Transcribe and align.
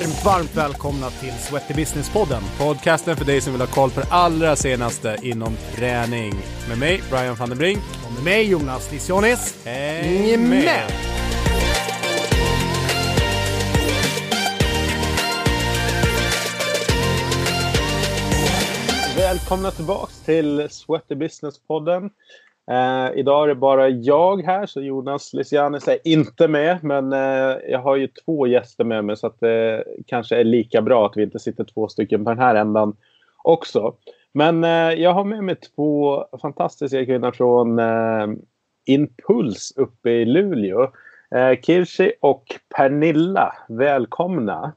varmt, 0.00 0.24
varmt 0.24 0.56
välkomna 0.56 1.10
till 1.10 1.32
Sweaty 1.32 1.74
Business-podden. 1.74 2.42
Podcasten 2.58 3.16
för 3.16 3.24
dig 3.24 3.40
som 3.40 3.52
vill 3.52 3.60
ha 3.60 3.68
koll 3.68 3.90
på 3.90 4.00
det 4.00 4.06
allra 4.10 4.56
senaste 4.56 5.16
inom 5.22 5.56
träning. 5.74 6.32
Med 6.68 6.78
mig, 6.78 7.02
Brian 7.10 7.34
van 7.34 7.48
den 7.48 7.58
Brink. 7.58 7.78
Och 8.06 8.12
med 8.12 8.24
mig, 8.24 8.50
Jonas 8.50 8.92
Lissionis. 8.92 9.64
Häng 9.64 10.48
med! 10.48 10.90
Välkomna 19.16 19.70
tillbaks 19.70 20.20
till 20.20 20.68
Sweaty 20.70 21.14
Business-podden. 21.14 22.10
Eh, 22.70 23.18
idag 23.18 23.44
är 23.44 23.48
det 23.48 23.54
bara 23.54 23.88
jag 23.88 24.42
här, 24.42 24.66
så 24.66 24.80
Jonas 24.80 25.32
Lysianis 25.32 25.88
är 25.88 25.98
inte 26.04 26.48
med. 26.48 26.84
Men 26.84 27.12
eh, 27.12 27.56
jag 27.68 27.78
har 27.78 27.96
ju 27.96 28.08
två 28.08 28.46
gäster 28.46 28.84
med 28.84 29.04
mig 29.04 29.16
så 29.16 29.26
att 29.26 29.40
det 29.40 29.84
kanske 30.06 30.36
är 30.36 30.44
lika 30.44 30.82
bra 30.82 31.06
att 31.06 31.16
vi 31.16 31.22
inte 31.22 31.38
sitter 31.38 31.64
två 31.64 31.88
stycken 31.88 32.24
på 32.24 32.30
den 32.30 32.38
här 32.38 32.54
ändan 32.54 32.96
också. 33.42 33.94
Men 34.32 34.64
eh, 34.64 34.92
jag 34.92 35.12
har 35.12 35.24
med 35.24 35.44
mig 35.44 35.56
två 35.56 36.24
fantastiska 36.42 37.04
kvinnor 37.04 37.30
från 37.30 37.78
eh, 37.78 38.26
Impuls 38.84 39.72
uppe 39.76 40.10
i 40.10 40.24
Luleå. 40.24 40.82
Eh, 41.30 41.60
Kirsi 41.62 42.12
och 42.20 42.44
Pernilla, 42.76 43.54
välkomna! 43.68 44.72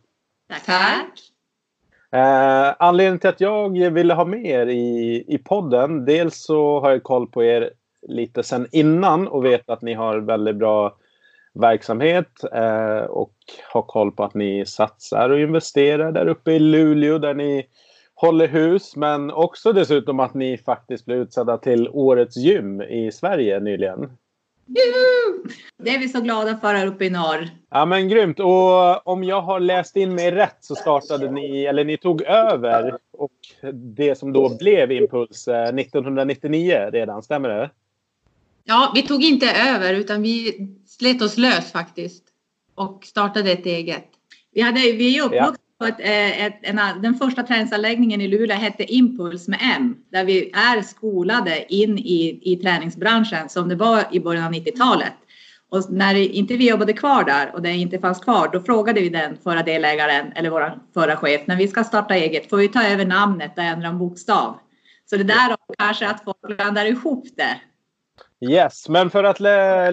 Tack! 0.65 1.19
Eh, 2.11 2.75
anledningen 2.79 3.19
till 3.19 3.29
att 3.29 3.41
jag 3.41 3.91
ville 3.91 4.13
ha 4.13 4.25
med 4.25 4.45
er 4.45 4.67
i, 4.67 5.23
i 5.27 5.37
podden. 5.37 6.05
Dels 6.05 6.43
så 6.43 6.79
har 6.79 6.91
jag 6.91 7.03
koll 7.03 7.27
på 7.27 7.43
er 7.43 7.69
lite 8.07 8.43
sen 8.43 8.67
innan 8.71 9.27
och 9.27 9.45
vet 9.45 9.69
att 9.69 9.81
ni 9.81 9.93
har 9.93 10.17
väldigt 10.17 10.55
bra 10.55 10.97
verksamhet 11.53 12.43
eh, 12.53 12.99
och 12.99 13.33
har 13.73 13.81
koll 13.81 14.11
på 14.11 14.23
att 14.23 14.33
ni 14.33 14.65
satsar 14.65 15.29
och 15.29 15.39
investerar 15.39 16.11
där 16.11 16.27
uppe 16.27 16.51
i 16.51 16.59
Luleå 16.59 17.17
där 17.17 17.33
ni 17.33 17.65
håller 18.15 18.47
hus. 18.47 18.95
Men 18.95 19.31
också 19.31 19.73
dessutom 19.73 20.19
att 20.19 20.33
ni 20.33 20.57
faktiskt 20.57 21.05
blev 21.05 21.17
utsedda 21.17 21.57
till 21.57 21.89
Årets 21.89 22.37
gym 22.37 22.81
i 22.81 23.11
Sverige 23.11 23.59
nyligen. 23.59 23.99
Juhu! 24.65 25.49
Det 25.83 25.89
är 25.89 25.99
vi 25.99 26.09
så 26.09 26.21
glada 26.21 26.57
för 26.57 26.73
här 26.73 26.87
uppe 26.87 27.05
i 27.05 27.09
norr. 27.09 27.49
Ja 27.69 27.85
men 27.85 28.09
grymt. 28.09 28.39
Och 28.39 29.07
om 29.07 29.23
jag 29.23 29.41
har 29.41 29.59
läst 29.59 29.95
in 29.95 30.15
mig 30.15 30.31
rätt 30.31 30.57
så 30.59 30.75
startade 30.75 31.31
ni, 31.31 31.65
eller 31.65 31.83
ni 31.83 31.97
tog 31.97 32.21
över 32.21 32.97
och 33.11 33.31
det 33.73 34.17
som 34.17 34.33
då 34.33 34.57
blev 34.57 34.91
Impuls 34.91 35.47
1999 35.47 36.73
eh, 36.73 36.91
redan, 36.91 37.23
stämmer 37.23 37.49
det? 37.49 37.69
Ja, 38.69 38.91
vi 38.95 39.01
tog 39.01 39.23
inte 39.23 39.51
över 39.51 39.93
utan 39.93 40.21
vi 40.21 40.57
slet 40.87 41.21
oss 41.21 41.37
lös 41.37 41.71
faktiskt 41.71 42.23
och 42.75 43.05
startade 43.05 43.51
ett 43.51 43.65
eget. 43.65 44.05
Vi, 44.53 44.61
hade, 44.61 44.79
vi 44.79 45.17
är 45.17 45.23
uppvuxna 45.23 45.55
på 45.79 45.85
ett, 45.85 45.99
eh, 45.99 46.45
ett, 46.45 46.59
en, 46.61 47.01
den 47.01 47.15
första 47.15 47.43
träningsanläggningen 47.43 48.21
i 48.21 48.27
Luleå 48.27 48.57
hette 48.57 48.93
Impuls 48.93 49.47
med 49.47 49.59
M, 49.77 49.95
där 50.11 50.25
vi 50.25 50.51
är 50.53 50.81
skolade 50.81 51.73
in 51.73 51.97
i, 51.97 52.39
i 52.41 52.55
träningsbranschen 52.55 53.49
som 53.49 53.69
det 53.69 53.75
var 53.75 54.03
i 54.11 54.19
början 54.19 54.45
av 54.45 54.51
90-talet. 54.51 55.13
Och 55.69 55.91
när 55.91 56.15
inte 56.15 56.57
vi 56.57 56.69
jobbade 56.69 56.93
kvar 56.93 57.23
där 57.23 57.55
och 57.55 57.61
det 57.61 57.73
inte 57.73 57.99
fanns 57.99 58.19
kvar, 58.19 58.49
då 58.53 58.61
frågade 58.61 59.01
vi 59.01 59.09
den 59.09 59.37
förra 59.43 59.63
delägaren 59.63 60.31
eller 60.35 60.49
vår 60.49 60.79
förra 60.93 61.17
chef, 61.17 61.41
när 61.45 61.55
vi 61.55 61.67
ska 61.67 61.83
starta 61.83 62.15
eget, 62.15 62.49
får 62.49 62.57
vi 62.57 62.67
ta 62.67 62.83
över 62.83 63.05
namnet 63.05 63.51
och 63.57 63.63
ändra 63.63 63.87
en 63.87 63.97
bokstav? 63.99 64.59
Så 65.09 65.17
det 65.17 65.23
där 65.23 65.55
kanske 65.77 66.07
att 66.07 66.23
folk 66.23 66.57
blandar 66.57 66.85
ihop 66.85 67.25
det. 67.37 67.61
Yes, 68.41 68.89
men 68.89 69.09
för 69.09 69.23
att 69.23 69.39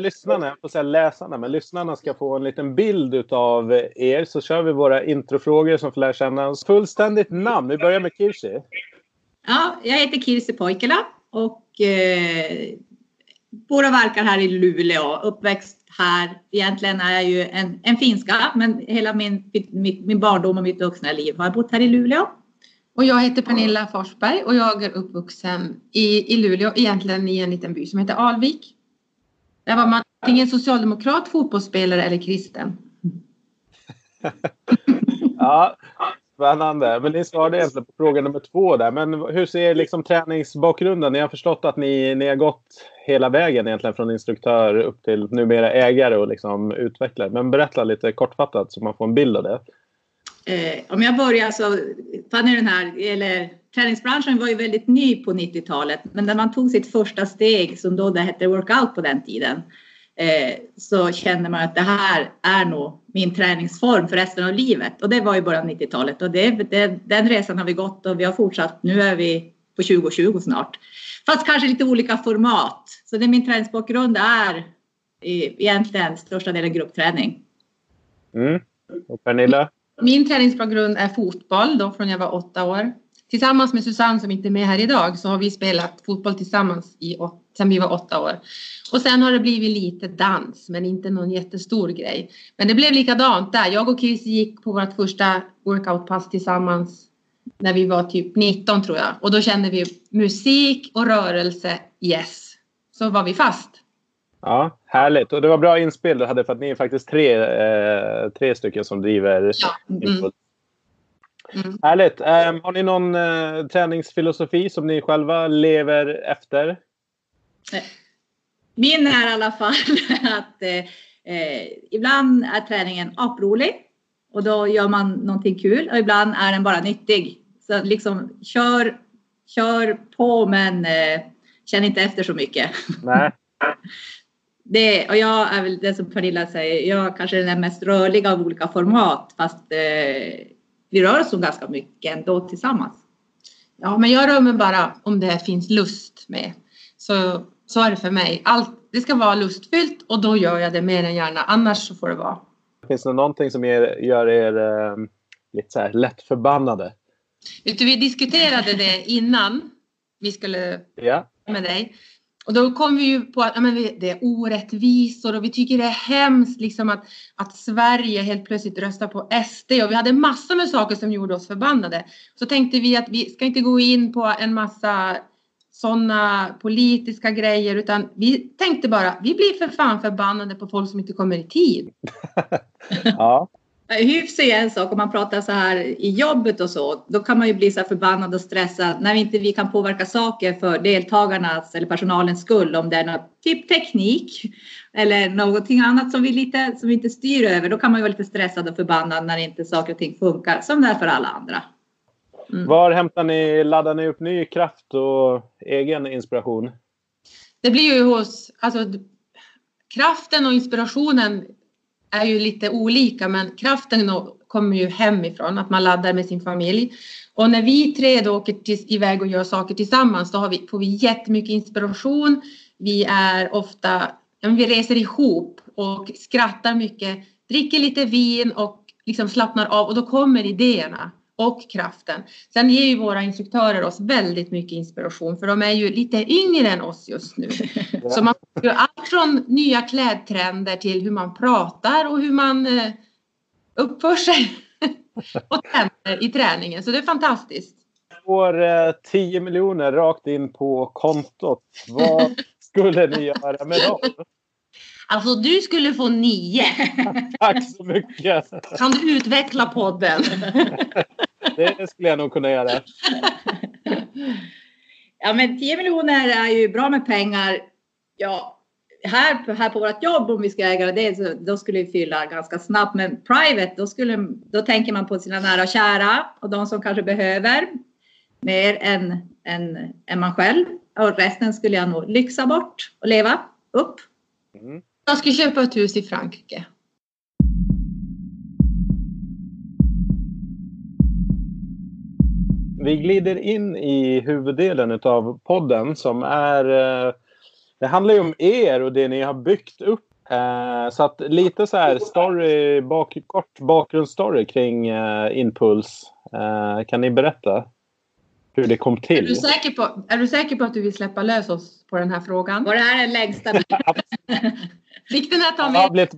lyssnarna, 0.00 0.46
jag 0.46 0.60
får 0.60 0.68
säga 0.68 0.82
läsarna, 0.82 1.38
men 1.38 1.52
lyssnarna 1.52 1.96
ska 1.96 2.14
få 2.14 2.36
en 2.36 2.44
liten 2.44 2.74
bild 2.74 3.32
av 3.32 3.72
er 3.96 4.24
så 4.24 4.40
kör 4.40 4.62
vi 4.62 4.72
våra 4.72 5.04
introfrågor 5.04 5.76
som 5.76 5.92
får 5.92 6.00
lära 6.00 6.12
känna 6.12 6.48
oss. 6.48 6.64
Fullständigt 6.64 7.30
namn, 7.30 7.68
vi 7.68 7.78
börjar 7.78 8.00
med 8.00 8.12
Kirsi. 8.16 8.60
Ja, 9.46 9.76
jag 9.82 9.98
heter 9.98 10.20
Kirsi 10.20 10.52
Poikela 10.52 11.06
och 11.30 11.80
eh, 11.80 12.74
bor 13.50 13.86
och 13.86 13.92
verkar 13.92 14.22
här 14.22 14.40
i 14.40 14.48
Luleå. 14.48 15.20
Uppväxt 15.22 15.76
här. 15.98 16.40
Egentligen 16.50 17.00
är 17.00 17.12
jag 17.12 17.24
ju 17.24 17.42
en, 17.42 17.80
en 17.82 17.96
finska, 17.96 18.34
men 18.54 18.78
hela 18.78 19.14
min, 19.14 19.50
min, 19.70 20.06
min 20.06 20.20
barndom 20.20 20.56
och 20.56 20.62
mitt 20.62 20.80
vuxna 20.80 21.12
liv 21.12 21.36
har 21.38 21.44
jag 21.44 21.54
bott 21.54 21.72
här 21.72 21.80
i 21.80 21.88
Luleå. 21.88 22.28
Och 22.96 23.04
jag 23.04 23.22
heter 23.22 23.42
Pernilla 23.42 23.86
Forsberg 23.86 24.42
och 24.42 24.54
jag 24.54 24.82
är 24.82 24.96
uppvuxen 24.96 25.80
i, 25.92 26.34
i 26.34 26.36
Luleå, 26.36 26.72
egentligen 26.76 27.28
i 27.28 27.38
en 27.38 27.50
liten 27.50 27.74
by 27.74 27.86
som 27.86 27.98
heter 27.98 28.14
Alvik. 28.14 28.74
Där 29.64 29.76
var 29.76 29.86
man 29.86 30.02
antingen 30.20 30.46
socialdemokrat, 30.46 31.28
fotbollsspelare 31.28 32.02
eller 32.02 32.22
kristen. 32.22 32.78
ja, 35.38 35.76
spännande. 36.34 37.00
Men 37.00 37.12
ni 37.12 37.24
svarade 37.24 37.56
egentligen 37.56 37.84
på 37.84 37.92
fråga 37.96 38.20
nummer 38.20 38.40
två 38.40 38.76
där. 38.76 38.90
Men 38.90 39.14
hur 39.14 39.46
ser 39.46 39.74
liksom 39.74 40.02
träningsbakgrunden? 40.02 41.12
Ni 41.12 41.18
har 41.18 41.28
förstått 41.28 41.64
att 41.64 41.76
ni, 41.76 42.14
ni 42.14 42.28
har 42.28 42.36
gått 42.36 42.66
hela 43.06 43.28
vägen 43.28 43.66
egentligen 43.66 43.94
från 43.94 44.10
instruktör 44.10 44.76
upp 44.76 45.02
till 45.02 45.28
numera 45.30 45.72
ägare 45.72 46.16
och 46.16 46.28
liksom 46.28 46.72
utvecklare. 46.72 47.30
Men 47.30 47.50
berätta 47.50 47.84
lite 47.84 48.12
kortfattat 48.12 48.72
så 48.72 48.84
man 48.84 48.94
får 48.94 49.04
en 49.04 49.14
bild 49.14 49.36
av 49.36 49.42
det. 49.42 49.60
Eh, 50.48 50.84
om 50.88 51.02
jag 51.02 51.16
börjar 51.16 51.50
så 51.50 51.78
fann 52.30 52.46
den 52.46 52.66
här, 52.66 52.98
eller 52.98 53.50
träningsbranschen 53.74 54.38
var 54.38 54.48
ju 54.48 54.54
väldigt 54.54 54.86
ny 54.86 55.24
på 55.24 55.32
90-talet, 55.32 56.00
men 56.12 56.26
när 56.26 56.34
man 56.34 56.52
tog 56.52 56.70
sitt 56.70 56.92
första 56.92 57.26
steg 57.26 57.80
som 57.80 57.96
då 57.96 58.10
det 58.10 58.20
hette 58.20 58.46
workout 58.46 58.94
på 58.94 59.00
den 59.00 59.24
tiden, 59.24 59.62
eh, 60.16 60.54
så 60.76 61.12
kände 61.12 61.48
man 61.48 61.64
att 61.64 61.74
det 61.74 61.80
här 61.80 62.30
är 62.42 62.64
nog 62.64 63.00
min 63.06 63.34
träningsform 63.34 64.08
för 64.08 64.16
resten 64.16 64.44
av 64.44 64.54
livet. 64.54 65.02
Och 65.02 65.08
det 65.08 65.20
var 65.20 65.36
i 65.36 65.42
början 65.42 65.62
av 65.62 65.70
90-talet 65.70 66.22
och 66.22 66.30
det, 66.30 66.50
det, 66.50 66.98
den 67.04 67.28
resan 67.28 67.58
har 67.58 67.64
vi 67.64 67.72
gått 67.72 68.06
och 68.06 68.20
vi 68.20 68.24
har 68.24 68.32
fortsatt. 68.32 68.82
Nu 68.82 69.02
är 69.02 69.16
vi 69.16 69.52
på 69.76 69.82
2020 69.82 70.38
snart. 70.40 70.78
Fast 71.26 71.46
kanske 71.46 71.68
lite 71.68 71.84
olika 71.84 72.16
format. 72.16 72.88
Så 73.04 73.16
det 73.16 73.28
min 73.28 73.46
träningsbakgrund 73.46 74.16
är 74.20 74.64
egentligen 75.20 76.16
största 76.16 76.52
delen 76.52 76.72
gruppträning. 76.72 77.42
Mm. 78.34 78.60
Och 79.08 79.24
Pernilla? 79.24 79.70
Min 80.02 80.28
träningsbakgrund 80.28 80.96
är 80.96 81.08
fotboll 81.08 81.78
då 81.78 81.90
från 81.90 82.08
jag 82.08 82.18
var 82.18 82.34
åtta 82.34 82.64
år. 82.64 82.92
Tillsammans 83.30 83.72
med 83.72 83.84
Susanne 83.84 84.20
som 84.20 84.30
inte 84.30 84.48
är 84.48 84.50
med 84.50 84.66
här 84.66 84.78
idag 84.78 85.18
så 85.18 85.28
har 85.28 85.38
vi 85.38 85.50
spelat 85.50 86.02
fotboll 86.06 86.34
tillsammans 86.34 86.96
i, 87.00 87.16
sedan 87.56 87.68
vi 87.68 87.78
var 87.78 87.92
åtta 87.92 88.20
år. 88.20 88.40
Och 88.92 89.00
sen 89.00 89.22
har 89.22 89.32
det 89.32 89.40
blivit 89.40 89.70
lite 89.70 90.08
dans 90.08 90.68
men 90.68 90.84
inte 90.84 91.10
någon 91.10 91.30
jättestor 91.30 91.88
grej. 91.88 92.30
Men 92.58 92.68
det 92.68 92.74
blev 92.74 92.92
likadant 92.92 93.52
där. 93.52 93.72
Jag 93.72 93.88
och 93.88 94.00
Chris 94.00 94.26
gick 94.26 94.62
på 94.62 94.72
vårt 94.72 94.96
första 94.96 95.42
workoutpass 95.64 96.30
tillsammans 96.30 97.06
när 97.58 97.72
vi 97.72 97.86
var 97.86 98.02
typ 98.02 98.36
19 98.36 98.82
tror 98.82 98.96
jag. 98.96 99.14
Och 99.20 99.30
då 99.30 99.40
kände 99.40 99.70
vi 99.70 99.84
musik 100.10 100.90
och 100.94 101.06
rörelse, 101.06 101.78
yes. 102.00 102.52
Så 102.98 103.10
var 103.10 103.24
vi 103.24 103.34
fast. 103.34 103.70
Ja, 104.40 104.78
härligt. 104.86 105.32
Och 105.32 105.42
det 105.42 105.48
var 105.48 105.58
bra 105.58 105.78
inspel 105.78 106.18
du 106.18 106.26
hade 106.26 106.44
för 106.44 106.52
att 106.52 106.60
ni 106.60 106.70
är 106.70 106.74
faktiskt 106.74 107.08
tre, 107.08 107.32
eh, 107.34 108.28
tre 108.28 108.54
stycken 108.54 108.84
som 108.84 109.02
driver 109.02 109.52
ja. 109.54 109.96
Mm. 109.96 110.32
Mm. 111.54 111.78
Härligt. 111.82 112.20
Um, 112.20 112.60
har 112.62 112.72
ni 112.72 112.82
någon 112.82 113.14
uh, 113.14 113.66
träningsfilosofi 113.66 114.70
som 114.70 114.86
ni 114.86 115.00
själva 115.00 115.48
lever 115.48 116.06
efter? 116.06 116.68
Eh, 117.72 117.82
min 118.74 119.06
är 119.06 119.30
i 119.30 119.32
alla 119.32 119.52
fall 119.52 119.74
att 120.38 120.62
eh, 120.62 120.84
eh, 121.34 121.68
ibland 121.90 122.44
är 122.44 122.60
träningen 122.60 123.14
aprolig 123.16 123.74
och 124.32 124.44
då 124.44 124.68
gör 124.68 124.88
man 124.88 125.10
någonting 125.10 125.58
kul 125.58 125.88
och 125.92 125.98
ibland 125.98 126.34
är 126.38 126.52
den 126.52 126.62
bara 126.62 126.80
nyttig. 126.80 127.38
Så 127.60 127.82
liksom 127.82 128.38
kör, 128.42 129.00
kör 129.46 129.98
på 130.16 130.46
men 130.46 130.84
eh, 130.84 131.20
känn 131.64 131.84
inte 131.84 132.02
efter 132.02 132.22
så 132.22 132.34
mycket. 132.34 132.70
Nej. 133.02 133.30
det, 134.68 135.08
och 135.08 135.16
jag 135.16 135.54
är 135.54 135.62
väl 135.62 135.78
det 135.78 135.94
som 135.94 136.10
Pernilla 136.10 136.46
säger, 136.46 136.88
jag 136.88 137.16
kanske 137.16 137.38
är 137.38 137.44
den 137.44 137.60
mest 137.60 137.82
rörliga 137.82 138.32
av 138.32 138.40
olika 138.40 138.68
format 138.68 139.34
fast 139.36 139.72
eh, 139.72 140.46
vi 140.90 141.02
rör 141.02 141.20
oss 141.20 141.30
ganska 141.30 141.68
mycket 141.68 142.16
ändå 142.16 142.48
tillsammans. 142.48 142.96
Ja, 143.76 143.98
men 143.98 144.10
jag 144.10 144.28
rör 144.28 144.40
mig 144.40 144.52
bara 144.52 144.94
om 145.02 145.20
det 145.20 145.44
finns 145.44 145.70
lust 145.70 146.28
med. 146.28 146.52
Så, 146.96 147.42
så 147.66 147.80
är 147.80 147.90
det 147.90 147.96
för 147.96 148.10
mig. 148.10 148.42
Allt, 148.44 148.70
det 148.92 149.00
ska 149.00 149.14
vara 149.14 149.34
lustfyllt 149.34 150.04
och 150.08 150.22
då 150.22 150.36
gör 150.36 150.58
jag 150.58 150.72
det 150.72 150.82
mer 150.82 151.04
än 151.04 151.14
gärna. 151.14 151.40
Annars 151.40 151.88
så 151.88 151.94
får 151.94 152.08
det 152.08 152.14
vara. 152.14 152.38
Finns 152.88 153.02
det 153.02 153.12
någonting 153.12 153.50
som 153.50 153.64
er, 153.64 153.98
gör 154.02 154.28
er 154.28 154.56
eh, 154.56 154.96
lite 155.52 155.70
så 155.70 155.80
här 155.80 155.92
lätt 155.92 156.22
förbannade? 156.22 156.92
Vet 157.64 157.78
du, 157.78 157.84
vi 157.84 157.96
diskuterade 157.96 158.72
det 158.72 159.04
innan 159.06 159.70
vi 160.20 160.32
skulle 160.32 160.80
ja. 160.94 161.30
med 161.48 161.62
dig. 161.62 161.96
Och 162.46 162.54
då 162.54 162.70
kom 162.70 162.96
vi 162.96 163.04
ju 163.04 163.20
på 163.20 163.42
att 163.42 163.52
ja, 163.54 163.60
men 163.60 163.74
det 163.74 164.10
är 164.10 164.18
orättvisor 164.22 165.36
och 165.36 165.44
vi 165.44 165.50
tycker 165.50 165.78
det 165.78 165.84
är 165.84 165.88
hemskt 165.90 166.60
liksom 166.60 166.88
att, 166.88 167.04
att 167.34 167.56
Sverige 167.56 168.22
helt 168.22 168.44
plötsligt 168.44 168.78
röstar 168.78 169.08
på 169.08 169.28
SD 169.46 169.72
och 169.84 169.90
vi 169.90 169.94
hade 169.94 170.12
massor 170.12 170.56
med 170.56 170.68
saker 170.68 170.96
som 170.96 171.12
gjorde 171.12 171.34
oss 171.34 171.46
förbannade. 171.46 172.04
Så 172.34 172.46
tänkte 172.46 172.80
vi 172.80 172.96
att 172.96 173.08
vi 173.08 173.30
ska 173.30 173.44
inte 173.44 173.60
gå 173.60 173.80
in 173.80 174.12
på 174.12 174.34
en 174.38 174.54
massa 174.54 175.16
sådana 175.72 176.54
politiska 176.62 177.30
grejer 177.30 177.76
utan 177.76 178.08
vi 178.14 178.38
tänkte 178.38 178.88
bara 178.88 179.16
vi 179.22 179.34
blir 179.34 179.58
för 179.58 179.68
fan 179.68 180.00
förbannade 180.00 180.54
på 180.54 180.66
folk 180.66 180.90
som 180.90 181.00
inte 181.00 181.12
kommer 181.12 181.38
i 181.38 181.44
tid. 181.44 181.90
ja. 183.04 183.48
Hyfs 183.88 184.38
är 184.38 184.56
en 184.56 184.70
sak 184.70 184.92
om 184.92 184.98
man 184.98 185.10
pratar 185.10 185.40
så 185.40 185.52
här 185.52 185.76
i 185.76 186.10
jobbet 186.10 186.60
och 186.60 186.70
så. 186.70 187.04
Då 187.08 187.20
kan 187.20 187.38
man 187.38 187.48
ju 187.48 187.54
bli 187.54 187.70
så 187.70 187.80
här 187.80 187.88
förbannad 187.88 188.34
och 188.34 188.40
stressad 188.40 188.96
när 189.00 189.14
inte 189.14 189.38
vi 189.38 189.52
kan 189.52 189.72
påverka 189.72 190.06
saker 190.06 190.52
för 190.52 190.78
deltagarnas 190.78 191.74
eller 191.74 191.86
personalens 191.86 192.40
skull. 192.40 192.76
Om 192.76 192.90
det 192.90 192.96
är 192.96 193.04
någon 193.04 193.20
typ 193.44 193.68
teknik 193.68 194.42
eller 194.92 195.30
någonting 195.30 195.80
annat 195.80 196.12
som 196.12 196.22
vi, 196.22 196.32
lite, 196.32 196.76
som 196.76 196.88
vi 196.88 196.94
inte 196.94 197.10
styr 197.10 197.44
över. 197.44 197.68
Då 197.68 197.78
kan 197.78 197.90
man 197.90 197.98
ju 198.00 198.02
vara 198.02 198.10
lite 198.10 198.24
stressad 198.24 198.68
och 198.68 198.76
förbannad 198.76 199.26
när 199.26 199.38
inte 199.38 199.64
saker 199.64 199.92
och 199.92 199.98
ting 199.98 200.16
funkar 200.18 200.60
som 200.60 200.82
det 200.82 200.88
är 200.88 200.94
för 200.94 201.06
alla 201.06 201.28
andra. 201.28 201.62
Mm. 202.52 202.66
Var 202.66 202.90
hämtar 202.90 203.24
ni, 203.24 203.64
laddar 203.64 203.94
ni 203.94 204.06
upp 204.06 204.20
ny 204.20 204.44
kraft 204.44 204.94
och 204.94 205.42
egen 205.60 206.06
inspiration? 206.06 206.70
Det 207.62 207.70
blir 207.70 207.94
ju 207.94 208.02
hos, 208.02 208.50
alltså 208.60 208.78
kraften 209.94 210.46
och 210.46 210.52
inspirationen 210.52 211.44
är 212.10 212.24
ju 212.24 212.38
lite 212.38 212.70
olika 212.70 213.28
men 213.28 213.50
kraften 213.56 214.10
kommer 214.48 214.76
ju 214.76 214.86
hemifrån, 214.86 215.58
att 215.58 215.70
man 215.70 215.84
laddar 215.84 216.12
med 216.12 216.26
sin 216.26 216.40
familj. 216.40 216.92
Och 217.34 217.50
när 217.50 217.62
vi 217.62 217.92
tre 217.92 218.20
då 218.20 218.36
åker 218.36 218.52
till, 218.52 218.84
iväg 218.86 219.22
och 219.22 219.26
gör 219.26 219.44
saker 219.44 219.74
tillsammans 219.74 220.30
då 220.30 220.38
har 220.38 220.48
vi, 220.48 220.66
får 220.70 220.78
vi 220.78 220.86
jättemycket 220.86 221.50
inspiration. 221.50 222.42
Vi 222.78 223.04
är 223.04 223.54
ofta, 223.54 224.02
ja, 224.40 224.48
vi 224.48 224.66
reser 224.66 224.96
ihop 224.96 225.60
och 225.74 226.10
skrattar 226.14 226.74
mycket, 226.74 227.18
dricker 227.48 227.78
lite 227.78 228.04
vin 228.04 228.52
och 228.52 228.84
liksom 229.06 229.28
slappnar 229.28 229.66
av 229.66 229.86
och 229.86 229.94
då 229.94 230.06
kommer 230.06 230.46
idéerna 230.46 231.10
och 231.36 231.70
kraften. 231.70 232.22
Sen 232.52 232.70
ger 232.70 232.84
ju 232.84 232.96
våra 232.96 233.22
instruktörer 233.22 233.84
oss 233.84 234.00
väldigt 234.00 234.50
mycket 234.50 234.72
inspiration 234.72 235.38
för 235.38 235.46
de 235.46 235.62
är 235.62 235.70
ju 235.70 235.88
lite 235.88 236.32
yngre 236.32 236.68
än 236.68 236.80
oss 236.80 237.08
just 237.08 237.36
nu. 237.36 237.48
Så 238.10 238.22
man 238.22 238.34
får 238.60 238.68
allt 238.68 239.08
från 239.08 239.44
nya 239.46 239.82
klädtrender 239.82 240.76
till 240.76 241.02
hur 241.02 241.10
man 241.10 241.34
pratar 241.34 242.10
och 242.10 242.20
hur 242.20 242.32
man 242.32 242.66
eh, 242.66 242.92
uppför 243.74 244.16
sig 244.16 244.54
och 245.48 245.60
tänder 245.72 246.24
i 246.24 246.28
träningen. 246.28 246.82
Så 246.82 246.90
det 246.90 246.98
är 246.98 247.02
fantastiskt. 247.02 247.76
Får 248.24 248.62
eh, 248.62 248.92
10 249.10 249.40
miljoner 249.40 249.92
rakt 249.92 250.26
in 250.26 250.52
på 250.52 250.86
kontot. 250.94 251.62
Vad 251.88 252.42
skulle 252.60 253.06
ni 253.06 253.24
göra 253.24 253.64
med 253.64 253.80
dem? 253.88 253.98
Alltså 255.08 255.34
du 255.34 255.60
skulle 255.60 255.94
få 255.94 256.08
nio. 256.08 256.64
Tack 257.40 257.70
så 257.76 257.84
mycket. 257.84 258.50
Kan 258.78 258.90
du 258.90 259.16
utveckla 259.16 259.66
podden? 259.66 260.22
Det 261.56 261.90
skulle 261.90 262.08
jag 262.08 262.18
nog 262.18 262.32
kunna 262.32 262.50
göra. 262.50 262.70
Ja 265.18 265.32
men 265.32 265.58
10 265.58 265.76
miljoner 265.76 266.28
är 266.28 266.48
ju 266.48 266.68
bra 266.68 266.90
med 266.90 267.06
pengar. 267.06 267.60
Ja, 268.16 268.62
här, 269.04 269.54
här 269.54 269.70
på 269.70 269.80
vårt 269.80 270.02
jobb 270.02 270.30
om 270.30 270.42
vi 270.42 270.50
ska 270.50 270.62
äga 270.62 270.92
det 270.92 271.16
så 271.16 271.34
då 271.40 271.56
skulle 271.56 271.82
vi 271.82 271.92
fylla 271.92 272.26
ganska 272.26 272.58
snabbt. 272.58 272.94
Men 272.94 273.22
private 273.22 273.74
då, 273.76 273.86
skulle, 273.86 274.16
då 274.52 274.62
tänker 274.62 274.92
man 274.92 275.06
på 275.06 275.18
sina 275.18 275.40
nära 275.40 275.62
och 275.62 275.68
kära 275.68 276.26
och 276.40 276.50
de 276.50 276.66
som 276.66 276.82
kanske 276.82 277.02
behöver 277.02 277.68
mer 278.40 278.78
än, 278.80 279.16
än, 279.44 279.92
än 280.06 280.20
man 280.20 280.34
själv. 280.34 280.66
Och 280.98 281.16
resten 281.16 281.54
skulle 281.54 281.76
jag 281.76 281.88
nog 281.88 282.10
lyxa 282.10 282.46
bort 282.46 282.92
och 283.00 283.08
leva 283.08 283.40
upp. 283.70 284.00
Mm. 284.60 284.82
Jag 285.06 285.18
ska 285.18 285.30
köpa 285.30 285.62
ett 285.62 285.76
hus 285.76 285.96
i 285.96 286.02
Frankrike. 286.02 286.64
Vi 292.86 292.96
glider 292.96 293.36
in 293.36 293.76
i 293.76 294.20
huvuddelen 294.20 295.00
av 295.02 295.38
podden 295.44 295.96
som 295.96 296.22
är... 296.22 296.64
Eh, 296.64 297.12
det 297.80 297.86
handlar 297.86 298.14
ju 298.14 298.20
om 298.20 298.34
er 298.38 298.82
och 298.82 298.92
det 298.92 299.08
ni 299.08 299.22
har 299.22 299.34
byggt 299.34 299.80
upp. 299.80 300.04
Eh, 300.30 300.90
så 300.92 301.02
att 301.02 301.20
lite 301.20 301.66
så 301.66 301.76
här 301.76 301.98
story, 301.98 302.80
bak, 302.80 303.16
kort 303.26 303.60
bakgrundsstory 303.60 304.46
kring 304.46 304.88
eh, 304.88 305.38
Impuls. 305.38 306.12
Kan 306.88 307.00
ni 307.00 307.10
berätta 307.10 307.64
hur 308.52 308.66
det 308.66 308.76
kom 308.76 309.00
till? 309.00 309.24
Är 309.24 309.28
du, 309.28 309.34
säker 309.34 309.70
på, 309.70 310.04
är 310.08 310.18
du 310.18 310.28
säker 310.28 310.56
på 310.56 310.64
att 310.64 310.74
du 310.74 310.82
vill 310.82 310.94
släppa 310.94 311.22
lös 311.22 311.48
oss 311.48 311.86
på 311.86 311.98
den 311.98 312.10
här 312.10 312.20
frågan? 312.20 312.64
Var 312.64 312.74
det 312.74 312.80
här 312.80 313.02
den 313.02 313.12
längsta? 313.12 313.52
Fick 315.10 315.30
den 315.30 315.40
här 315.40 315.52
ta 315.52 315.70
med? 315.70 316.08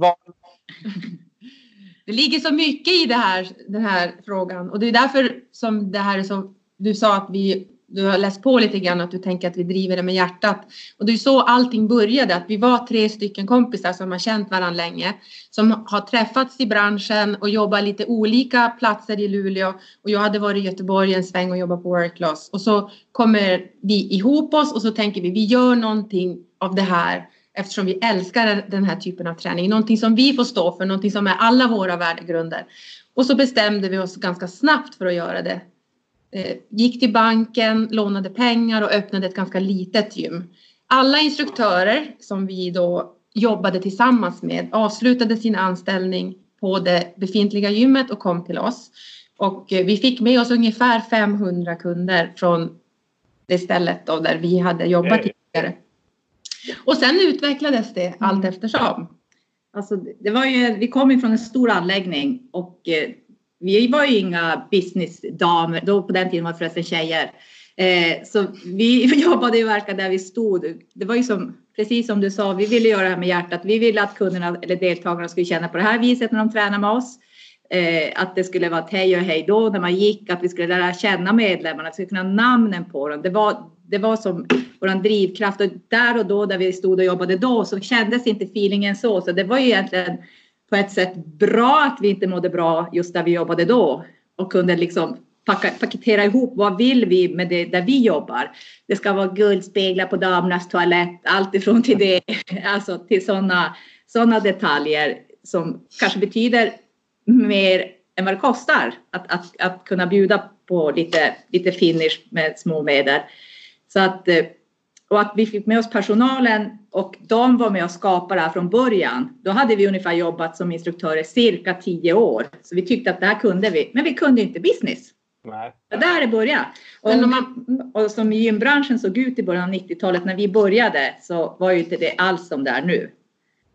Det 2.07 2.13
ligger 2.13 2.39
så 2.39 2.55
mycket 2.55 2.95
i 2.95 3.07
det 3.07 3.15
här, 3.15 3.49
den 3.69 3.85
här 3.85 4.13
frågan 4.25 4.71
och 4.71 4.81
det 4.81 4.89
är 4.89 4.93
därför 4.93 5.41
som 5.53 5.93
det 5.93 5.99
här 5.99 6.19
är 6.19 6.23
så. 6.23 6.55
Du 6.79 6.95
sa 6.95 7.17
att 7.17 7.29
vi, 7.33 7.69
du 7.87 8.05
har 8.05 8.19
läst 8.19 8.43
på 8.43 8.59
lite 8.59 8.79
grann 8.79 9.01
att 9.01 9.11
du 9.11 9.19
tänker 9.19 9.51
att 9.51 9.57
vi 9.57 9.63
driver 9.63 9.97
det 9.97 10.03
med 10.03 10.15
hjärtat 10.15 10.67
och 10.99 11.07
det 11.07 11.13
är 11.13 11.17
så 11.17 11.41
allting 11.41 11.89
började. 11.89 12.37
Att 12.37 12.45
vi 12.49 12.57
var 12.57 12.87
tre 12.87 13.09
stycken 13.09 13.47
kompisar 13.47 13.93
som 13.93 14.13
har 14.13 14.19
känt 14.19 14.51
varandra 14.51 14.71
länge 14.71 15.15
som 15.51 15.85
har 15.87 16.01
träffats 16.01 16.61
i 16.61 16.67
branschen 16.67 17.35
och 17.35 17.49
jobbat 17.49 17.85
lite 17.85 18.07
olika 18.07 18.69
platser 18.69 19.21
i 19.21 19.29
Luleå 19.29 19.75
och 20.05 20.11
jag 20.11 20.21
hade 20.21 20.39
varit 20.39 20.63
i 20.63 20.67
Göteborg 20.67 21.15
en 21.15 21.25
sväng 21.25 21.51
och 21.51 21.59
jobbat 21.59 21.83
på 21.83 21.89
Workloss 21.89 22.51
och 22.53 22.61
så 22.61 22.91
kommer 23.13 23.67
vi 23.83 24.15
ihop 24.15 24.55
oss 24.55 24.75
och 24.75 24.83
så 24.83 24.91
tänker 24.91 25.21
vi 25.21 25.31
vi 25.31 25.45
gör 25.45 25.77
någonting 25.77 26.39
av 26.59 26.75
det 26.75 26.83
här 26.83 27.29
eftersom 27.55 27.87
vi 27.87 27.93
älskar 27.93 28.65
den 28.71 28.85
här 28.85 28.97
typen 28.97 29.27
av 29.27 29.35
träning. 29.35 29.71
Någonting 29.71 29.99
som 29.99 30.15
vi 30.15 30.33
får 30.33 30.45
stå 30.45 30.73
för, 30.73 30.87
någonting 30.87 31.11
som 31.11 31.27
är 31.27 31.35
alla 31.39 31.69
våra 31.69 31.97
värdegrunder. 31.97 32.67
Och 33.15 33.27
så 33.27 33.35
bestämde 33.35 33.89
vi 33.89 33.99
oss 33.99 34.17
ganska 34.17 34.49
snabbt 34.49 34.95
för 34.95 35.07
att 35.07 35.15
göra 35.15 35.43
det. 35.43 35.61
Eh, 36.31 36.57
gick 36.69 37.01
till 37.01 37.13
banken, 37.13 37.89
lånade 37.91 38.31
pengar 38.31 38.83
och 38.83 38.93
öppnade 38.93 39.27
ett 39.27 39.35
ganska 39.35 39.61
litet 39.61 40.17
gym. 40.17 40.45
Alla 40.87 41.19
instruktörer 41.19 42.15
som 42.21 42.47
vi 42.47 42.71
då 42.71 43.15
jobbade 43.35 43.81
tillsammans 43.81 44.43
med 44.43 44.69
avslutade 44.73 45.37
sin 45.37 45.57
anställning 45.57 46.35
på 46.61 46.79
det 46.79 47.15
befintliga 47.17 47.71
gymmet 47.71 48.11
och 48.11 48.19
kom 48.19 48.45
till 48.45 48.59
oss. 48.59 48.91
Och 49.37 49.73
eh, 49.73 49.87
vi 49.87 49.97
fick 49.97 50.21
med 50.21 50.41
oss 50.41 50.51
ungefär 50.51 51.01
500 51.01 51.77
kunder 51.77 52.33
från 52.37 52.79
det 53.47 53.59
stället 53.59 54.07
då 54.07 54.21
där 54.21 54.39
vi 54.39 54.59
hade 54.59 54.85
jobbat 54.85 55.23
tidigare. 55.23 55.75
Och 56.85 56.97
sen 56.97 57.21
utvecklades 57.21 57.95
det 57.95 58.15
allt 58.19 58.45
mm. 58.45 58.49
eftersom. 58.49 59.09
Alltså, 59.73 59.97
det 59.97 60.31
var 60.31 60.45
ju, 60.45 60.75
vi 60.75 60.89
kom 60.89 61.11
ju 61.11 61.19
från 61.21 61.33
en 61.33 61.39
stor 61.39 61.71
anläggning 61.71 62.49
och 62.51 62.89
eh, 62.89 63.11
vi 63.61 63.89
var 63.89 64.05
ju 64.05 64.17
inga 64.19 64.67
businessdamer, 64.71 65.83
då 65.85 66.03
på 66.03 66.13
den 66.13 66.31
tiden 66.31 66.45
var 66.45 66.53
det 66.53 66.59
förresten 66.59 66.85
tjejer. 66.85 67.31
Eh, 67.77 68.25
så 68.25 68.47
vi 68.65 69.05
jobbade 69.23 69.59
ju 69.59 69.65
verkligen 69.65 69.99
där 69.99 70.11
vi 70.11 70.19
stod. 70.19 70.65
Det 70.95 71.05
var 71.05 71.15
ju 71.15 71.23
som, 71.23 71.57
precis 71.77 72.07
som 72.07 72.21
du 72.21 72.31
sa, 72.31 72.53
vi 72.53 72.67
ville 72.67 72.89
göra 72.89 73.03
det 73.03 73.09
här 73.09 73.17
med 73.17 73.29
hjärtat. 73.29 73.61
Vi 73.65 73.79
ville 73.79 74.03
att 74.03 74.15
kunderna 74.15 74.57
eller 74.63 74.77
deltagarna 74.77 75.29
skulle 75.29 75.47
känna 75.47 75.69
på 75.69 75.77
det 75.77 75.83
här 75.83 75.99
viset 75.99 76.33
när 76.33 76.39
de 76.39 76.53
tränar 76.53 76.79
med 76.79 76.91
oss. 76.91 77.19
Eh, 77.71 78.23
att 78.23 78.37
det 78.37 78.45
skulle 78.45 78.69
vara 78.69 78.81
ett 78.81 78.91
hej 78.91 79.17
och 79.17 79.23
hej 79.23 79.45
då 79.49 79.69
när 79.69 79.81
man 79.81 79.95
gick, 79.95 80.31
att 80.31 80.43
vi 80.43 80.49
skulle 80.49 80.67
lära 80.67 80.95
känna 80.95 81.33
medlemmarna, 81.33 81.89
att 81.89 81.99
vi 81.99 82.07
skulle 82.07 82.21
kunna 82.21 82.23
namnen 82.23 82.85
på 82.85 83.09
dem. 83.09 83.23
Det 83.23 83.31
var, 83.31 83.57
det 83.89 83.99
var 83.99 84.17
som 84.17 84.47
vår 84.81 85.03
drivkraft 85.03 85.61
och 85.61 85.67
där 85.89 86.19
och 86.19 86.27
då 86.27 86.47
där 86.47 86.59
vi 86.59 86.73
stod 86.73 86.99
och 86.99 87.05
jobbade 87.05 87.37
då 87.37 87.65
så 87.65 87.81
kändes 87.81 88.27
inte 88.27 88.45
feelingen 88.45 88.97
så. 88.97 89.21
Så 89.21 89.33
det 89.33 89.45
var 89.45 89.59
ju 89.59 89.67
egentligen 89.67 90.17
på 90.71 90.77
ett 90.77 90.93
sätt 90.93 91.15
bra 91.17 91.85
att 91.85 91.99
vi 92.01 92.09
inte 92.09 92.27
mådde 92.27 92.49
bra 92.49 92.89
just 92.93 93.15
där 93.15 93.23
vi 93.23 93.31
jobbade 93.31 93.65
då 93.65 94.05
och 94.37 94.53
kunde 94.53 94.77
liksom 94.77 95.17
paketera 95.81 96.25
ihop 96.25 96.53
vad 96.57 96.77
vill 96.77 97.07
vi 97.07 97.35
med 97.35 97.49
det 97.49 97.65
där 97.65 97.83
vi 97.83 98.03
jobbar. 98.03 98.51
Det 98.87 98.97
ska 98.97 99.13
vara 99.13 99.27
guldspeglar 99.27 100.07
på 100.07 100.17
damernas 100.17 100.69
toalett, 100.69 101.21
allt 101.25 101.55
ifrån 101.55 101.83
till 101.83 101.99
det, 101.99 102.21
alltså 102.65 102.99
till 102.99 103.25
sådana 103.25 103.77
såna 104.07 104.41
detaljer 104.41 105.19
som 105.43 105.87
kanske 106.01 106.19
betyder 106.19 106.73
mer 107.25 107.91
än 108.19 108.25
vad 108.25 108.35
det 108.35 108.41
kostar 108.41 108.95
att, 109.11 109.33
att, 109.33 109.61
att 109.61 109.85
kunna 109.85 110.07
bjuda 110.07 110.51
på 110.69 110.91
lite, 110.91 111.35
lite 111.53 111.73
finish 111.73 112.19
med 112.31 112.59
små 112.59 112.83
medel. 112.83 113.21
Så 113.93 114.01
att, 114.01 114.29
eh, 114.29 114.45
och 115.09 115.21
att 115.21 115.33
vi 115.37 115.47
fick 115.47 115.67
med 115.67 115.79
oss 115.79 115.91
personalen 115.91 116.79
och 116.91 117.17
de 117.21 117.57
var 117.57 117.71
med 117.71 117.85
och 117.85 117.91
skapade 117.91 118.41
det 118.41 118.45
här 118.45 118.53
från 118.53 118.69
början. 118.69 119.39
Då 119.43 119.51
hade 119.51 119.77
vi 119.77 119.87
ungefär 119.89 120.13
jobbat 120.13 120.57
som 120.57 120.73
instruktörer 120.73 121.23
cirka 121.23 121.75
tio 121.75 122.13
år. 122.13 122.47
Så 122.63 122.75
vi 122.75 122.83
tyckte 122.83 123.11
att 123.11 123.21
det 123.21 123.27
här 123.27 123.41
kunde 123.41 123.71
vi, 123.71 123.91
men 123.95 124.05
vi 124.05 124.15
kunde 124.15 124.43
inte 124.43 124.61
business. 124.61 125.11
Nej. 125.45 125.73
Det 125.91 125.97
där 125.97 126.23
är 126.23 126.27
början. 126.27 126.65
Och, 127.01 127.29
man, 127.29 127.67
och 127.95 128.11
som 128.11 128.33
gymbranschen 128.33 128.99
såg 128.99 129.19
ut 129.19 129.39
i 129.39 129.43
början 129.43 129.65
av 129.69 129.75
90-talet 129.75 130.25
när 130.25 130.37
vi 130.37 130.49
började 130.49 131.15
så 131.23 131.57
var 131.59 131.71
ju 131.71 131.79
inte 131.79 131.97
det 131.97 132.15
alls 132.19 132.49
som 132.49 132.65
det 132.65 132.71
är 132.71 132.83
nu. 132.83 133.11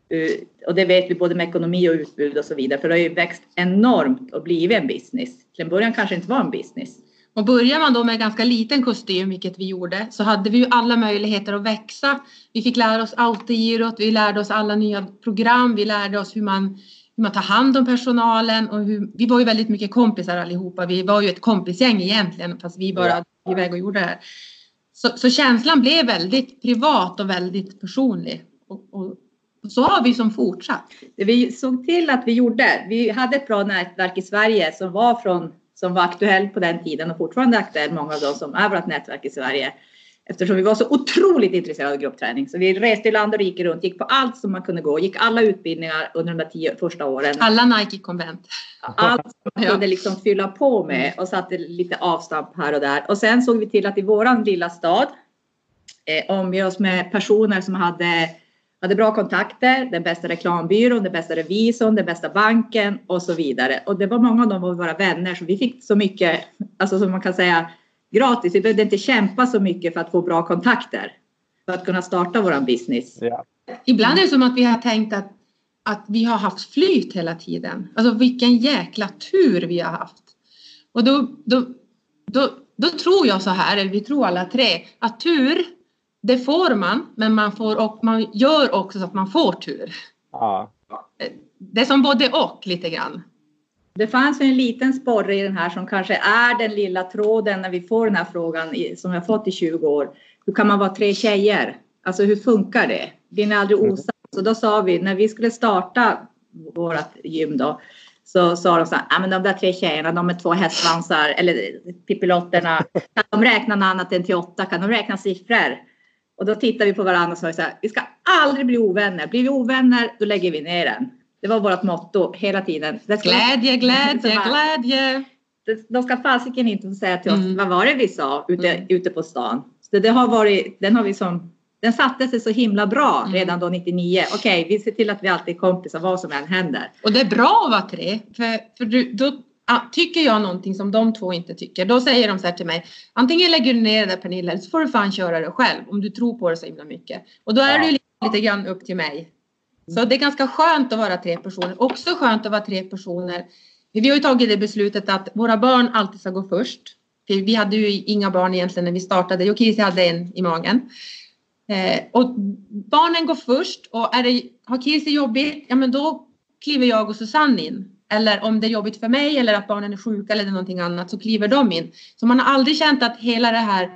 Eh, 0.10 0.68
och 0.68 0.76
det 0.76 0.86
vet 0.86 1.10
vi 1.10 1.16
både 1.16 1.36
med 1.36 1.50
ekonomi 1.50 1.90
och 1.90 1.94
utbud 1.94 2.38
och 2.38 2.46
så 2.46 2.56
vidare. 2.56 2.82
För 2.82 2.90
det 2.90 2.94
har 2.94 3.00
ju 3.00 3.14
växt 3.14 3.44
enormt 3.56 4.34
och 4.34 4.44
blivit 4.44 4.78
en 4.78 4.88
business. 4.88 5.54
Till 5.54 5.64
en 5.64 5.70
början 5.70 5.94
kanske 5.94 6.16
inte 6.16 6.30
var 6.30 6.40
en 6.40 6.52
business. 6.52 6.98
Och 7.36 7.46
börjar 7.46 7.80
man 7.80 7.94
då 7.94 8.04
med 8.04 8.20
ganska 8.20 8.44
liten 8.44 8.84
kostym, 8.84 9.30
vilket 9.30 9.60
vi 9.60 9.68
gjorde, 9.68 10.08
så 10.12 10.24
hade 10.24 10.50
vi 10.50 10.58
ju 10.58 10.66
alla 10.70 10.98
möjligheter 10.98 11.54
att 11.54 11.64
växa. 11.64 12.20
Vi 12.54 12.62
fick 12.62 12.78
lära 12.78 13.04
oss 13.04 13.14
autogirot, 13.18 13.96
vi 13.98 14.12
lärde 14.12 14.40
oss 14.40 14.52
alla 14.52 14.76
nya 14.76 15.08
program, 15.24 15.76
vi 15.76 15.86
lärde 15.86 16.20
oss 16.20 16.36
hur 16.36 16.42
man, 16.42 16.80
hur 17.16 17.22
man 17.24 17.32
tar 17.32 17.42
hand 17.42 17.78
om 17.78 17.86
personalen 17.86 18.70
och 18.70 18.80
hur, 18.80 19.12
vi 19.14 19.26
var 19.26 19.40
ju 19.40 19.46
väldigt 19.46 19.70
mycket 19.70 19.92
kompisar 19.92 20.38
allihopa. 20.38 20.86
Vi 20.86 21.04
var 21.04 21.22
ju 21.22 21.30
ett 21.30 21.42
kompisgäng 21.42 22.02
egentligen, 22.02 22.60
fast 22.60 22.80
vi 22.80 22.94
bara 22.94 23.24
ja. 23.46 23.52
iväg 23.52 23.72
och 23.72 23.80
gjorde 23.80 24.00
det 24.00 24.06
här. 24.06 24.20
Så, 24.94 25.10
så, 25.18 25.30
känslan 25.30 25.82
blev 25.82 26.06
väldigt 26.06 26.62
privat 26.62 27.20
och 27.20 27.30
väldigt 27.30 27.82
personlig. 27.82 28.44
Och, 28.68 28.88
och 28.92 29.16
så 29.72 29.84
har 29.84 30.04
vi 30.04 30.14
som 30.14 30.32
fortsatt. 30.32 30.92
Det 31.18 31.26
vi 31.26 31.52
såg 31.52 31.86
till 31.86 32.10
att 32.10 32.24
vi 32.26 32.34
gjorde, 32.34 32.86
vi 32.90 33.10
hade 33.10 33.36
ett 33.36 33.48
bra 33.48 33.64
nätverk 33.64 34.18
i 34.18 34.22
Sverige 34.22 34.72
som 34.72 34.92
var 34.92 35.16
från 35.16 35.52
som 35.76 35.94
var 35.94 36.04
aktuell 36.04 36.48
på 36.48 36.60
den 36.60 36.84
tiden 36.84 37.12
och 37.12 37.18
fortfarande 37.18 37.58
aktuell, 37.58 37.94
många 37.94 38.14
av 38.14 38.22
dem 38.22 38.34
som 38.34 38.56
är 38.56 38.70
vårt 38.70 38.88
nätverk 38.88 39.26
i 39.26 39.30
Sverige. 39.30 39.74
Eftersom 40.26 40.56
vi 40.56 40.62
var 40.62 40.76
så 40.76 40.88
otroligt 40.90 41.54
intresserade 41.54 41.94
av 41.94 42.00
gruppträning. 42.00 42.50
Så 42.50 42.58
vi 42.58 42.74
reste 42.74 43.10
i 43.10 43.12
land 43.12 43.34
och 43.34 43.40
rike 43.40 43.64
runt, 43.64 43.84
gick 43.84 43.98
på 43.98 44.04
allt 44.04 44.38
som 44.38 44.52
man 44.52 44.62
kunde 44.62 44.82
gå, 44.82 45.00
gick 45.00 45.16
alla 45.20 45.42
utbildningar 45.42 46.12
under 46.14 46.34
de 46.34 46.50
tio 46.50 46.76
första 46.76 47.06
åren. 47.06 47.36
Alla 47.40 47.66
Nike-konvent. 47.66 48.48
Allt 48.82 49.22
som 49.22 49.52
man 49.56 49.66
kunde 49.66 49.88
liksom 49.88 50.16
fylla 50.16 50.48
på 50.48 50.84
med 50.84 51.14
och 51.18 51.28
satte 51.28 51.58
lite 51.58 51.98
avstamp 51.98 52.50
här 52.58 52.74
och 52.74 52.82
där. 52.82 53.06
Och 53.08 53.18
sen 53.18 53.42
såg 53.42 53.58
vi 53.58 53.70
till 53.70 53.86
att 53.86 53.98
i 53.98 54.02
våran 54.02 54.44
lilla 54.44 54.70
stad 54.70 55.08
eh, 56.06 56.40
omge 56.40 56.64
oss 56.66 56.80
med 56.80 57.12
personer 57.12 57.62
som 57.62 57.76
hade 57.76 58.30
hade 58.84 58.96
bra 58.96 59.16
kontakter, 59.16 59.86
den 59.86 60.04
bästa 60.04 60.28
reklambyrån, 60.28 61.04
den 61.04 61.12
bästa 61.12 61.36
revisorn, 61.36 61.96
den 61.96 62.06
bästa 62.06 62.30
banken 62.30 63.00
och 63.08 63.24
så 63.24 63.34
vidare. 63.34 63.84
Och 63.86 63.98
det 63.98 64.08
var 64.08 64.20
många 64.20 64.44
av 64.44 64.50
dem 64.50 64.64
av 64.64 64.78
våra 64.78 64.94
vänner 64.94 65.36
så 65.36 65.46
vi 65.46 65.58
fick 65.58 65.84
så 65.84 65.96
mycket, 65.96 66.40
alltså 66.78 67.00
som 67.00 67.12
man 67.12 67.22
kan 67.22 67.34
säga 67.34 67.70
gratis. 68.12 68.56
Vi 68.56 68.62
behövde 68.62 68.84
inte 68.84 68.98
kämpa 68.98 69.48
så 69.48 69.60
mycket 69.60 69.94
för 69.94 70.02
att 70.02 70.12
få 70.12 70.22
bra 70.22 70.46
kontakter 70.46 71.12
för 71.66 71.74
att 71.74 71.86
kunna 71.86 72.02
starta 72.02 72.42
våran 72.42 72.66
business. 72.66 73.18
Ja. 73.22 73.44
Ibland 73.86 74.18
är 74.18 74.22
det 74.22 74.28
som 74.28 74.44
att 74.44 74.58
vi 74.58 74.64
har 74.64 74.78
tänkt 74.78 75.14
att, 75.14 75.32
att 75.84 76.06
vi 76.08 76.24
har 76.24 76.38
haft 76.38 76.74
flyt 76.74 77.14
hela 77.14 77.36
tiden. 77.36 77.88
Alltså 77.96 78.14
vilken 78.14 78.58
jäkla 78.58 79.08
tur 79.32 79.62
vi 79.62 79.80
har 79.80 79.92
haft. 79.92 80.24
Och 80.92 81.04
då, 81.04 81.30
då, 81.46 81.66
då, 82.32 82.50
då 82.76 82.90
tror 82.90 83.28
jag 83.28 83.42
så 83.42 83.50
här, 83.50 83.78
eller 83.78 83.92
vi 83.92 84.00
tror 84.00 84.26
alla 84.26 84.46
tre, 84.46 84.86
att 85.00 85.20
tur 85.20 85.66
det 86.24 86.38
får 86.38 86.76
man, 86.76 87.08
men 87.16 87.34
man, 87.34 87.52
får, 87.52 87.82
och 87.82 88.00
man 88.04 88.28
gör 88.34 88.76
också 88.76 89.00
så 89.00 89.06
att 89.06 89.14
man 89.14 89.28
får 89.28 89.52
tur. 89.52 89.96
Ja. 90.32 90.72
Det 91.58 91.82
är 91.82 91.86
som 91.86 92.02
både 92.02 92.30
och 92.30 92.62
lite 92.66 92.90
grann. 92.90 93.24
Det 93.96 94.08
fanns 94.08 94.42
en 94.42 94.58
liten 94.58 94.94
sporre 94.94 95.36
i 95.36 95.42
den 95.42 95.58
här 95.58 95.70
som 95.70 95.88
kanske 95.88 96.16
är 96.16 96.58
den 96.58 96.76
lilla 96.76 97.04
tråden 97.04 97.62
när 97.62 97.70
vi 97.70 97.82
får 97.82 98.06
den 98.06 98.16
här 98.16 98.26
frågan 98.32 98.76
som 98.98 99.14
jag 99.14 99.26
fått 99.26 99.48
i 99.48 99.52
20 99.52 99.88
år. 99.88 100.10
Hur 100.46 100.54
kan 100.54 100.68
man 100.68 100.80
vara 100.80 100.96
tre 100.96 101.14
tjejer? 101.14 101.78
Alltså 102.04 102.24
hur 102.24 102.36
funkar 102.36 102.88
det? 102.88 103.12
Blir 103.30 103.48
ni 103.48 103.56
aldrig 103.56 103.80
osams? 103.80 104.10
Så 104.36 104.42
då 104.42 104.56
sa 104.56 104.82
vi 104.82 105.00
när 105.00 105.16
vi 105.16 105.30
skulle 105.30 105.52
starta 105.52 106.18
vårt 106.76 107.16
gym 107.24 107.58
då 107.58 107.82
så 108.24 108.56
sa 108.56 108.78
de 108.78 108.86
så 108.86 108.96
här, 108.96 109.06
ah, 109.10 109.20
men 109.20 109.30
de 109.30 109.44
där 109.44 109.54
tre 109.54 109.74
tjejerna, 109.74 110.12
de 110.12 110.30
är 110.30 110.34
två 110.34 110.54
hästsvansar 110.54 111.34
eller 111.38 111.80
pippilotterna. 112.08 112.78
Kan 113.14 113.24
de 113.30 113.44
räkna 113.44 113.76
något 113.76 113.86
annat 113.86 114.14
än 114.14 114.24
till 114.24 114.36
åtta? 114.36 114.66
Kan 114.66 114.82
de 114.82 114.90
räkna 114.90 115.18
siffror? 115.18 115.93
Och 116.44 116.48
då 116.48 116.56
tittade 116.56 116.86
vi 116.86 116.94
på 116.94 117.04
varandra 117.04 117.32
och 117.32 117.38
sa 117.38 117.54
så 117.54 117.62
här, 117.62 117.74
vi 117.82 117.90
ska 117.90 118.02
aldrig 118.42 118.66
bli 118.66 118.78
ovänner. 118.78 119.28
Blir 119.28 119.44
vi 119.44 119.50
ovänner, 119.50 120.12
då 120.20 120.26
lägger 120.26 120.52
vi 120.52 120.62
ner 120.62 120.86
den. 120.86 121.10
Det 121.42 121.48
var 121.48 121.60
vårt 121.60 121.84
motto 121.84 122.34
hela 122.34 122.62
tiden. 122.62 123.00
Det 123.06 123.18
ska 123.18 123.30
glädje, 123.30 123.78
glädje, 123.78 124.42
glädje. 124.48 125.24
De 125.90 126.04
ska 126.04 126.18
fasiken 126.18 126.68
inte 126.68 126.88
få 126.88 126.96
säga 126.96 127.18
till 127.18 127.32
oss, 127.32 127.38
mm. 127.38 127.58
vad 127.58 127.68
var 127.68 127.86
det 127.86 127.94
vi 127.94 128.08
sa 128.08 128.46
ute, 128.48 128.70
mm. 128.70 128.86
ute 128.90 129.10
på 129.10 129.24
stan? 129.24 129.64
Så 129.92 130.00
det 130.00 130.10
har 130.10 130.28
varit, 130.28 130.78
den 130.80 130.96
har 130.96 131.04
vi 131.04 131.14
som, 131.14 131.54
den 131.82 131.94
satte 131.94 132.28
sig 132.28 132.40
så 132.40 132.50
himla 132.50 132.88
bra 132.88 133.22
mm. 133.22 133.34
redan 133.34 133.60
då 133.60 133.70
99. 133.70 134.24
Okej, 134.34 134.62
okay, 134.66 134.78
vi 134.78 134.84
ser 134.84 134.92
till 134.92 135.10
att 135.10 135.24
vi 135.24 135.28
alltid 135.28 135.56
är 135.56 135.60
kompisar 135.60 136.00
vad 136.00 136.20
som 136.20 136.32
än 136.32 136.48
händer. 136.48 136.92
Och 137.04 137.12
det 137.12 137.22
är 137.22 137.26
bra 137.26 137.64
att 137.66 137.72
vara 137.72 137.90
tre, 137.90 138.20
för, 138.36 138.78
för 138.78 138.86
du, 138.86 139.14
då 139.14 139.32
tycker 139.92 140.22
jag 140.22 140.42
någonting 140.42 140.76
som 140.76 140.92
de 140.92 141.14
två 141.14 141.34
inte 141.34 141.54
tycker, 141.54 141.86
då 141.86 142.02
säger 142.02 142.28
de 142.28 142.40
så 142.40 142.48
här 142.48 142.54
till 142.54 142.66
mig. 142.66 142.86
Antingen 143.14 143.52
lägger 143.52 143.74
du 143.74 143.82
ner 143.82 144.06
det 144.06 144.16
där 144.16 144.22
Pernilla 144.22 144.52
eller 144.52 144.62
så 144.62 144.70
får 144.70 144.80
du 144.80 144.88
fan 144.88 145.12
köra 145.12 145.40
det 145.40 145.52
själv 145.52 145.82
om 145.90 146.02
du 146.02 146.10
tror 146.10 146.40
på 146.40 146.50
det 146.50 146.58
så 146.58 146.66
himla 146.66 146.84
mycket. 146.84 147.24
Och 147.44 147.54
då 147.54 147.62
är 147.62 147.80
det 147.80 147.86
ju 147.86 147.92
lite, 147.92 148.06
lite 148.26 148.40
grann 148.42 148.68
upp 148.68 148.86
till 148.86 148.96
mig. 148.96 149.30
Så 149.88 150.06
det 150.06 150.16
är 150.16 150.20
ganska 150.20 150.48
skönt 150.48 150.94
att 150.94 151.00
vara 151.00 151.18
tre 151.18 151.38
personer. 151.38 151.82
Också 151.82 152.16
skönt 152.16 152.46
att 152.46 152.52
vara 152.52 152.66
tre 152.66 152.84
personer. 152.84 153.46
Vi 153.94 154.10
har 154.10 154.16
ju 154.16 154.22
tagit 154.22 154.50
det 154.50 154.58
beslutet 154.58 155.10
att 155.10 155.30
våra 155.34 155.58
barn 155.58 155.90
alltid 155.94 156.20
ska 156.20 156.30
gå 156.30 156.44
först. 156.44 156.82
För 157.28 157.34
vi 157.34 157.56
hade 157.56 157.76
ju 157.76 157.88
inga 157.88 158.32
barn 158.32 158.54
egentligen 158.54 158.86
när 158.86 158.92
vi 158.92 159.00
startade. 159.00 159.52
Och 159.52 159.58
Kirsi 159.58 159.82
hade 159.82 160.06
en 160.06 160.38
i 160.38 160.42
magen. 160.42 160.90
Eh, 161.68 162.00
och 162.12 162.36
barnen 162.70 163.26
går 163.26 163.36
först 163.36 163.88
och 163.92 164.16
är 164.16 164.24
det, 164.24 164.44
har 164.66 164.82
Kirsi 164.82 165.12
jobbigt, 165.12 165.66
ja 165.70 165.76
men 165.76 165.92
då 165.92 166.28
kliver 166.64 166.86
jag 166.86 167.10
och 167.10 167.16
Susanne 167.16 167.62
in. 167.62 167.93
Eller 168.14 168.44
om 168.44 168.60
det 168.60 168.68
är 168.68 168.70
jobbigt 168.70 169.00
för 169.00 169.10
mig 169.10 169.38
eller 169.38 169.54
att 169.54 169.68
barnen 169.68 169.94
är 169.94 169.98
sjuka 169.98 170.34
eller 170.34 170.46
någonting 170.46 170.80
annat 170.80 171.10
så 171.10 171.20
kliver 171.20 171.48
de 171.48 171.72
in. 171.72 171.92
Så 172.16 172.26
man 172.26 172.40
har 172.40 172.54
aldrig 172.54 172.78
känt 172.78 173.04
att 173.04 173.20
hela 173.20 173.52
det 173.52 173.58
här 173.58 173.90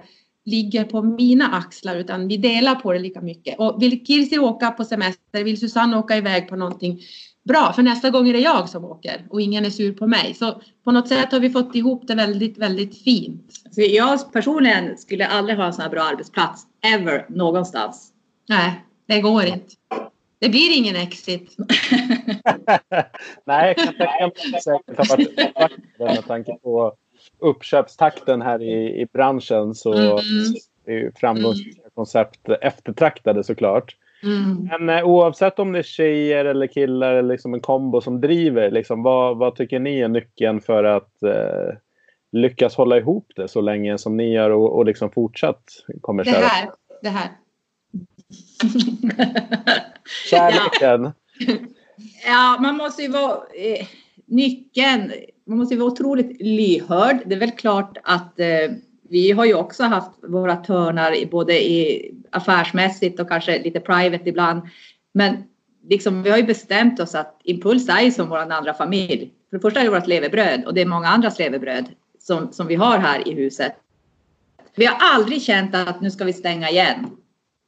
ligger 0.46 0.84
på 0.84 1.02
mina 1.02 1.48
axlar 1.48 1.96
utan 1.96 2.28
vi 2.28 2.38
delar 2.38 2.76
på 2.76 2.94
det 2.94 3.00
lika 3.00 3.22
mycket. 3.22 3.60
Och 3.60 3.84
vill 3.84 4.06
Kirsi 4.06 4.40
åka 4.40 4.72
på 4.72 4.86
semester, 4.86 5.44
vill 5.44 5.60
Susanne 5.60 5.98
åka 5.98 6.18
iväg 6.18 6.50
på 6.50 6.56
någonting 6.56 7.02
bra 7.48 7.74
för 7.74 7.84
nästa 7.84 8.10
gång 8.10 8.30
är 8.30 8.34
det 8.34 8.40
jag 8.40 8.70
som 8.70 8.86
åker 8.86 9.26
och 9.30 9.42
ingen 9.42 9.66
är 9.66 9.70
sur 9.70 9.94
på 9.94 10.08
mig. 10.08 10.34
Så 10.34 10.62
på 10.84 10.92
något 10.92 11.08
sätt 11.08 11.32
har 11.32 11.40
vi 11.40 11.50
fått 11.50 11.76
ihop 11.76 12.08
det 12.08 12.16
väldigt, 12.16 12.58
väldigt 12.58 13.04
fint. 13.04 13.52
Så 13.72 13.82
jag 13.82 14.34
personligen 14.34 14.98
skulle 14.98 15.28
aldrig 15.28 15.58
ha 15.58 15.66
en 15.66 15.74
sån 15.74 15.82
här 15.82 15.90
bra 15.90 16.04
arbetsplats 16.04 16.64
ever 16.82 17.26
någonstans. 17.30 18.12
Nej, 18.50 18.86
det 19.08 19.22
går 19.22 19.46
inte. 19.46 19.76
Det 20.40 20.50
blir 20.50 20.78
ingen 20.78 20.96
exit. 20.96 21.56
Nej, 23.46 23.68
jag 23.68 23.86
kan 23.86 23.94
tänka 23.94 24.50
mig 24.52 24.62
säkert 24.62 24.98
har 24.98 25.18
varit 25.18 26.16
med 26.16 26.28
tanke 26.28 26.58
på 26.64 26.94
uppköpstakten 27.40 28.42
här 28.42 28.62
i, 28.62 29.02
i 29.02 29.06
branschen 29.14 29.76
så 29.76 29.94
mm. 29.94 30.18
är 30.86 31.12
framgångsrika 31.20 31.82
mm. 31.82 31.92
koncept 31.96 32.50
eftertraktade 32.62 33.44
såklart. 33.44 33.96
Mm. 34.24 34.70
Men 34.70 34.98
eh, 34.98 35.06
oavsett 35.06 35.60
om 35.60 35.72
det 35.72 35.80
är 35.80 35.84
tjejer 35.84 36.46
eller 36.46 36.68
killar 36.68 37.14
eller 37.14 37.34
liksom 37.34 37.54
en 37.54 37.60
kombo 37.60 38.02
som 38.02 38.22
driver, 38.22 38.72
liksom, 38.72 39.04
vad, 39.04 39.38
vad 39.38 39.56
tycker 39.56 39.80
ni 39.80 40.00
är 40.00 40.08
nyckeln 40.08 40.62
för 40.62 40.84
att 40.84 41.24
eh, 41.24 41.78
lyckas 42.32 42.76
hålla 42.76 42.98
ihop 42.98 43.32
det 43.36 43.48
så 43.48 43.62
länge 43.62 43.98
som 43.98 44.18
ni 44.18 44.34
gör 44.34 44.50
och, 44.50 44.78
och 44.78 44.86
liksom 44.86 45.12
fortsatt 45.12 45.64
kommer 46.02 46.24
köra? 46.24 46.40
Det 46.40 46.46
här. 46.46 46.70
Det 47.02 47.10
här. 47.10 47.30
Kärleken. 50.30 51.04
Ja 51.40 51.56
ja, 52.25 52.58
man 52.62 52.77
måste 52.77 53.01
ju 53.01 53.08
vara 53.08 53.38
eh, 53.56 53.88
nyckeln. 54.25 55.13
Man 55.46 55.58
måste 55.58 55.74
ju 55.74 55.80
vara 55.80 55.92
otroligt 55.92 56.42
lyhörd. 56.42 57.18
Det 57.25 57.36
är 57.36 57.39
väl 57.39 57.51
klart 57.51 57.98
att 58.04 58.39
eh, 58.39 58.72
vi 59.10 59.32
har 59.32 59.46
ju 59.46 59.54
också 59.54 59.84
haft 59.84 60.12
våra 60.24 60.56
törnar 60.56 61.25
både 61.32 61.66
i 61.70 62.12
affärsmässigt 62.32 63.20
och 63.20 63.30
kanske 63.30 63.63
lite 63.63 63.80
private 63.80 64.30
ibland. 64.30 64.62
Men 65.13 65.44
liksom, 65.89 66.24
vi 66.24 66.30
har 66.30 66.38
ju 66.38 66.44
bestämt 66.44 67.00
oss 67.00 67.16
att 67.16 67.42
Impuls 67.44 67.89
är 67.89 68.01
ju 68.01 68.12
som 68.12 68.30
vår 68.30 68.38
andra 68.38 68.74
familj. 68.74 69.32
För 69.50 69.58
det 69.58 69.62
första 69.62 69.80
är 69.80 69.84
det 69.84 69.89
vårt 69.89 70.08
levebröd 70.08 70.66
och 70.66 70.74
det 70.74 70.82
är 70.82 70.86
många 70.86 71.08
andras 71.08 71.39
levebröd 71.39 71.86
som, 72.20 72.51
som 72.51 72.68
vi 72.68 72.75
har 72.75 72.98
här 72.98 73.27
i 73.27 73.34
huset. 73.34 73.74
Vi 74.75 74.86
har 74.86 74.98
aldrig 75.00 75.42
känt 75.42 75.75
att 75.75 76.01
nu 76.01 76.12
ska 76.12 76.25
vi 76.25 76.34
stänga 76.34 76.70
igen 76.70 77.18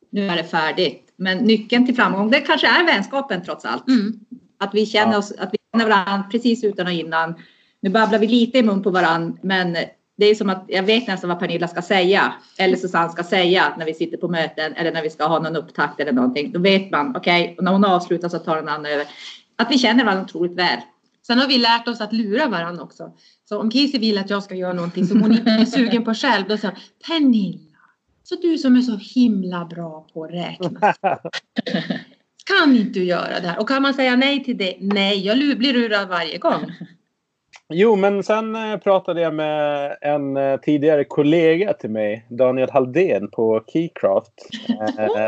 nu 0.09 0.27
är 0.27 0.35
det 0.35 0.43
färdigt. 0.43 1.08
Men 1.19 1.37
nyckeln 1.37 1.85
till 1.85 1.95
framgång, 1.95 2.31
det 2.31 2.41
kanske 2.41 2.67
är 2.67 2.85
vänskapen 2.85 3.43
trots 3.45 3.65
allt. 3.65 3.87
Mm. 3.87 4.19
Att 4.59 4.73
vi 4.73 4.85
känner 4.85 5.17
oss, 5.17 5.31
att 5.31 5.49
vi 5.53 5.57
känner 5.73 5.89
varandra 5.89 6.23
precis 6.31 6.63
utan 6.63 6.87
och 6.87 6.93
innan. 6.93 7.35
Nu 7.81 7.89
babblar 7.89 8.19
vi 8.19 8.27
lite 8.27 8.57
i 8.57 8.63
mun 8.63 8.83
på 8.83 8.89
varandra, 8.89 9.37
men 9.41 9.77
det 10.17 10.25
är 10.25 10.35
som 10.35 10.49
att 10.49 10.65
jag 10.67 10.83
vet 10.83 11.07
nästan 11.07 11.29
vad 11.29 11.39
Pernilla 11.39 11.67
ska 11.67 11.81
säga 11.81 12.33
eller 12.57 12.77
Susanne 12.77 13.09
ska 13.09 13.23
säga 13.23 13.73
när 13.77 13.85
vi 13.85 13.93
sitter 13.93 14.17
på 14.17 14.27
möten 14.27 14.73
eller 14.73 14.91
när 14.91 15.03
vi 15.03 15.09
ska 15.09 15.27
ha 15.27 15.39
någon 15.39 15.55
upptakt 15.55 15.99
eller 15.99 16.11
någonting. 16.11 16.51
Då 16.51 16.59
vet 16.59 16.91
man, 16.91 17.15
okej, 17.15 17.43
okay, 17.43 17.65
när 17.65 17.71
hon 17.71 17.85
avslutar 17.85 18.29
så 18.29 18.39
tar 18.39 18.55
den 18.55 18.69
andra 18.69 18.89
över. 18.89 19.05
Att 19.55 19.71
vi 19.71 19.77
känner 19.77 20.03
varandra 20.03 20.23
otroligt 20.23 20.57
väl. 20.57 20.79
Sen 21.27 21.39
har 21.39 21.47
vi 21.47 21.57
lärt 21.57 21.87
oss 21.87 22.01
att 22.01 22.13
lura 22.13 22.47
varandra 22.47 22.83
också. 22.83 23.11
Så 23.49 23.59
om 23.59 23.71
Kisi 23.71 23.97
vill 23.97 24.17
att 24.17 24.29
jag 24.29 24.43
ska 24.43 24.55
göra 24.55 24.73
någonting 24.73 25.07
som 25.07 25.21
hon 25.21 25.31
inte 25.31 25.51
är 25.51 25.65
sugen 25.65 26.03
på 26.03 26.13
själv, 26.13 26.45
då 26.47 26.57
säger 26.57 26.73
hon 26.73 26.83
Pernilla, 27.07 27.68
så 28.29 28.35
du 28.35 28.57
som 28.57 28.75
är 28.75 28.81
så 28.81 28.97
himla 29.19 29.65
bra 29.65 30.07
på 30.13 30.23
att 30.23 30.31
räkna. 30.31 30.93
kan 32.45 32.75
inte 32.75 32.99
du 32.99 33.03
göra 33.03 33.39
det 33.39 33.47
här? 33.47 33.59
Och 33.59 33.67
kan 33.67 33.81
man 33.81 33.93
säga 33.93 34.15
nej 34.15 34.43
till 34.43 34.57
det? 34.57 34.75
Nej, 34.79 35.25
jag 35.25 35.57
blir 35.57 35.73
lurad 35.73 36.07
varje 36.07 36.37
gång. 36.37 36.71
Jo, 37.69 37.95
men 37.95 38.23
sen 38.23 38.55
eh, 38.55 38.77
pratade 38.77 39.21
jag 39.21 39.33
med 39.33 39.97
en 40.01 40.37
eh, 40.37 40.59
tidigare 40.59 41.03
kollega 41.03 41.73
till 41.73 41.89
mig, 41.89 42.25
Daniel 42.29 42.69
Halldén 42.69 43.27
på 43.27 43.63
Keycraft. 43.67 44.33
Eh, 44.69 45.27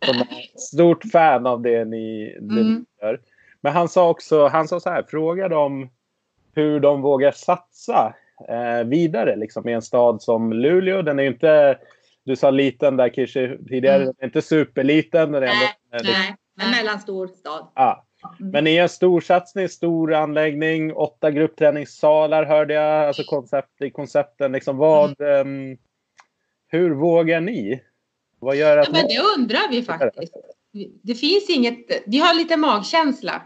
som 0.06 0.16
är 0.16 0.58
stort 0.58 1.04
fan 1.12 1.46
av 1.46 1.62
det 1.62 1.84
ni, 1.84 2.36
det 2.40 2.60
mm. 2.60 2.74
ni 2.74 3.06
gör. 3.06 3.20
Men 3.60 3.72
han 3.72 3.88
sa 3.88 4.10
också, 4.10 4.46
han 4.46 4.68
sa 4.68 4.80
så 4.80 4.90
här, 4.90 5.02
fråga 5.08 5.48
dem 5.48 5.88
hur 6.54 6.80
de 6.80 7.02
vågar 7.02 7.32
satsa 7.32 8.14
eh, 8.48 8.84
vidare 8.84 9.36
liksom, 9.36 9.68
i 9.68 9.72
en 9.72 9.82
stad 9.82 10.22
som 10.22 10.52
Luleå. 10.52 11.02
Den 11.02 11.18
är 11.18 11.22
ju 11.22 11.28
inte 11.28 11.78
du 12.24 12.36
sa 12.36 12.50
liten 12.50 12.96
där 12.96 13.08
kanske 13.08 13.58
tidigare. 13.68 14.02
Mm. 14.02 14.14
Inte 14.22 14.42
superliten. 14.42 15.30
Nej, 15.30 15.50
ändå, 15.92 16.10
nej, 16.10 16.36
en 16.60 16.70
mellanstor 16.70 17.26
stad. 17.26 17.68
Ja. 17.74 18.06
Mm. 18.40 18.50
Men 18.50 18.66
i 18.66 18.76
en 18.76 18.88
stor 18.88 19.20
satsning, 19.20 19.68
stor 19.68 20.14
anläggning, 20.14 20.94
åtta 20.94 21.30
gruppträningssalar 21.30 22.44
hörde 22.44 22.74
jag. 22.74 23.06
Alltså 23.06 23.22
koncept, 23.22 23.82
i 23.82 23.90
koncepten. 23.90 24.52
Liksom 24.52 24.76
vad, 24.76 25.20
mm. 25.20 25.70
um, 25.70 25.78
hur 26.68 26.90
vågar 26.90 27.40
ni? 27.40 27.82
Vad 28.38 28.56
gör 28.56 28.78
att 28.78 28.86
ja, 28.86 28.92
men 28.92 29.08
det 29.08 29.40
undrar 29.40 29.70
vi 29.70 29.82
faktiskt. 29.82 30.34
det 31.02 31.14
finns 31.14 31.50
inget, 31.50 32.02
vi 32.06 32.18
har 32.18 32.34
lite 32.34 32.56
magkänsla. 32.56 33.42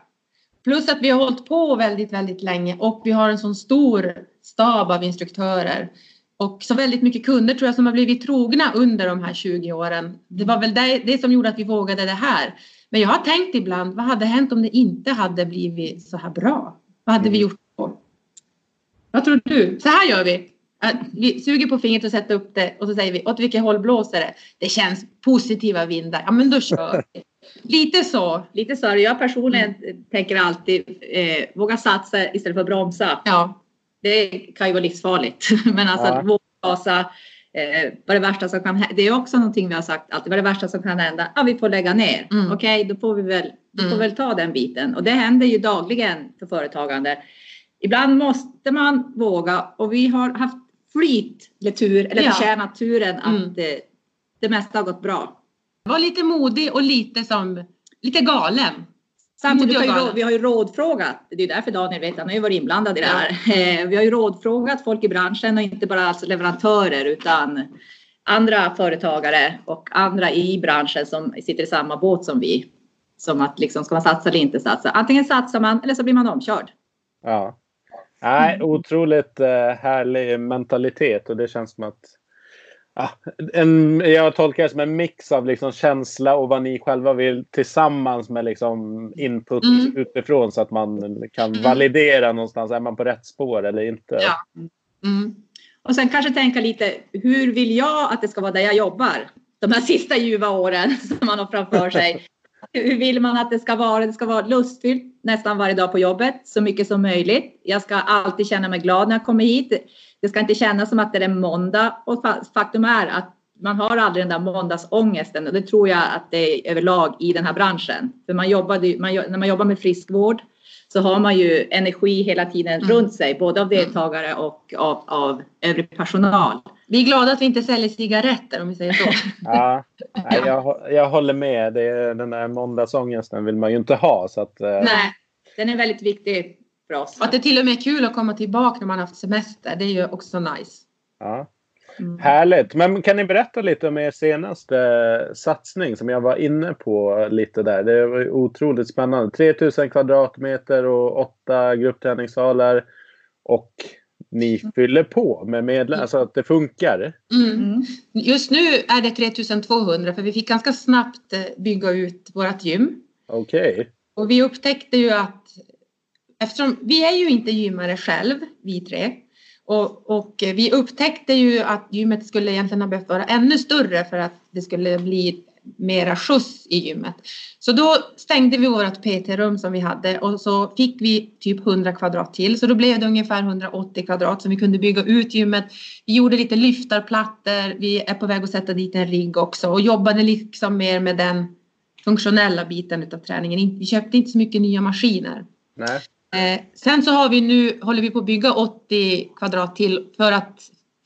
Plus 0.65 0.89
att 0.89 1.03
vi 1.03 1.11
har 1.11 1.25
hållit 1.25 1.47
på 1.47 1.77
väldigt, 1.77 2.13
väldigt 2.13 2.43
länge 2.43 2.77
och 2.79 3.03
vi 3.05 3.11
har 3.11 3.31
en 3.31 3.39
sån 3.39 3.55
stor 3.55 4.27
stab 4.43 4.91
av 4.91 5.03
instruktörer. 5.03 5.93
Och 6.39 6.63
så 6.63 6.75
väldigt 6.75 7.03
mycket 7.03 7.27
kunder 7.27 7.55
tror 7.55 7.67
jag 7.67 7.75
som 7.75 7.87
har 7.87 7.93
blivit 7.93 8.23
trogna 8.23 8.73
under 8.75 9.09
de 9.09 9.23
här 9.23 9.35
20 9.35 9.73
åren. 9.73 10.19
Det 10.29 10.45
var 10.45 10.61
väl 10.61 10.75
det, 10.75 11.03
det 11.05 11.21
som 11.21 11.33
gjorde 11.33 11.49
att 11.49 11.59
vi 11.59 11.65
vågade 11.65 12.05
det 12.05 12.11
här. 12.11 12.55
Men 12.91 13.01
jag 13.01 13.09
har 13.09 13.25
tänkt 13.25 13.55
ibland, 13.55 13.95
vad 13.95 14.05
hade 14.05 14.27
hänt 14.27 14.53
om 14.53 14.63
det 14.63 14.77
inte 14.77 15.11
hade 15.13 15.47
blivit 15.47 16.03
så 16.03 16.17
här 16.17 16.31
bra? 16.31 16.81
Vad 17.05 17.17
hade 17.17 17.31
vi 17.31 17.39
gjort 17.39 17.61
då? 17.79 18.01
Vad 19.11 19.25
tror 19.25 19.41
du? 19.45 19.79
Så 19.83 19.89
här 19.89 20.09
gör 20.09 20.25
vi. 20.25 20.53
Vi 21.13 21.41
suger 21.41 21.67
på 21.67 21.79
fingret 21.79 22.05
och 22.05 22.11
sätter 22.11 22.35
upp 22.35 22.55
det 22.55 22.77
och 22.81 22.87
så 22.87 22.95
säger 22.95 23.13
vi 23.13 23.25
åt 23.25 23.41
vilket 23.41 23.63
håll 23.63 23.79
blåser 23.79 24.21
det? 24.21 24.35
Det 24.59 24.69
känns 24.69 25.05
positiva 25.25 25.87
vindar. 25.87 26.23
Ja 26.27 26.33
men 26.33 26.51
då 26.51 26.61
kör 26.61 27.05
vi. 27.13 27.23
Lite 27.63 28.05
så. 28.05 28.43
Lite 28.53 28.77
så. 28.77 28.87
Jag 28.87 29.19
personligen 29.19 29.75
mm. 29.75 30.05
tänker 30.11 30.37
alltid 30.37 30.83
eh, 31.01 31.45
våga 31.55 31.77
satsa 31.77 32.35
istället 32.35 32.55
för 32.55 32.61
att 32.61 32.67
bromsa. 32.67 33.21
Ja. 33.25 33.63
Det 34.07 34.29
kan 34.29 34.67
ju 34.67 34.73
vara 34.73 34.83
livsfarligt. 34.83 35.49
Men 35.65 35.89
alltså 35.89 36.07
ja. 36.07 36.13
att 36.13 36.27
våga 36.27 36.39
gasa. 36.63 36.99
Eh, 37.53 37.93
vad 38.07 38.17
det 38.17 38.21
värsta 38.21 38.49
som 38.49 38.61
kan 38.61 38.77
hända. 38.77 38.95
Det 38.97 39.03
är 39.03 39.15
också 39.15 39.37
någonting 39.37 39.69
vi 39.69 39.75
har 39.75 39.83
sagt 39.83 40.13
alltid. 40.15 40.31
Vad 40.31 40.39
det 40.39 40.43
värsta 40.43 40.69
som 40.69 40.83
kan 40.83 40.99
hända? 40.99 41.33
Ja, 41.37 41.43
vi 41.43 41.59
får 41.59 41.69
lägga 41.69 41.95
ner. 41.95 42.29
Mm. 42.31 42.53
Okej, 42.53 42.81
okay, 42.81 42.95
då 42.95 43.01
får 43.01 43.15
vi 43.15 43.23
väl, 43.23 43.53
då 43.73 43.83
får 43.83 43.87
mm. 43.87 43.99
väl 43.99 44.17
ta 44.17 44.35
den 44.35 44.53
biten. 44.53 44.95
Och 44.95 45.03
det 45.03 45.11
händer 45.11 45.47
ju 45.47 45.59
dagligen 45.59 46.33
för 46.39 46.47
företagande. 46.47 47.19
Ibland 47.81 48.17
måste 48.17 48.71
man 48.71 49.13
våga 49.17 49.69
och 49.77 49.93
vi 49.93 50.07
har 50.07 50.35
haft 50.35 50.57
flyt 50.93 51.51
eller 51.61 51.71
tur 51.71 52.07
eller 52.07 52.23
ja. 52.23 52.33
förtjänat 52.33 52.75
turen 52.75 53.17
att 53.17 53.37
mm. 53.37 53.55
det, 53.55 53.81
det 54.41 54.49
mesta 54.49 54.79
har 54.79 54.85
gått 54.85 55.03
bra. 55.03 55.43
Var 55.85 55.99
lite 55.99 56.23
modig 56.23 56.73
och 56.73 56.83
lite 56.83 57.25
som 57.25 57.65
lite 58.03 58.21
galen. 58.21 58.73
Samtidigt 59.41 59.77
har 59.77 60.13
vi 60.13 60.23
har 60.23 60.31
ju 60.31 60.39
rådfrågat, 60.39 61.17
det 61.31 61.43
är 61.43 61.49
därför 61.49 61.71
Daniel 61.71 62.01
vet, 62.01 62.19
han 62.19 62.29
har 62.29 62.35
ju 62.35 62.41
varit 62.41 62.61
inblandad 62.61 62.99
i 62.99 63.01
det 63.01 63.07
här. 63.07 63.31
Ja. 63.47 63.87
Vi 63.87 63.97
har 63.97 64.03
ju 64.03 64.11
rådfrågat 64.11 64.85
folk 64.85 65.05
i 65.05 65.09
branschen 65.09 65.57
och 65.57 65.63
inte 65.63 65.87
bara 65.87 66.07
alltså 66.07 66.27
leverantörer 66.27 67.05
utan 67.05 67.79
andra 68.25 68.75
företagare 68.75 69.59
och 69.65 69.89
andra 69.93 70.33
i 70.33 70.59
branschen 70.59 71.07
som 71.07 71.35
sitter 71.43 71.63
i 71.63 71.67
samma 71.67 71.97
båt 71.97 72.25
som 72.25 72.41
vi. 72.41 72.73
Som 73.19 73.41
att 73.41 73.59
liksom, 73.59 73.85
ska 73.85 73.95
man 73.95 74.03
satsa 74.03 74.29
eller 74.29 74.41
inte 74.41 74.61
satsa? 74.61 74.91
Antingen 74.91 75.25
satsar 75.25 75.61
man 75.61 75.81
eller 75.83 75.95
så 75.95 76.03
blir 76.03 76.15
man 76.15 76.29
omkörd. 76.29 76.71
Ja. 77.23 77.59
Nej, 78.23 78.63
otroligt 78.63 79.41
eh, 79.41 79.69
härlig 79.69 80.41
mentalitet 80.41 81.31
och 81.31 81.37
det 81.37 81.49
känns 81.49 81.75
som 81.75 81.85
att 81.85 82.01
Ja, 82.99 83.11
en, 83.53 84.01
jag 84.01 84.37
tolkar 84.37 84.63
det 84.63 84.69
som 84.69 84.81
en 84.81 84.97
mix 84.97 85.33
av 85.33 85.47
liksom 85.47 85.73
känsla 85.73 86.37
och 86.37 86.49
vad 86.49 86.63
ni 86.63 86.79
själva 86.79 87.13
vill 87.13 87.45
tillsammans 87.51 88.29
med 88.29 88.45
liksom 88.45 89.13
input 89.17 89.65
mm. 89.65 89.97
utifrån 89.97 90.53
så 90.53 90.61
att 90.61 90.71
man 90.71 91.01
kan 91.33 91.51
mm. 91.51 91.63
validera 91.63 92.33
någonstans. 92.33 92.71
Är 92.71 92.81
man 92.81 92.97
på 92.97 93.05
rätt 93.05 93.27
spår 93.27 93.67
eller 93.67 93.83
inte? 93.83 94.19
Ja. 94.21 94.63
Mm. 95.09 95.35
Och 95.83 95.95
sen 95.95 96.09
kanske 96.09 96.33
tänka 96.33 96.61
lite, 96.61 96.95
hur 97.13 97.53
vill 97.53 97.77
jag 97.77 98.13
att 98.13 98.21
det 98.21 98.29
ska 98.29 98.41
vara 98.41 98.53
där 98.53 98.61
jag 98.61 98.77
jobbar? 98.77 99.31
De 99.59 99.73
här 99.73 99.81
sista 99.81 100.17
ljuva 100.17 100.51
åren 100.51 100.97
som 101.09 101.27
man 101.27 101.39
har 101.39 101.47
framför 101.47 101.91
sig. 101.91 102.27
hur 102.73 102.99
vill 102.99 103.21
man 103.21 103.37
att 103.37 103.51
det 103.51 103.59
ska 103.59 103.77
vara? 103.77 104.07
Det 104.07 104.13
ska 104.13 104.27
vara 104.27 104.47
lustfyllt 104.47 105.21
nästan 105.23 105.59
varje 105.59 105.75
dag 105.75 105.93
på 105.93 105.99
jobbet, 105.99 106.41
så 106.45 106.61
mycket 106.61 106.89
som 106.89 107.03
möjligt. 107.03 107.61
Jag 107.63 107.83
ska 107.83 107.95
alltid 107.95 108.47
känna 108.47 108.69
mig 108.69 108.79
glad 108.79 109.09
när 109.09 109.15
jag 109.15 109.25
kommer 109.25 109.45
hit. 109.45 109.73
Det 110.27 110.31
ska 110.31 110.41
inte 110.41 110.55
kännas 110.55 110.89
som 110.89 110.99
att 110.99 111.13
det 111.13 111.25
är 111.25 111.29
måndag 111.29 111.97
och 112.07 112.25
faktum 112.55 112.85
är 112.85 113.07
att 113.07 113.33
man 113.61 113.77
har 113.77 113.97
aldrig 113.97 114.25
den 114.25 114.31
där 114.31 114.53
måndagsångesten 114.53 115.47
och 115.47 115.53
det 115.53 115.63
tror 115.63 115.89
jag 115.89 115.99
att 115.99 116.31
det 116.31 116.37
är 116.37 116.71
överlag 116.71 117.17
i 117.21 117.33
den 117.33 117.47
här 117.47 117.53
branschen. 117.53 118.13
För 118.27 118.35
man 118.35 118.49
jobbade, 118.49 118.97
man, 118.99 119.15
när 119.15 119.39
man 119.39 119.49
jobbar 119.49 119.65
med 119.65 119.79
friskvård 119.79 120.43
så 120.89 121.01
har 121.01 121.21
man 121.21 121.37
ju 121.37 121.69
energi 121.71 122.23
hela 122.23 122.45
tiden 122.45 122.73
mm. 122.73 122.89
runt 122.89 123.15
sig, 123.15 123.35
både 123.35 123.61
av 123.61 123.69
deltagare 123.69 124.35
och 124.35 124.75
av, 124.79 125.03
av 125.07 125.43
övrig 125.61 125.91
personal. 125.97 126.59
Vi 126.89 127.01
är 127.01 127.07
glada 127.07 127.33
att 127.33 127.41
vi 127.41 127.45
inte 127.45 127.63
säljer 127.63 127.89
cigaretter 127.89 128.63
om 128.63 128.69
vi 128.69 128.75
säger 128.75 128.93
så. 128.93 129.11
ja, 129.43 129.85
jag, 130.47 130.79
jag 130.91 131.11
håller 131.11 131.35
med. 131.35 131.75
Det, 131.75 132.15
den 132.15 132.31
där 132.31 132.49
måndagsångesten 132.49 133.45
vill 133.45 133.57
man 133.57 133.71
ju 133.71 133.77
inte 133.77 133.95
ha. 133.95 134.29
Så 134.29 134.41
att, 134.41 134.61
eh, 134.61 134.69
Nej, 134.69 135.13
den 135.57 135.69
är 135.69 135.77
väldigt 135.77 136.03
viktig 136.03 136.59
för 136.87 136.95
oss. 136.95 137.19
Och 137.19 137.25
att 137.25 137.33
det 137.33 137.39
till 137.39 137.59
och 137.59 137.65
med 137.65 137.73
är 137.73 137.81
kul 137.81 138.05
att 138.05 138.15
komma 138.15 138.35
tillbaka 138.35 138.81
när 138.81 138.87
man 138.87 138.99
haft 138.99 139.17
semester. 139.17 139.77
Det 139.77 139.85
är 139.85 139.89
ju 139.89 140.05
också 140.05 140.41
nice. 140.41 140.83
Ja. 141.19 141.53
Mm. 141.99 142.19
Härligt! 142.19 142.75
Men 142.75 143.03
kan 143.03 143.17
ni 143.17 143.25
berätta 143.25 143.61
lite 143.61 143.89
om 143.89 143.99
er 143.99 144.11
senaste 144.11 145.31
satsning 145.35 145.97
som 145.97 146.09
jag 146.09 146.21
var 146.21 146.37
inne 146.37 146.75
på 146.75 147.29
lite 147.31 147.63
där. 147.63 147.83
Det 147.83 148.07
var 148.07 148.31
otroligt 148.31 148.89
spännande. 148.89 149.31
3000 149.31 149.91
kvadratmeter 149.91 150.85
och 150.85 151.21
åtta 151.21 151.77
gruppträningssalar. 151.77 152.85
Och 153.45 153.73
ni 154.31 154.63
fyller 154.75 155.05
på 155.05 155.45
med 155.47 155.65
medlemmar, 155.65 156.03
alltså 156.03 156.19
att 156.19 156.35
det 156.35 156.43
funkar. 156.43 157.13
Mm. 157.33 157.83
Just 158.13 158.51
nu 158.51 158.59
är 158.89 159.03
det 159.03 159.11
3200 159.11 160.15
för 160.15 160.23
vi 160.23 160.33
fick 160.33 160.49
ganska 160.49 160.73
snabbt 160.73 161.33
eh, 161.33 161.41
bygga 161.57 161.91
ut 161.91 162.31
vårt 162.35 162.65
gym. 162.65 163.03
Okej. 163.27 163.73
Okay. 163.73 163.87
Och 164.15 164.31
vi 164.31 164.43
upptäckte 164.43 164.97
ju 164.97 165.11
att 165.11 165.45
eftersom 166.41 166.77
vi 166.83 167.05
är 167.05 167.17
ju 167.17 167.29
inte 167.29 167.51
gymmare 167.51 167.97
själv, 167.97 168.41
vi 168.63 168.81
tre. 168.81 169.13
Och, 169.67 170.11
och, 170.11 170.35
vi 170.39 170.73
upptäckte 170.73 171.33
ju 171.33 171.61
att 171.61 171.89
gymmet 171.91 172.27
skulle 172.27 172.53
egentligen 172.53 172.81
ha 172.81 172.89
behövt 172.89 173.09
vara 173.09 173.25
ännu 173.25 173.59
större 173.59 174.05
för 174.05 174.17
att 174.17 174.33
det 174.51 174.63
skulle 174.63 174.99
bli 174.99 175.45
mera 175.77 176.17
skjuts 176.17 176.67
i 176.67 176.79
gymmet. 176.79 177.15
Så 177.59 177.73
då 177.73 177.97
stängde 178.17 178.57
vi 178.57 178.67
vårt 178.67 179.03
PT-rum 179.03 179.59
som 179.59 179.73
vi 179.73 179.81
hade 179.81 180.19
och 180.19 180.41
så 180.41 180.75
fick 180.77 181.01
vi 181.01 181.31
typ 181.41 181.67
100 181.67 181.93
kvadrat 181.93 182.35
till. 182.35 182.59
Så 182.59 182.67
då 182.67 182.75
blev 182.75 183.01
det 183.01 183.07
ungefär 183.07 183.43
180 183.43 184.07
kvadrat 184.07 184.43
som 184.43 184.51
vi 184.51 184.57
kunde 184.57 184.79
bygga 184.79 185.03
ut 185.03 185.35
gymmet. 185.35 185.65
Vi 186.07 186.15
gjorde 186.15 186.37
lite 186.37 186.57
lyftarplattor. 186.57 187.79
Vi 187.79 188.01
är 188.01 188.15
på 188.15 188.27
väg 188.27 188.45
att 188.45 188.51
sätta 188.51 188.75
dit 188.75 188.95
en 188.95 189.07
rigg 189.07 189.37
också 189.37 189.71
och 189.71 189.81
jobbade 189.81 190.23
liksom 190.23 190.77
mer 190.77 191.01
med 191.01 191.17
den 191.17 191.47
funktionella 192.05 192.65
biten 192.65 193.03
av 193.13 193.19
träningen. 193.19 193.79
Vi 193.79 193.87
köpte 193.87 194.17
inte 194.17 194.31
så 194.31 194.39
mycket 194.39 194.63
nya 194.63 194.81
maskiner. 194.81 195.45
Nej. 195.77 196.01
Eh, 196.37 196.61
sen 196.75 197.03
så 197.03 197.11
har 197.11 197.29
vi 197.29 197.41
nu, 197.41 197.81
håller 197.83 198.03
vi 198.03 198.11
på 198.11 198.19
att 198.19 198.27
bygga 198.27 198.53
80 198.53 199.29
kvadrat 199.37 199.77
till 199.77 200.07
för 200.17 200.33
att 200.33 200.61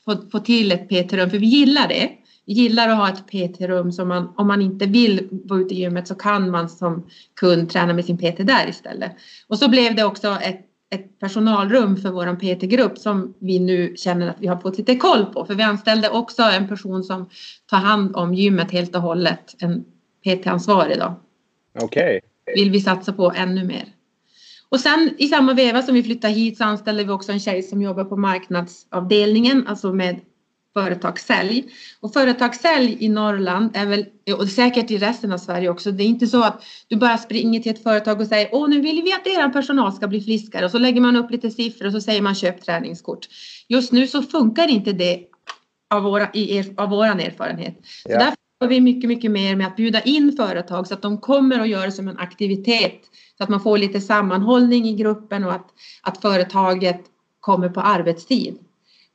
få, 0.05 0.15
få 0.31 0.39
till 0.39 0.71
ett 0.71 0.89
PT-rum, 0.89 1.29
för 1.29 1.37
vi 1.37 1.47
gillar 1.47 1.87
det. 1.87 2.09
Vi 2.45 2.53
gillar 2.53 2.89
att 2.89 2.97
ha 2.97 3.09
ett 3.09 3.27
PT-rum 3.27 3.91
som 3.91 4.07
man, 4.07 4.33
om 4.37 4.47
man 4.47 4.61
inte 4.61 4.85
vill 4.85 5.27
vara 5.31 5.59
ute 5.59 5.73
i 5.73 5.77
gymmet 5.77 6.07
så 6.07 6.15
kan 6.15 6.49
man 6.49 6.69
som 6.69 7.07
kund 7.39 7.69
träna 7.69 7.93
med 7.93 8.05
sin 8.05 8.17
PT 8.17 8.37
där 8.37 8.69
istället. 8.69 9.11
Och 9.47 9.57
så 9.57 9.69
blev 9.69 9.95
det 9.95 10.03
också 10.03 10.27
ett, 10.27 10.61
ett 10.95 11.19
personalrum 11.19 11.97
för 11.97 12.09
vår 12.09 12.35
PT-grupp 12.35 12.97
som 12.97 13.33
vi 13.39 13.59
nu 13.59 13.93
känner 13.97 14.29
att 14.29 14.37
vi 14.39 14.47
har 14.47 14.57
fått 14.57 14.77
lite 14.77 14.95
koll 14.95 15.25
på. 15.25 15.45
För 15.45 15.55
vi 15.55 15.63
anställde 15.63 16.09
också 16.09 16.43
en 16.43 16.67
person 16.67 17.03
som 17.03 17.29
tar 17.65 17.77
hand 17.77 18.15
om 18.15 18.33
gymmet 18.33 18.71
helt 18.71 18.95
och 18.95 19.01
hållet, 19.01 19.55
en 19.59 19.85
PT-ansvarig 20.25 20.99
då. 20.99 21.19
Okej. 21.79 22.21
Okay. 22.45 22.55
Vill 22.55 22.71
vi 22.71 22.81
satsa 22.81 23.13
på 23.13 23.31
ännu 23.35 23.63
mer. 23.63 23.85
Och 24.71 24.79
sen 24.79 25.15
i 25.17 25.27
samma 25.27 25.53
veva 25.53 25.81
som 25.81 25.93
vi 25.93 26.03
flyttade 26.03 26.33
hit 26.33 26.57
så 26.57 26.63
anställde 26.63 27.03
vi 27.03 27.09
också 27.09 27.31
en 27.31 27.39
tjej 27.39 27.63
som 27.63 27.81
jobbar 27.81 28.03
på 28.03 28.17
marknadsavdelningen, 28.17 29.67
alltså 29.67 29.93
med 29.93 30.19
företagssälj. 30.73 31.65
Och 31.99 32.13
företagssälj 32.13 32.97
i 32.99 33.09
Norrland 33.09 33.71
är 33.73 33.85
väl, 33.85 34.05
och 34.37 34.47
säkert 34.47 34.91
i 34.91 34.97
resten 34.97 35.31
av 35.31 35.37
Sverige 35.37 35.69
också, 35.69 35.91
det 35.91 36.03
är 36.03 36.07
inte 36.07 36.27
så 36.27 36.43
att 36.43 36.63
du 36.87 36.95
bara 36.95 37.17
springer 37.17 37.59
till 37.59 37.71
ett 37.71 37.83
företag 37.83 38.21
och 38.21 38.27
säger 38.27 38.49
åh 38.51 38.69
nu 38.69 38.81
vill 38.81 39.01
vi 39.03 39.13
att 39.13 39.27
er 39.27 39.49
personal 39.49 39.93
ska 39.93 40.07
bli 40.07 40.21
friskare 40.21 40.65
och 40.65 40.71
så 40.71 40.77
lägger 40.77 41.01
man 41.01 41.15
upp 41.15 41.31
lite 41.31 41.51
siffror 41.51 41.87
och 41.87 41.93
så 41.93 42.01
säger 42.01 42.21
man 42.21 42.35
köp 42.35 42.65
träningskort. 42.65 43.27
Just 43.67 43.91
nu 43.91 44.07
så 44.07 44.21
funkar 44.21 44.67
inte 44.67 44.91
det 44.91 45.19
av, 45.93 46.03
våra, 46.03 46.29
i 46.33 46.57
er, 46.57 46.73
av 46.77 46.89
våran 46.89 47.19
erfarenhet. 47.19 47.77
Så 48.03 48.09
därför 48.09 48.40
vi 48.67 48.81
mycket, 48.81 49.07
mycket 49.07 49.31
mer 49.31 49.55
med 49.55 49.67
att 49.67 49.75
bjuda 49.75 50.01
in 50.01 50.33
företag 50.37 50.87
så 50.87 50.93
att 50.93 51.01
de 51.01 51.17
kommer 51.17 51.59
och 51.59 51.67
gör 51.67 51.85
det 51.85 51.91
som 51.91 52.07
en 52.07 52.17
aktivitet 52.17 53.01
så 53.37 53.43
att 53.43 53.49
man 53.49 53.61
får 53.61 53.77
lite 53.77 54.01
sammanhållning 54.01 54.85
i 54.85 54.95
gruppen 54.95 55.43
och 55.43 55.53
att, 55.53 55.67
att 56.01 56.21
företaget 56.21 57.01
kommer 57.39 57.69
på 57.69 57.81
arbetstid. 57.81 58.57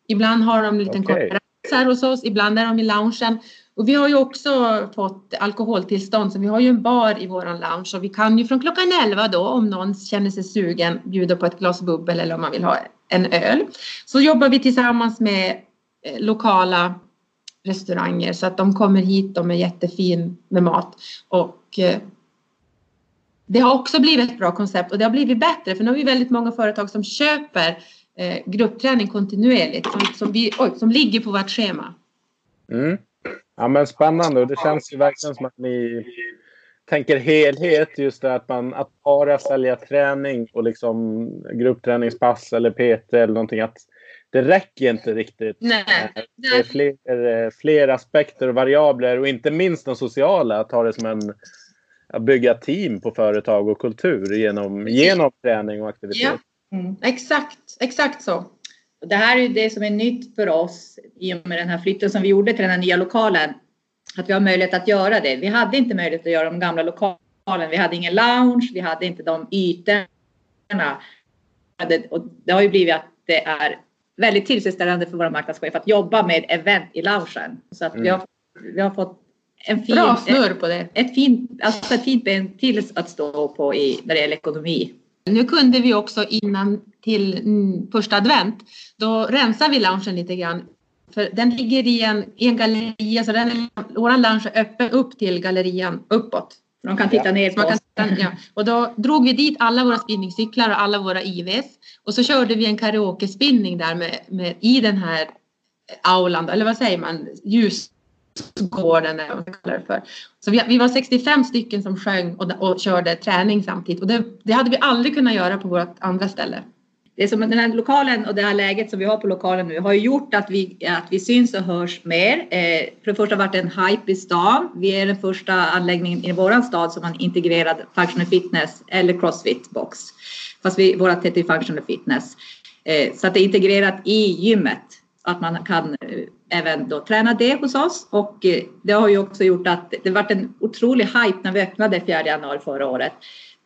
Ibland 0.09 0.43
har 0.45 0.63
de 0.63 0.69
en 0.69 0.85
liten 0.85 1.03
okay. 1.03 1.15
konferens 1.15 1.41
här 1.73 1.87
hos 1.87 2.03
oss, 2.03 2.25
ibland 2.25 2.59
är 2.59 2.67
de 2.67 2.79
i 2.79 2.85
loungen. 2.85 3.39
Och 3.77 3.89
vi 3.89 3.95
har 3.95 4.09
ju 4.09 4.15
också 4.15 4.51
fått 4.95 5.35
alkoholtillstånd 5.41 6.33
så 6.33 6.39
vi 6.39 6.47
har 6.47 6.61
ju 6.61 6.69
en 6.69 6.83
bar 6.83 7.23
i 7.23 7.27
våran 7.27 7.61
lounge 7.61 7.93
och 7.97 8.05
vi 8.05 8.09
kan 8.09 8.39
ju 8.39 8.45
från 8.45 8.61
klockan 8.61 8.93
11 9.05 9.29
då 9.29 9.49
om 9.49 9.71
någon 9.71 9.95
känner 9.95 10.31
sig 10.31 10.45
sugen 10.45 11.01
bjuda 11.05 11.37
på 11.37 11.47
ett 11.47 11.59
glas 11.59 11.83
bubbel 11.83 12.21
eller 12.21 12.35
om 12.35 12.41
man 12.41 12.51
vill 12.51 12.65
ha 12.65 12.77
en 13.09 13.27
öl. 13.27 13.65
Så 14.07 14.21
jobbar 14.21 14.49
vi 14.49 14.59
tillsammans 14.59 15.21
med 15.21 15.51
eh, 16.03 16.21
lokala 16.21 16.95
restauranger 17.67 18.33
så 18.33 18.47
att 18.47 18.57
de 18.57 18.75
kommer 18.75 19.01
hit, 19.01 19.35
de 19.35 19.51
är 19.51 19.55
jättefin 19.55 20.37
med 20.49 20.63
mat 20.63 20.97
och 21.29 21.79
eh, 21.79 21.99
det 23.47 23.59
har 23.59 23.75
också 23.75 24.01
blivit 24.01 24.31
ett 24.31 24.39
bra 24.39 24.53
koncept 24.53 24.93
och 24.93 24.99
det 24.99 25.05
har 25.05 25.11
blivit 25.11 25.41
bättre 25.41 25.75
för 25.75 25.85
nu 25.85 25.91
har 25.91 25.97
vi 25.97 26.05
väldigt 26.05 26.31
många 26.31 26.53
företag 26.53 26.91
som 26.91 27.05
köper 27.05 27.79
eh, 28.17 28.39
gruppträning 28.47 29.07
kontinuerligt 29.07 29.87
som, 29.93 30.01
som, 30.01 30.33
vi, 30.33 30.51
oj, 30.59 30.71
som 30.77 30.91
ligger 30.91 31.21
på 31.21 31.31
vårt 31.31 31.51
schema. 31.51 31.95
Mm. 32.73 32.99
Ja, 33.57 33.69
men 33.69 33.87
spännande 33.87 34.41
och 34.41 34.47
det 34.47 34.59
känns 34.63 34.93
ju 34.93 34.97
verkligen 34.97 35.35
som 35.35 35.47
att 35.47 35.59
ni 35.59 36.05
tänker 36.85 37.17
helhet, 37.17 37.99
just 37.99 38.23
det 38.23 38.35
att 38.35 38.49
man 38.49 38.75
att 38.75 38.91
bara 39.05 39.39
sälja 39.39 39.77
träning 39.77 40.49
och 40.53 40.65
liksom 40.65 41.29
gruppträningspass 41.53 42.53
eller 42.53 42.71
PT 42.71 43.15
eller 43.15 43.35
någonting. 43.35 43.61
Att 43.61 43.77
det 44.37 44.49
räcker 44.49 44.91
inte 44.91 45.15
riktigt. 45.15 45.57
Nej. 45.61 45.85
Det 46.37 46.49
är 46.49 46.63
fler, 46.63 47.51
fler 47.51 47.89
aspekter 47.89 48.49
och 48.49 48.55
variabler 48.55 49.19
och 49.19 49.29
inte 49.29 49.51
minst 49.51 49.85
de 49.85 49.97
sociala. 49.97 50.61
Att 50.61 50.73
ha 50.73 50.83
det 50.83 50.93
som 50.93 51.07
en 51.07 51.35
att 52.09 52.23
bygga 52.23 52.55
team 52.55 53.01
på 53.01 53.11
företag 53.11 53.69
och 53.69 53.79
kultur 53.79 54.35
genom, 54.35 54.89
genom 54.89 55.31
träning 55.43 55.83
och 55.83 55.89
aktivitet. 55.89 56.23
Ja, 56.23 56.79
mm. 56.79 56.97
exakt, 57.03 57.59
exakt 57.81 58.23
så. 58.23 58.45
Det 59.07 59.17
här 59.17 59.39
är 59.39 59.49
det 59.49 59.71
som 59.71 59.83
är 59.83 59.91
nytt 59.91 60.35
för 60.35 60.49
oss 60.49 60.99
i 61.17 61.35
och 61.35 61.49
med 61.49 61.59
den 61.59 61.69
här 61.69 61.79
flytten 61.79 62.11
som 62.11 62.23
vi 62.23 62.29
gjorde 62.29 62.53
till 62.53 62.63
den 62.63 62.71
här 62.71 62.79
nya 62.79 62.97
lokalen. 62.97 63.51
Att 64.19 64.29
vi 64.29 64.33
har 64.33 64.41
möjlighet 64.41 64.75
att 64.75 64.89
göra 64.89 65.21
det. 65.21 65.37
Vi 65.37 65.47
hade 65.47 65.77
inte 65.77 65.95
möjlighet 65.95 66.27
att 66.27 66.33
göra 66.33 66.51
de 66.51 66.61
gamla 66.61 66.83
lokalen. 66.83 67.71
Vi 67.71 67.77
hade 67.77 67.97
ingen 67.97 68.15
lounge, 68.15 68.71
vi 68.75 68.81
hade 68.81 69.07
inte 69.07 69.23
de 69.23 69.49
ytorna. 69.51 71.03
Och 72.11 72.27
det 72.45 72.53
har 72.53 72.63
ju 72.63 72.69
blivit 72.69 72.95
att 72.95 73.07
det 73.27 73.45
är 73.45 73.81
väldigt 74.17 74.47
tillfredsställande 74.47 75.07
för 75.07 75.17
våra 75.17 75.31
marknadschef 75.31 75.75
att 75.75 75.89
jobba 75.89 76.27
med 76.27 76.45
event 76.49 76.91
i 76.93 77.03
loungen. 77.03 77.61
Så 77.71 77.85
att 77.85 77.93
mm. 77.93 78.03
vi, 78.03 78.09
har, 78.09 78.23
vi 78.75 78.81
har 78.81 78.91
fått 78.91 79.23
en 79.69 79.83
fin, 79.83 79.95
Bra 79.95 80.17
snurr 80.17 80.55
på 80.55 80.67
det. 80.67 80.89
Ett 80.95 81.15
fint, 81.15 81.51
alltså 81.63 81.95
ett 81.95 82.05
fint 82.05 82.25
ben 82.25 82.59
till 82.59 82.83
att 82.95 83.11
stå 83.11 83.49
på 83.49 83.75
i, 83.75 84.01
när 84.05 84.15
det 84.15 84.21
gäller 84.21 84.37
ekonomi. 84.37 84.93
Nu 85.25 85.45
kunde 85.45 85.81
vi 85.81 85.95
också 85.95 86.25
innan 86.29 86.81
till 87.01 87.43
första 87.93 88.17
advent, 88.17 88.59
då 88.97 89.25
rensar 89.25 89.69
vi 89.69 89.79
loungen 89.79 90.17
lite 90.17 90.37
grann. 90.37 90.65
För 91.15 91.29
den 91.33 91.51
ligger 91.51 91.87
i 91.87 92.03
en, 92.03 92.25
i 92.37 92.49
en 92.49 92.57
galleria, 92.57 93.25
så 93.25 93.33
den, 93.33 93.69
vår 93.95 94.11
lounge 94.11 94.51
är 94.53 94.61
öppen 94.61 94.91
upp 94.91 95.19
till 95.19 95.41
gallerian 95.41 96.03
uppåt. 96.09 96.57
De 96.87 96.97
kan 96.97 97.11
titta 97.11 97.25
ja. 97.25 97.33
ner 97.33 97.51
på 97.51 97.63
oss. 97.63 97.79
Ja. 97.95 98.29
Och 98.55 98.65
då 98.65 98.95
drog 98.97 99.25
vi 99.25 99.33
dit 99.33 99.57
alla 99.61 99.85
våra 99.85 99.99
spinningcyklar 99.99 100.71
och 100.71 100.81
alla 100.81 100.99
våra 100.99 101.23
IVs. 101.23 101.67
Och 102.05 102.15
så 102.15 102.23
körde 102.23 102.55
vi 102.55 102.67
en 102.67 102.77
karaoke-spinning 102.77 103.79
där 103.79 103.95
med, 103.95 104.19
med, 104.29 104.55
i 104.61 104.81
den 104.81 104.97
här 104.97 105.29
aulan, 106.03 106.49
eller 106.49 106.65
vad 106.65 106.77
säger 106.77 106.99
man, 106.99 107.29
ljus 107.45 107.91
gården 108.61 109.21
eller 109.21 109.35
vad 109.35 109.47
man 109.47 109.55
kallar 109.55 109.79
det 109.79 109.85
för. 109.87 110.03
Så 110.45 110.51
vi, 110.51 110.63
vi 110.69 110.79
var 110.79 110.89
65 110.89 111.45
stycken 111.45 111.83
som 111.83 111.97
sjöng 111.97 112.35
och, 112.35 112.53
och 112.59 112.81
körde 112.81 113.17
träning 113.17 113.63
samtidigt 113.63 114.03
och 114.03 114.09
det, 114.09 114.25
det, 114.43 114.53
hade 114.53 114.71
vi 114.71 114.79
aldrig 114.81 115.15
kunnat 115.15 115.35
göra 115.35 115.59
på 115.59 115.69
vårt 115.69 115.97
andra 115.99 116.29
ställe. 116.29 116.63
Det 117.17 117.23
är 117.23 117.29
som 117.29 117.41
den 117.41 117.53
här 117.53 117.69
lokalen 117.69 118.27
och 118.27 118.35
det 118.35 118.43
här 118.43 118.55
läget 118.55 118.91
som 118.91 118.99
vi 118.99 119.05
har 119.05 119.17
på 119.17 119.27
lokalen 119.27 119.69
nu 119.69 119.81
har 119.81 119.93
gjort 119.93 120.35
att 120.35 120.51
vi, 120.51 120.77
att 120.89 121.07
vi 121.11 121.21
syns 121.21 121.55
och 121.55 121.63
hörs 121.63 122.05
mer. 122.05 122.39
Eh, 122.51 122.89
för 123.05 123.11
det 123.11 123.15
första 123.15 123.37
har 123.37 123.43
det 123.43 123.47
varit 123.47 123.55
en 123.55 123.87
hype 123.87 124.13
i 124.13 124.17
stan. 124.17 124.71
Vi 124.77 125.01
är 125.01 125.07
den 125.07 125.17
första 125.17 125.53
anläggningen 125.53 126.25
i 126.25 126.33
vår 126.33 126.63
stad 126.63 126.93
som 126.93 127.03
har 127.03 127.11
en 127.11 127.21
integrerad 127.21 127.77
functional 127.95 128.27
fitness 128.27 128.83
eller 128.89 129.21
crossfit 129.21 129.71
box. 129.71 129.99
Fast 130.63 130.79
vi, 130.79 130.95
vårat 130.95 131.25
heter 131.25 131.43
functional 131.43 131.85
fitness. 131.85 132.37
Eh, 132.85 133.15
så 133.15 133.27
att 133.27 133.35
det 133.35 133.41
är 133.41 133.45
integrerat 133.45 134.01
i 134.05 134.27
gymmet. 134.27 134.83
Att 135.23 135.41
man 135.41 135.65
kan 135.65 135.97
eh, 136.01 136.59
även 136.59 136.89
då 136.89 137.01
träna 137.01 137.35
det 137.35 137.61
hos 137.61 137.75
oss 137.75 138.09
och 138.11 138.47
eh, 138.47 138.63
det 138.83 138.93
har 138.93 139.09
ju 139.09 139.19
också 139.19 139.45
gjort 139.45 139.67
att 139.67 139.95
det 140.05 140.11
varit 140.11 140.31
en 140.31 140.55
otrolig 140.61 141.05
hype 141.05 141.39
när 141.43 141.53
vi 141.53 141.61
öppnade 141.61 142.01
4 142.01 142.27
januari 142.27 142.59
förra 142.59 142.87
året. 142.87 143.13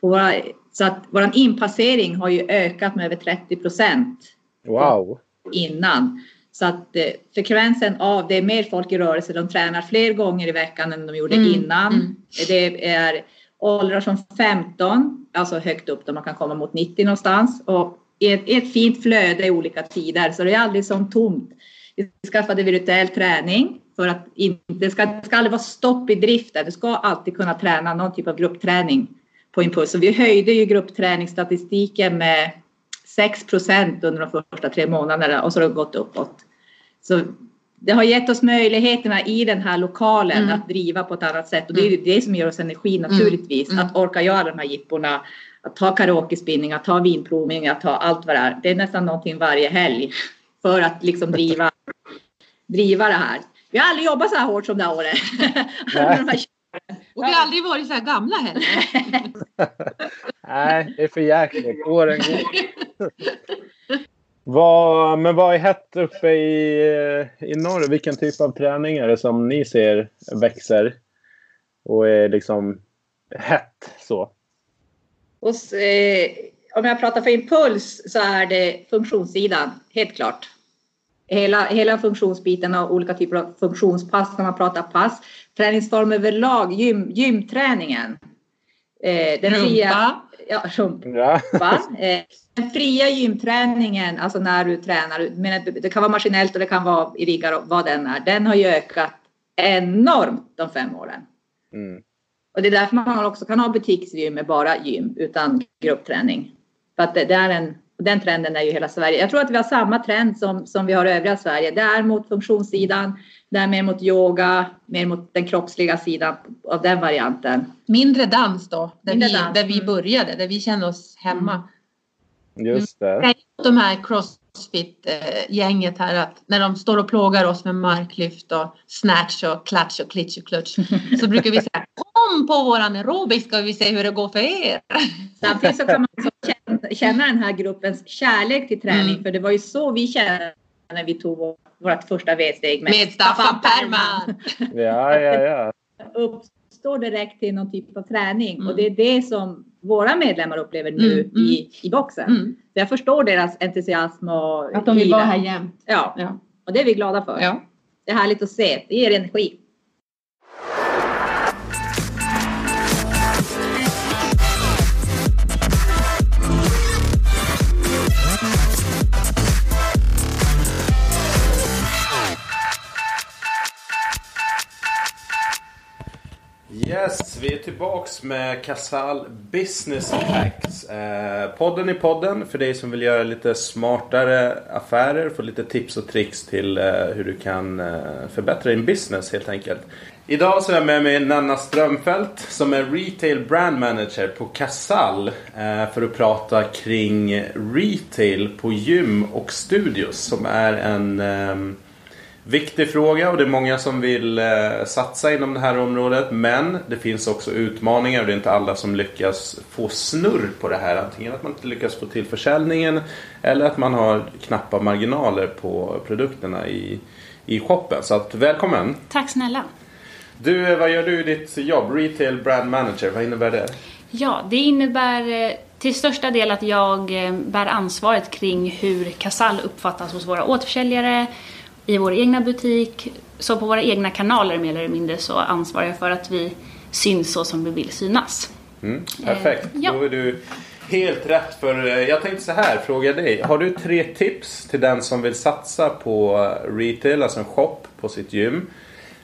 På 0.01 0.09
våra, 0.09 0.33
så 0.81 0.87
att 0.87 1.05
vår 1.11 1.31
inpassering 1.35 2.17
har 2.17 2.29
ju 2.29 2.47
ökat 2.49 2.95
med 2.95 3.07
över 3.07 3.17
30 3.17 3.57
procent. 3.57 4.19
Wow! 4.67 5.19
Innan. 5.53 6.25
Så 6.53 6.67
att 6.67 6.97
eh, 6.97 7.05
frekvensen 7.35 8.01
av, 8.01 8.29
det 8.29 8.35
är 8.35 8.43
mer 8.43 8.63
folk 8.63 8.93
i 8.93 8.99
rörelse, 8.99 9.33
de 9.33 9.49
tränar 9.49 9.83
fler 9.83 10.13
gånger 10.13 10.49
i 10.49 10.53
veckan 10.53 10.93
än 10.93 11.07
de 11.07 11.17
gjorde 11.17 11.37
mm. 11.37 11.55
innan. 11.55 11.95
Mm. 11.95 12.17
Det 12.49 12.87
är 12.89 13.25
åldrar 13.59 14.01
som 14.01 14.17
15, 14.37 15.27
alltså 15.35 15.59
högt 15.59 15.89
upp 15.89 16.07
där 16.07 16.13
man 16.13 16.23
kan 16.23 16.35
komma 16.35 16.55
mot 16.55 16.73
90 16.73 17.05
någonstans 17.05 17.63
och 17.67 17.99
i 18.19 18.33
ett, 18.33 18.43
ett 18.47 18.73
fint 18.73 19.03
flöde 19.03 19.47
i 19.47 19.51
olika 19.51 19.83
tider 19.83 20.33
så 20.33 20.45
det 20.45 20.55
är 20.55 20.59
aldrig 20.59 20.85
som 20.85 21.11
tomt. 21.11 21.51
Vi 21.97 22.11
skaffade 22.33 22.63
virtuell 22.63 23.09
träning 23.09 23.81
för 23.97 24.09
att 24.09 24.27
inte, 24.35 24.63
det 24.67 24.91
ska, 24.91 25.07
det 25.07 25.23
ska 25.25 25.37
aldrig 25.37 25.53
vara 25.53 25.63
stopp 25.63 26.11
i 26.11 26.15
driften. 26.15 26.65
Du 26.65 26.73
ska 26.73 26.97
alltid 26.97 27.37
kunna 27.37 27.55
träna 27.55 27.95
någon 27.95 28.15
typ 28.15 28.29
av 28.29 28.37
gruppträning 28.37 29.09
på 29.53 29.63
impuls. 29.63 29.95
Och 29.95 30.03
vi 30.03 30.13
höjde 30.13 30.53
ju 30.53 30.65
gruppträningsstatistiken 30.65 32.19
med 32.19 32.51
6 33.07 33.47
procent 33.47 34.05
under 34.05 34.21
de 34.21 34.31
första 34.31 34.69
tre 34.69 34.87
månaderna 34.87 35.43
och 35.43 35.53
så 35.53 35.61
har 35.61 35.69
det 35.69 35.75
gått 35.75 35.95
uppåt. 35.95 36.45
Så 37.03 37.21
det 37.81 37.93
har 37.93 38.03
gett 38.03 38.31
oss 38.31 38.43
möjligheterna 38.43 39.21
i 39.21 39.45
den 39.45 39.61
här 39.61 39.79
lokalen 39.79 40.43
mm. 40.43 40.55
att 40.55 40.69
driva 40.69 41.05
på 41.05 41.15
ett 41.15 41.23
annat 41.23 41.49
sätt 41.49 41.69
och 41.69 41.75
det 41.75 41.81
är 41.81 42.05
det 42.05 42.23
som 42.25 42.35
ger 42.35 42.49
oss 42.49 42.61
energi 42.61 42.97
mm. 42.97 43.11
naturligtvis. 43.11 43.73
Mm. 43.73 43.87
Att 43.87 43.97
orka 43.97 44.23
göra 44.23 44.45
de 44.45 44.59
här 44.59 44.67
jipporna, 44.67 45.21
att 45.63 45.77
ta 45.77 45.95
karaokespinning, 45.95 46.73
att 46.73 46.85
ta 46.85 46.99
vinprovning, 46.99 47.69
att 47.69 47.81
ta 47.81 47.91
allt 47.91 48.27
vad 48.27 48.37
det 48.37 48.41
är. 48.41 48.61
Det 48.63 48.71
är 48.71 48.75
nästan 48.75 49.07
någonting 49.07 49.39
varje 49.39 49.69
helg 49.69 50.13
för 50.63 50.81
att 50.81 51.03
liksom 51.05 51.33
driva, 51.33 51.71
driva 52.67 53.09
det 53.09 53.15
här. 53.15 53.39
Vi 53.71 53.79
har 53.79 53.91
aldrig 53.91 54.07
jobbat 54.07 54.31
så 54.31 54.37
här 54.37 54.47
hårt 54.47 54.67
som 54.67 54.79
det 54.79 54.85
här 54.85 54.97
året. 54.97 55.19
Och 57.15 57.25
vi 57.25 57.33
har 57.33 57.43
aldrig 57.43 57.65
varit 57.65 57.87
så 57.87 57.93
här 57.93 58.01
gamla 58.01 58.37
heller. 58.37 58.65
Nej, 60.49 60.95
det 60.97 61.03
är 61.05 61.09
för 61.09 61.21
jäkligt. 61.21 61.87
Åren 61.87 62.19
går. 62.19 63.11
vad, 64.45 65.19
men 65.19 65.37
vad 65.37 65.55
är 65.55 65.59
hett 65.59 65.97
uppe 65.97 66.29
i, 66.29 66.81
i 67.39 67.55
norr? 67.55 67.89
Vilken 67.89 68.17
typ 68.17 68.41
av 68.41 68.53
träning 68.53 68.97
är 68.97 69.09
det 69.09 69.17
som 69.17 69.49
ni 69.49 69.65
ser 69.65 70.09
växer 70.41 70.95
och 71.85 72.09
är 72.09 72.29
liksom 72.29 72.83
hett 73.35 73.91
så? 74.01 74.31
Hos, 75.41 75.73
eh, 75.73 76.31
om 76.75 76.85
jag 76.85 77.01
pratar 77.01 77.21
för 77.21 77.31
impuls 77.31 78.03
så 78.07 78.19
är 78.19 78.47
det 78.47 78.87
funktionssidan, 78.91 79.71
helt 79.91 80.17
klart. 80.17 80.49
Hela, 81.27 81.65
hela 81.65 81.99
funktionsbiten 81.99 82.75
och 82.75 82.95
olika 82.95 83.15
typer 83.15 83.37
av 83.37 83.55
funktionspass 83.61 84.39
när 84.39 84.45
man 84.45 84.57
pratar 84.57 84.83
pass. 84.83 85.21
Träningsform 85.61 86.13
överlag, 86.13 86.73
gym, 86.73 87.11
gymträningen. 87.11 88.19
Eh, 89.03 89.41
den 89.41 89.53
fria, 89.53 90.21
ja, 90.49 90.63
rumpan. 90.77 91.97
Eh, 91.99 92.21
den 92.55 92.71
fria 92.71 93.09
gymträningen, 93.09 94.19
alltså 94.19 94.39
när 94.39 94.65
du 94.65 94.77
tränar, 94.77 95.31
men 95.37 95.65
det 95.83 95.91
kan 95.91 96.03
vara 96.03 96.13
maskinellt 96.13 96.55
och 96.55 96.61
det 96.61 96.67
kan 96.67 96.85
vara 96.85 97.13
i 97.17 97.25
riggar 97.25 97.59
och 97.59 97.69
vad 97.69 97.85
den 97.85 98.07
är. 98.07 98.21
Den 98.21 98.47
har 98.47 98.55
ju 98.55 98.67
ökat 98.67 99.15
enormt 99.57 100.53
de 100.57 100.71
fem 100.71 100.97
åren. 100.97 101.21
Mm. 101.73 102.03
Och 102.57 102.63
det 102.63 102.69
är 102.69 102.73
därför 102.73 102.97
man 102.97 103.25
också 103.25 103.45
kan 103.45 103.61
ha 103.61 103.69
butiksgym 103.69 104.35
med 104.35 104.47
bara 104.47 104.77
gym 104.77 105.15
utan 105.17 105.63
gruppträning. 105.83 106.55
För 106.97 107.03
att 107.03 107.15
det, 107.15 107.25
det 107.25 107.35
är 107.35 107.51
en, 107.51 107.75
den 107.99 108.21
trenden 108.21 108.57
är 108.57 108.63
ju 108.63 108.73
hela 108.73 108.89
Sverige. 108.89 109.21
Jag 109.21 109.31
tror 109.31 109.41
att 109.41 109.51
vi 109.51 109.57
har 109.57 109.65
samma 109.65 109.99
trend 109.99 110.39
som, 110.39 110.67
som 110.67 110.87
vi 110.87 110.93
har 110.93 111.07
i 111.07 111.13
övriga 111.13 111.37
Sverige. 111.37 111.71
Det 111.71 111.81
är 111.81 112.03
mot 112.03 112.29
funktionssidan, 112.29 113.19
det 113.51 113.59
är 113.59 113.67
mer 113.67 113.83
mot 113.83 114.03
yoga, 114.03 114.67
mer 114.87 115.07
mot 115.07 115.35
den 115.35 115.47
kroppsliga 115.47 115.99
sidan 115.99 116.37
av 116.65 116.83
den 116.83 117.01
varianten. 117.01 117.73
Mindre 117.87 118.27
dans 118.27 118.69
då, 118.69 118.91
där, 119.03 119.13
Mindre 119.13 119.29
vi, 119.29 119.35
dans. 119.35 119.55
där 119.55 119.65
vi 119.65 119.75
mm. 119.75 119.87
började, 119.87 120.35
där 120.35 120.49
vi 120.49 120.61
känner 120.61 120.89
oss 120.89 121.17
hemma. 121.17 121.69
Just 122.57 122.99
det. 122.99 123.35
De 123.63 123.77
här 123.77 124.03
cross 124.05 124.41
Crossfit-gänget 124.53 125.99
här 125.99 126.15
att 126.15 126.43
när 126.47 126.61
de 126.61 126.77
står 126.77 126.97
och 126.97 127.09
plågar 127.09 127.45
oss 127.45 127.65
med 127.65 127.75
marklyft 127.75 128.53
och 128.53 128.77
snatch 128.87 129.45
och 129.45 129.67
klatsch 129.67 130.01
och 130.01 130.11
klitsch 130.11 130.39
och 130.39 130.47
klutsch 130.47 130.79
så 131.21 131.29
brukar 131.29 131.51
vi 131.51 131.57
säga 131.57 131.85
kom 132.13 132.47
på 132.47 132.65
våran 132.65 132.97
aerobic 132.97 133.45
ska 133.45 133.61
vi 133.61 133.75
se 133.75 133.97
hur 133.97 134.05
det 134.05 134.11
går 134.11 134.29
för 134.29 134.39
er. 134.39 134.81
Samtidigt 135.41 135.77
så 135.77 135.87
kan 135.87 136.01
man 136.01 136.95
känna 136.95 137.27
den 137.27 137.39
här 137.39 137.53
gruppens 137.53 138.09
kärlek 138.09 138.69
till 138.69 138.81
träning 138.81 139.11
mm. 139.11 139.23
för 139.23 139.31
det 139.31 139.39
var 139.39 139.51
ju 139.51 139.59
så 139.59 139.93
vi 139.93 140.07
kände 140.07 140.55
när 140.95 141.05
vi 141.05 141.15
tog 141.15 141.39
vårt 141.79 142.05
första 142.09 142.35
V-steg 142.35 142.83
med, 142.83 142.91
med 142.91 143.13
Staffan 143.13 143.61
Perman. 143.61 144.35
ja, 144.75 145.21
ja, 145.21 145.41
ja. 145.41 145.73
Uppstår 146.15 146.99
direkt 146.99 147.41
till 147.41 147.55
någon 147.55 147.71
typ 147.71 147.97
av 147.97 148.03
träning 148.03 148.57
mm. 148.57 148.69
och 148.69 148.77
det 148.77 148.87
är 148.87 148.91
det 148.91 149.23
som 149.23 149.65
våra 149.81 150.17
medlemmar 150.17 150.57
upplever 150.57 150.91
nu 150.91 151.13
mm, 151.13 151.31
mm. 151.31 151.43
i, 151.43 151.71
i 151.83 151.91
boxen. 151.91 152.31
Mm. 152.31 152.57
jag 152.73 152.89
förstår 152.89 153.25
deras 153.25 153.57
entusiasm 153.61 154.29
och 154.29 154.77
Att 154.77 154.87
de 154.87 154.97
vill 154.97 155.13
vara 155.13 155.25
här 155.25 155.39
jämt. 155.39 155.83
Ja. 155.87 156.15
ja. 156.19 156.39
och 156.67 156.73
det 156.73 156.81
är 156.81 156.85
vi 156.85 156.95
glada 156.95 157.25
för. 157.25 157.41
Ja. 157.41 157.63
Det 158.05 158.11
är 158.11 158.17
härligt 158.17 158.43
att 158.43 158.51
se. 158.51 158.85
Det 158.89 158.95
ger 158.95 159.17
energi. 159.17 159.60
Yes, 177.01 177.39
vi 177.41 177.55
är 177.55 177.59
tillbaks 177.59 178.23
med 178.23 178.65
Casal 178.65 179.27
Business 179.51 180.13
Hacks. 180.13 180.85
Eh, 180.85 181.51
podden 181.51 181.89
i 181.89 181.95
podden 181.95 182.47
för 182.47 182.59
dig 182.59 182.75
som 182.75 182.91
vill 182.91 183.03
göra 183.03 183.23
lite 183.23 183.55
smartare 183.55 184.59
affärer. 184.71 185.31
Få 185.31 185.43
lite 185.43 185.65
tips 185.65 185.97
och 185.97 186.09
tricks 186.09 186.47
till 186.47 186.79
eh, 186.79 186.85
hur 187.15 187.25
du 187.25 187.37
kan 187.37 187.81
eh, 187.81 188.29
förbättra 188.35 188.71
din 188.71 188.85
business 188.85 189.33
helt 189.33 189.49
enkelt. 189.49 189.81
Idag 190.27 190.63
så 190.63 190.73
är 190.73 190.77
jag 190.77 190.87
med 190.87 191.03
mig 191.03 191.21
Nanna 191.21 191.57
Strömfelt 191.57 192.39
som 192.39 192.73
är 192.73 192.85
Retail 192.85 193.47
Brand 193.49 193.79
Manager 193.79 194.29
på 194.29 194.45
Casall 194.45 195.29
eh, 195.29 195.91
för 195.95 196.03
att 196.03 196.17
prata 196.17 196.63
kring 196.65 197.45
retail 197.75 198.59
på 198.61 198.73
gym 198.73 199.25
och 199.33 199.53
studios 199.53 200.17
som 200.17 200.47
är 200.47 200.73
en 200.73 201.21
eh, 201.21 201.75
viktig 202.45 202.91
fråga 202.93 203.31
och 203.31 203.37
det 203.37 203.43
är 203.43 203.49
många 203.49 203.79
som 203.79 204.01
vill 204.01 204.39
eh, 204.39 204.45
satsa 204.87 205.35
inom 205.35 205.55
det 205.55 205.61
här 205.61 205.79
området 205.79 206.31
men 206.31 206.79
det 206.87 206.97
finns 206.97 207.27
också 207.27 207.51
utmaningar 207.51 208.21
och 208.21 208.27
det 208.27 208.33
är 208.33 208.37
inte 208.37 208.51
alla 208.51 208.77
som 208.77 208.97
lyckas 208.97 209.61
få 209.71 209.89
snurr 209.89 210.51
på 210.61 210.69
det 210.69 210.77
här. 210.77 210.97
Antingen 210.97 211.33
att 211.33 211.43
man 211.43 211.53
inte 211.53 211.67
lyckas 211.67 211.95
få 211.95 212.07
till 212.07 212.25
försäljningen 212.25 213.01
eller 213.43 213.67
att 213.67 213.79
man 213.79 213.95
har 213.95 214.25
knappa 214.43 214.83
marginaler 214.83 215.47
på 215.47 216.01
produkterna 216.07 216.69
i, 216.69 217.01
i 217.47 217.61
shoppen. 217.61 218.03
Så 218.03 218.15
att, 218.15 218.35
välkommen! 218.35 218.97
Tack 219.09 219.31
snälla! 219.31 219.65
Du, 220.39 220.77
vad 220.77 220.91
gör 220.91 221.03
du 221.03 221.21
i 221.21 221.23
ditt 221.23 221.57
jobb? 221.57 221.93
Retail 221.95 222.43
Brand 222.43 222.71
Manager, 222.71 223.11
vad 223.11 223.23
innebär 223.25 223.51
det? 223.51 223.67
Ja, 224.11 224.43
det 224.51 224.57
innebär 224.57 225.45
eh, 225.47 225.53
till 225.79 225.95
största 225.95 226.31
del 226.31 226.51
att 226.51 226.63
jag 226.63 227.25
eh, 227.25 227.33
bär 227.33 227.67
ansvaret 227.67 228.31
kring 228.31 228.71
hur 228.71 229.05
Casall 229.05 229.61
uppfattas 229.65 230.13
hos 230.13 230.27
våra 230.27 230.45
återförsäljare, 230.45 231.27
i 231.91 231.99
vår 231.99 232.15
egna 232.15 232.41
butik, 232.41 233.13
så 233.39 233.57
på 233.57 233.67
våra 233.67 233.83
egna 233.83 234.11
kanaler 234.11 234.59
mer 234.59 234.77
eller 234.77 234.89
mindre 234.89 235.17
så 235.17 235.35
ansvarar 235.35 235.87
jag 235.87 235.99
för 235.99 236.11
att 236.11 236.31
vi 236.31 236.53
syns 236.91 237.33
så 237.33 237.45
som 237.45 237.65
vi 237.65 237.71
vill 237.71 237.91
synas. 237.91 238.51
Mm, 238.83 239.05
perfekt, 239.25 239.65
eh, 239.65 239.81
ja. 239.81 239.93
då 239.93 240.03
är 240.03 240.09
du 240.09 240.43
helt 240.89 241.27
rätt 241.27 241.61
för 241.61 241.87
jag 241.87 242.23
tänkte 242.23 242.45
så 242.45 242.53
här 242.53 242.79
fråga 242.87 243.13
dig. 243.13 243.43
Har 243.43 243.59
du 243.59 243.71
tre 243.71 244.05
tips 244.05 244.67
till 244.67 244.81
den 244.81 245.03
som 245.03 245.23
vill 245.23 245.35
satsa 245.35 245.89
på 245.89 246.37
retail, 246.69 247.23
alltså 247.23 247.39
en 247.39 247.45
shop 247.45 247.79
på 248.01 248.09
sitt 248.09 248.33
gym? 248.33 248.71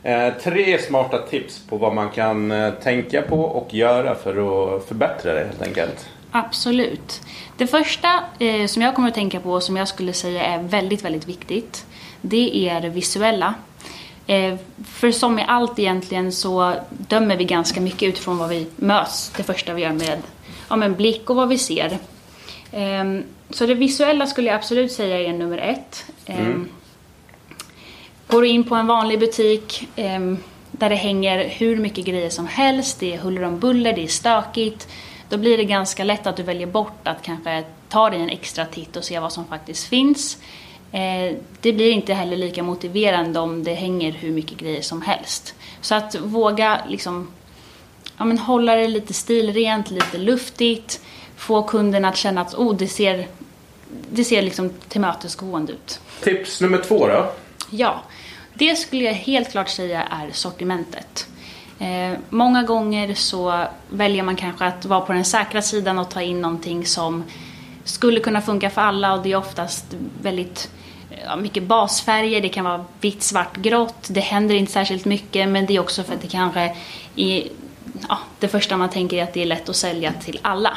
Eh, 0.03 0.33
tre 0.43 0.79
smarta 0.79 1.19
tips 1.19 1.63
på 1.69 1.77
vad 1.77 1.95
man 1.95 2.11
kan 2.11 2.51
eh, 2.51 2.73
tänka 2.73 3.23
på 3.23 3.41
och 3.41 3.75
göra 3.75 4.15
för 4.15 4.31
att 4.77 4.85
förbättra 4.85 5.35
det 5.35 5.45
helt 5.45 5.63
enkelt. 5.63 6.09
Absolut. 6.31 7.21
Det 7.57 7.67
första 7.67 8.25
eh, 8.39 8.67
som 8.67 8.83
jag 8.83 8.95
kommer 8.95 9.09
att 9.09 9.15
tänka 9.15 9.41
på 9.41 9.61
som 9.61 9.77
jag 9.77 9.89
skulle 9.89 10.13
säga 10.13 10.43
är 10.43 10.63
väldigt, 10.63 11.05
väldigt 11.05 11.29
viktigt. 11.29 11.87
Det 12.29 12.69
är 12.69 12.81
det 12.81 12.89
visuella. 12.89 13.55
Eh, 14.27 14.55
för 14.85 15.11
som 15.11 15.35
med 15.35 15.45
allt 15.49 15.79
egentligen 15.79 16.33
så 16.33 16.75
dömer 16.89 17.37
vi 17.37 17.45
ganska 17.45 17.81
mycket 17.81 18.03
utifrån 18.03 18.39
vad 18.39 18.49
vi 18.49 18.67
möts 18.77 19.33
det 19.37 19.43
första 19.43 19.75
vi 19.75 19.83
gör 19.83 19.93
med 19.93 20.23
ja, 20.69 20.77
men 20.77 20.95
blick 20.95 21.31
och 21.31 21.37
vad 21.37 21.49
vi 21.49 21.59
ser. 21.59 21.99
Eh, 22.73 23.05
så 23.51 23.67
det 23.67 23.75
visuella 23.75 24.27
skulle 24.27 24.49
jag 24.49 24.57
absolut 24.57 24.93
säga 24.93 25.21
är 25.21 25.33
nummer 25.33 25.59
ett. 25.59 26.05
Ehm, 26.27 26.47
mm. 26.47 26.69
Går 28.27 28.43
du 28.43 28.49
in 28.49 28.65
på 28.65 28.75
en 28.75 28.87
vanlig 28.87 29.21
butik 29.21 29.89
eh, 29.97 30.21
där 30.71 30.89
det 30.89 30.97
hänger 30.97 31.49
hur 31.49 31.77
mycket 31.77 32.05
grejer 32.05 32.31
som 32.31 32.47
helst, 32.47 33.01
det 33.01 33.15
är 33.15 33.19
huller 33.19 33.43
om 33.43 33.59
buller, 33.59 33.93
det 33.93 34.05
är 34.05 34.09
stökigt. 34.09 34.89
Då 35.29 35.37
blir 35.37 35.59
det 35.59 35.65
ganska 35.65 36.05
lätt 36.05 36.27
att 36.27 36.37
du 36.37 36.43
väljer 36.43 36.67
bort 36.67 37.09
att 37.09 37.23
kanske 37.23 37.65
ta 37.89 38.11
dig 38.11 38.21
en 38.21 38.31
extra 38.31 38.65
titt 38.67 38.97
och 38.97 39.05
se 39.05 39.19
vad 39.19 39.33
som 39.33 39.45
faktiskt 39.45 39.89
finns. 39.89 40.39
Eh, 40.93 41.35
det 41.61 41.73
blir 41.73 41.91
inte 41.91 42.15
heller 42.15 42.37
lika 42.37 42.63
motiverande 42.63 43.41
om 43.41 43.65
det 43.65 43.75
hänger 43.75 44.13
hur 44.13 44.31
mycket 44.31 44.59
grejer 44.59 44.83
som 44.83 45.03
helst. 45.03 45.55
Så 45.81 45.95
att 45.95 46.15
våga 46.15 46.81
liksom, 46.89 47.29
ja, 48.19 48.25
men 48.25 48.39
hålla 48.39 48.75
det 48.75 48.89
lite 48.89 49.15
stilrent, 49.15 49.91
lite 49.91 50.19
luftigt. 50.19 51.01
Få 51.37 51.63
kunden 51.63 52.05
att 52.05 52.17
känna 52.17 52.41
att 52.41 52.55
oh, 52.55 52.77
det 52.77 52.89
ser, 52.89 53.27
det 54.11 54.25
ser 54.25 54.43
liksom 54.43 54.71
tillmötesgående 54.89 55.73
ut. 55.73 56.01
Tips 56.23 56.61
nummer 56.61 56.79
två 56.79 57.07
då? 57.07 57.33
Ja, 57.71 58.03
det 58.55 58.77
skulle 58.77 59.05
jag 59.05 59.13
helt 59.13 59.51
klart 59.51 59.69
säga 59.69 60.03
är 60.03 60.31
sortimentet. 60.33 61.29
Eh, 61.79 62.19
många 62.31 62.63
gånger 62.63 63.15
så 63.15 63.65
väljer 63.91 64.23
man 64.23 64.37
kanske 64.37 64.65
att 64.65 64.85
vara 64.85 65.01
på 65.01 65.13
den 65.13 65.25
säkra 65.25 65.63
sidan 65.63 65.99
och 65.99 66.11
ta 66.11 66.23
in 66.23 66.41
någonting 66.41 66.87
som 66.87 67.25
skulle 67.87 68.21
kunna 68.21 68.41
funka 68.43 68.71
för 68.71 68.83
alla 68.83 69.15
och 69.15 69.23
det 69.23 69.33
är 69.33 69.37
oftast 69.37 69.85
väldigt 70.23 70.71
ja, 71.25 71.37
mycket 71.37 71.63
basfärger, 71.63 72.41
det 72.41 72.49
kan 72.49 72.65
vara 72.65 72.85
vitt, 73.01 73.23
svart, 73.23 73.57
grått. 73.57 74.09
Det 74.11 74.21
händer 74.21 74.55
inte 74.55 74.73
särskilt 74.73 75.05
mycket 75.05 75.49
men 75.49 75.67
det 75.67 75.77
är 75.77 75.81
också 75.81 76.03
för 76.03 76.15
att 76.15 76.23
det 76.23 76.29
kanske 76.29 76.77
är, 77.17 77.49
ja, 78.09 78.19
det 78.39 78.49
första 78.49 78.77
man 78.77 78.91
tänker 78.91 79.17
är 79.17 79.23
att 79.23 79.35
det 79.35 79.43
är 79.43 79.47
lätt 79.47 79.69
att 79.69 79.77
sälja 79.77 80.13
till 80.13 80.39
alla. 80.43 80.77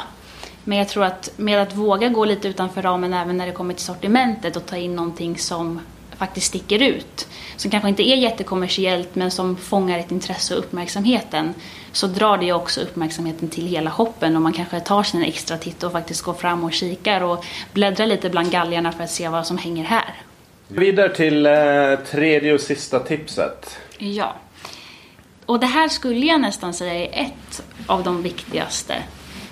Men 0.64 0.78
jag 0.78 0.88
tror 0.88 1.04
att 1.04 1.30
med 1.36 1.62
att 1.62 1.74
våga 1.74 2.08
gå 2.08 2.24
lite 2.24 2.48
utanför 2.48 2.82
ramen 2.82 3.14
även 3.14 3.36
när 3.36 3.46
det 3.46 3.52
kommer 3.52 3.74
till 3.74 3.84
sortimentet 3.84 4.56
och 4.56 4.66
ta 4.66 4.76
in 4.76 4.96
någonting 4.96 5.38
som 5.38 5.80
faktiskt 6.20 6.46
sticker 6.46 6.82
ut. 6.82 7.28
Som 7.56 7.70
kanske 7.70 7.88
inte 7.88 8.02
är 8.02 8.16
jättekommersiellt 8.16 9.14
men 9.14 9.30
som 9.30 9.56
fångar 9.56 9.98
ett 9.98 10.10
intresse 10.10 10.54
och 10.54 10.60
uppmärksamheten. 10.60 11.54
Så 11.92 12.06
drar 12.06 12.38
det 12.38 12.52
också 12.52 12.80
uppmärksamheten 12.80 13.48
till 13.48 13.66
hela 13.66 13.90
shoppen 13.90 14.36
och 14.36 14.42
man 14.42 14.52
kanske 14.52 14.80
tar 14.80 15.02
sig 15.02 15.20
en 15.20 15.26
extra 15.26 15.56
titt 15.56 15.82
och 15.82 15.92
faktiskt 15.92 16.22
går 16.22 16.34
fram 16.34 16.64
och 16.64 16.72
kikar 16.72 17.20
och 17.20 17.44
bläddrar 17.72 18.06
lite 18.06 18.30
bland 18.30 18.50
galgarna 18.50 18.92
för 18.92 19.04
att 19.04 19.10
se 19.10 19.28
vad 19.28 19.46
som 19.46 19.58
hänger 19.58 19.84
här. 19.84 20.14
Vidare 20.68 21.14
till 21.14 21.46
eh, 21.46 21.52
tredje 22.10 22.54
och 22.54 22.60
sista 22.60 23.00
tipset. 23.00 23.78
Ja. 23.98 24.36
Och 25.46 25.60
det 25.60 25.66
här 25.66 25.88
skulle 25.88 26.26
jag 26.26 26.40
nästan 26.40 26.74
säga 26.74 26.94
är 26.94 27.22
ett 27.22 27.62
av 27.86 28.04
de 28.04 28.22
viktigaste. 28.22 28.94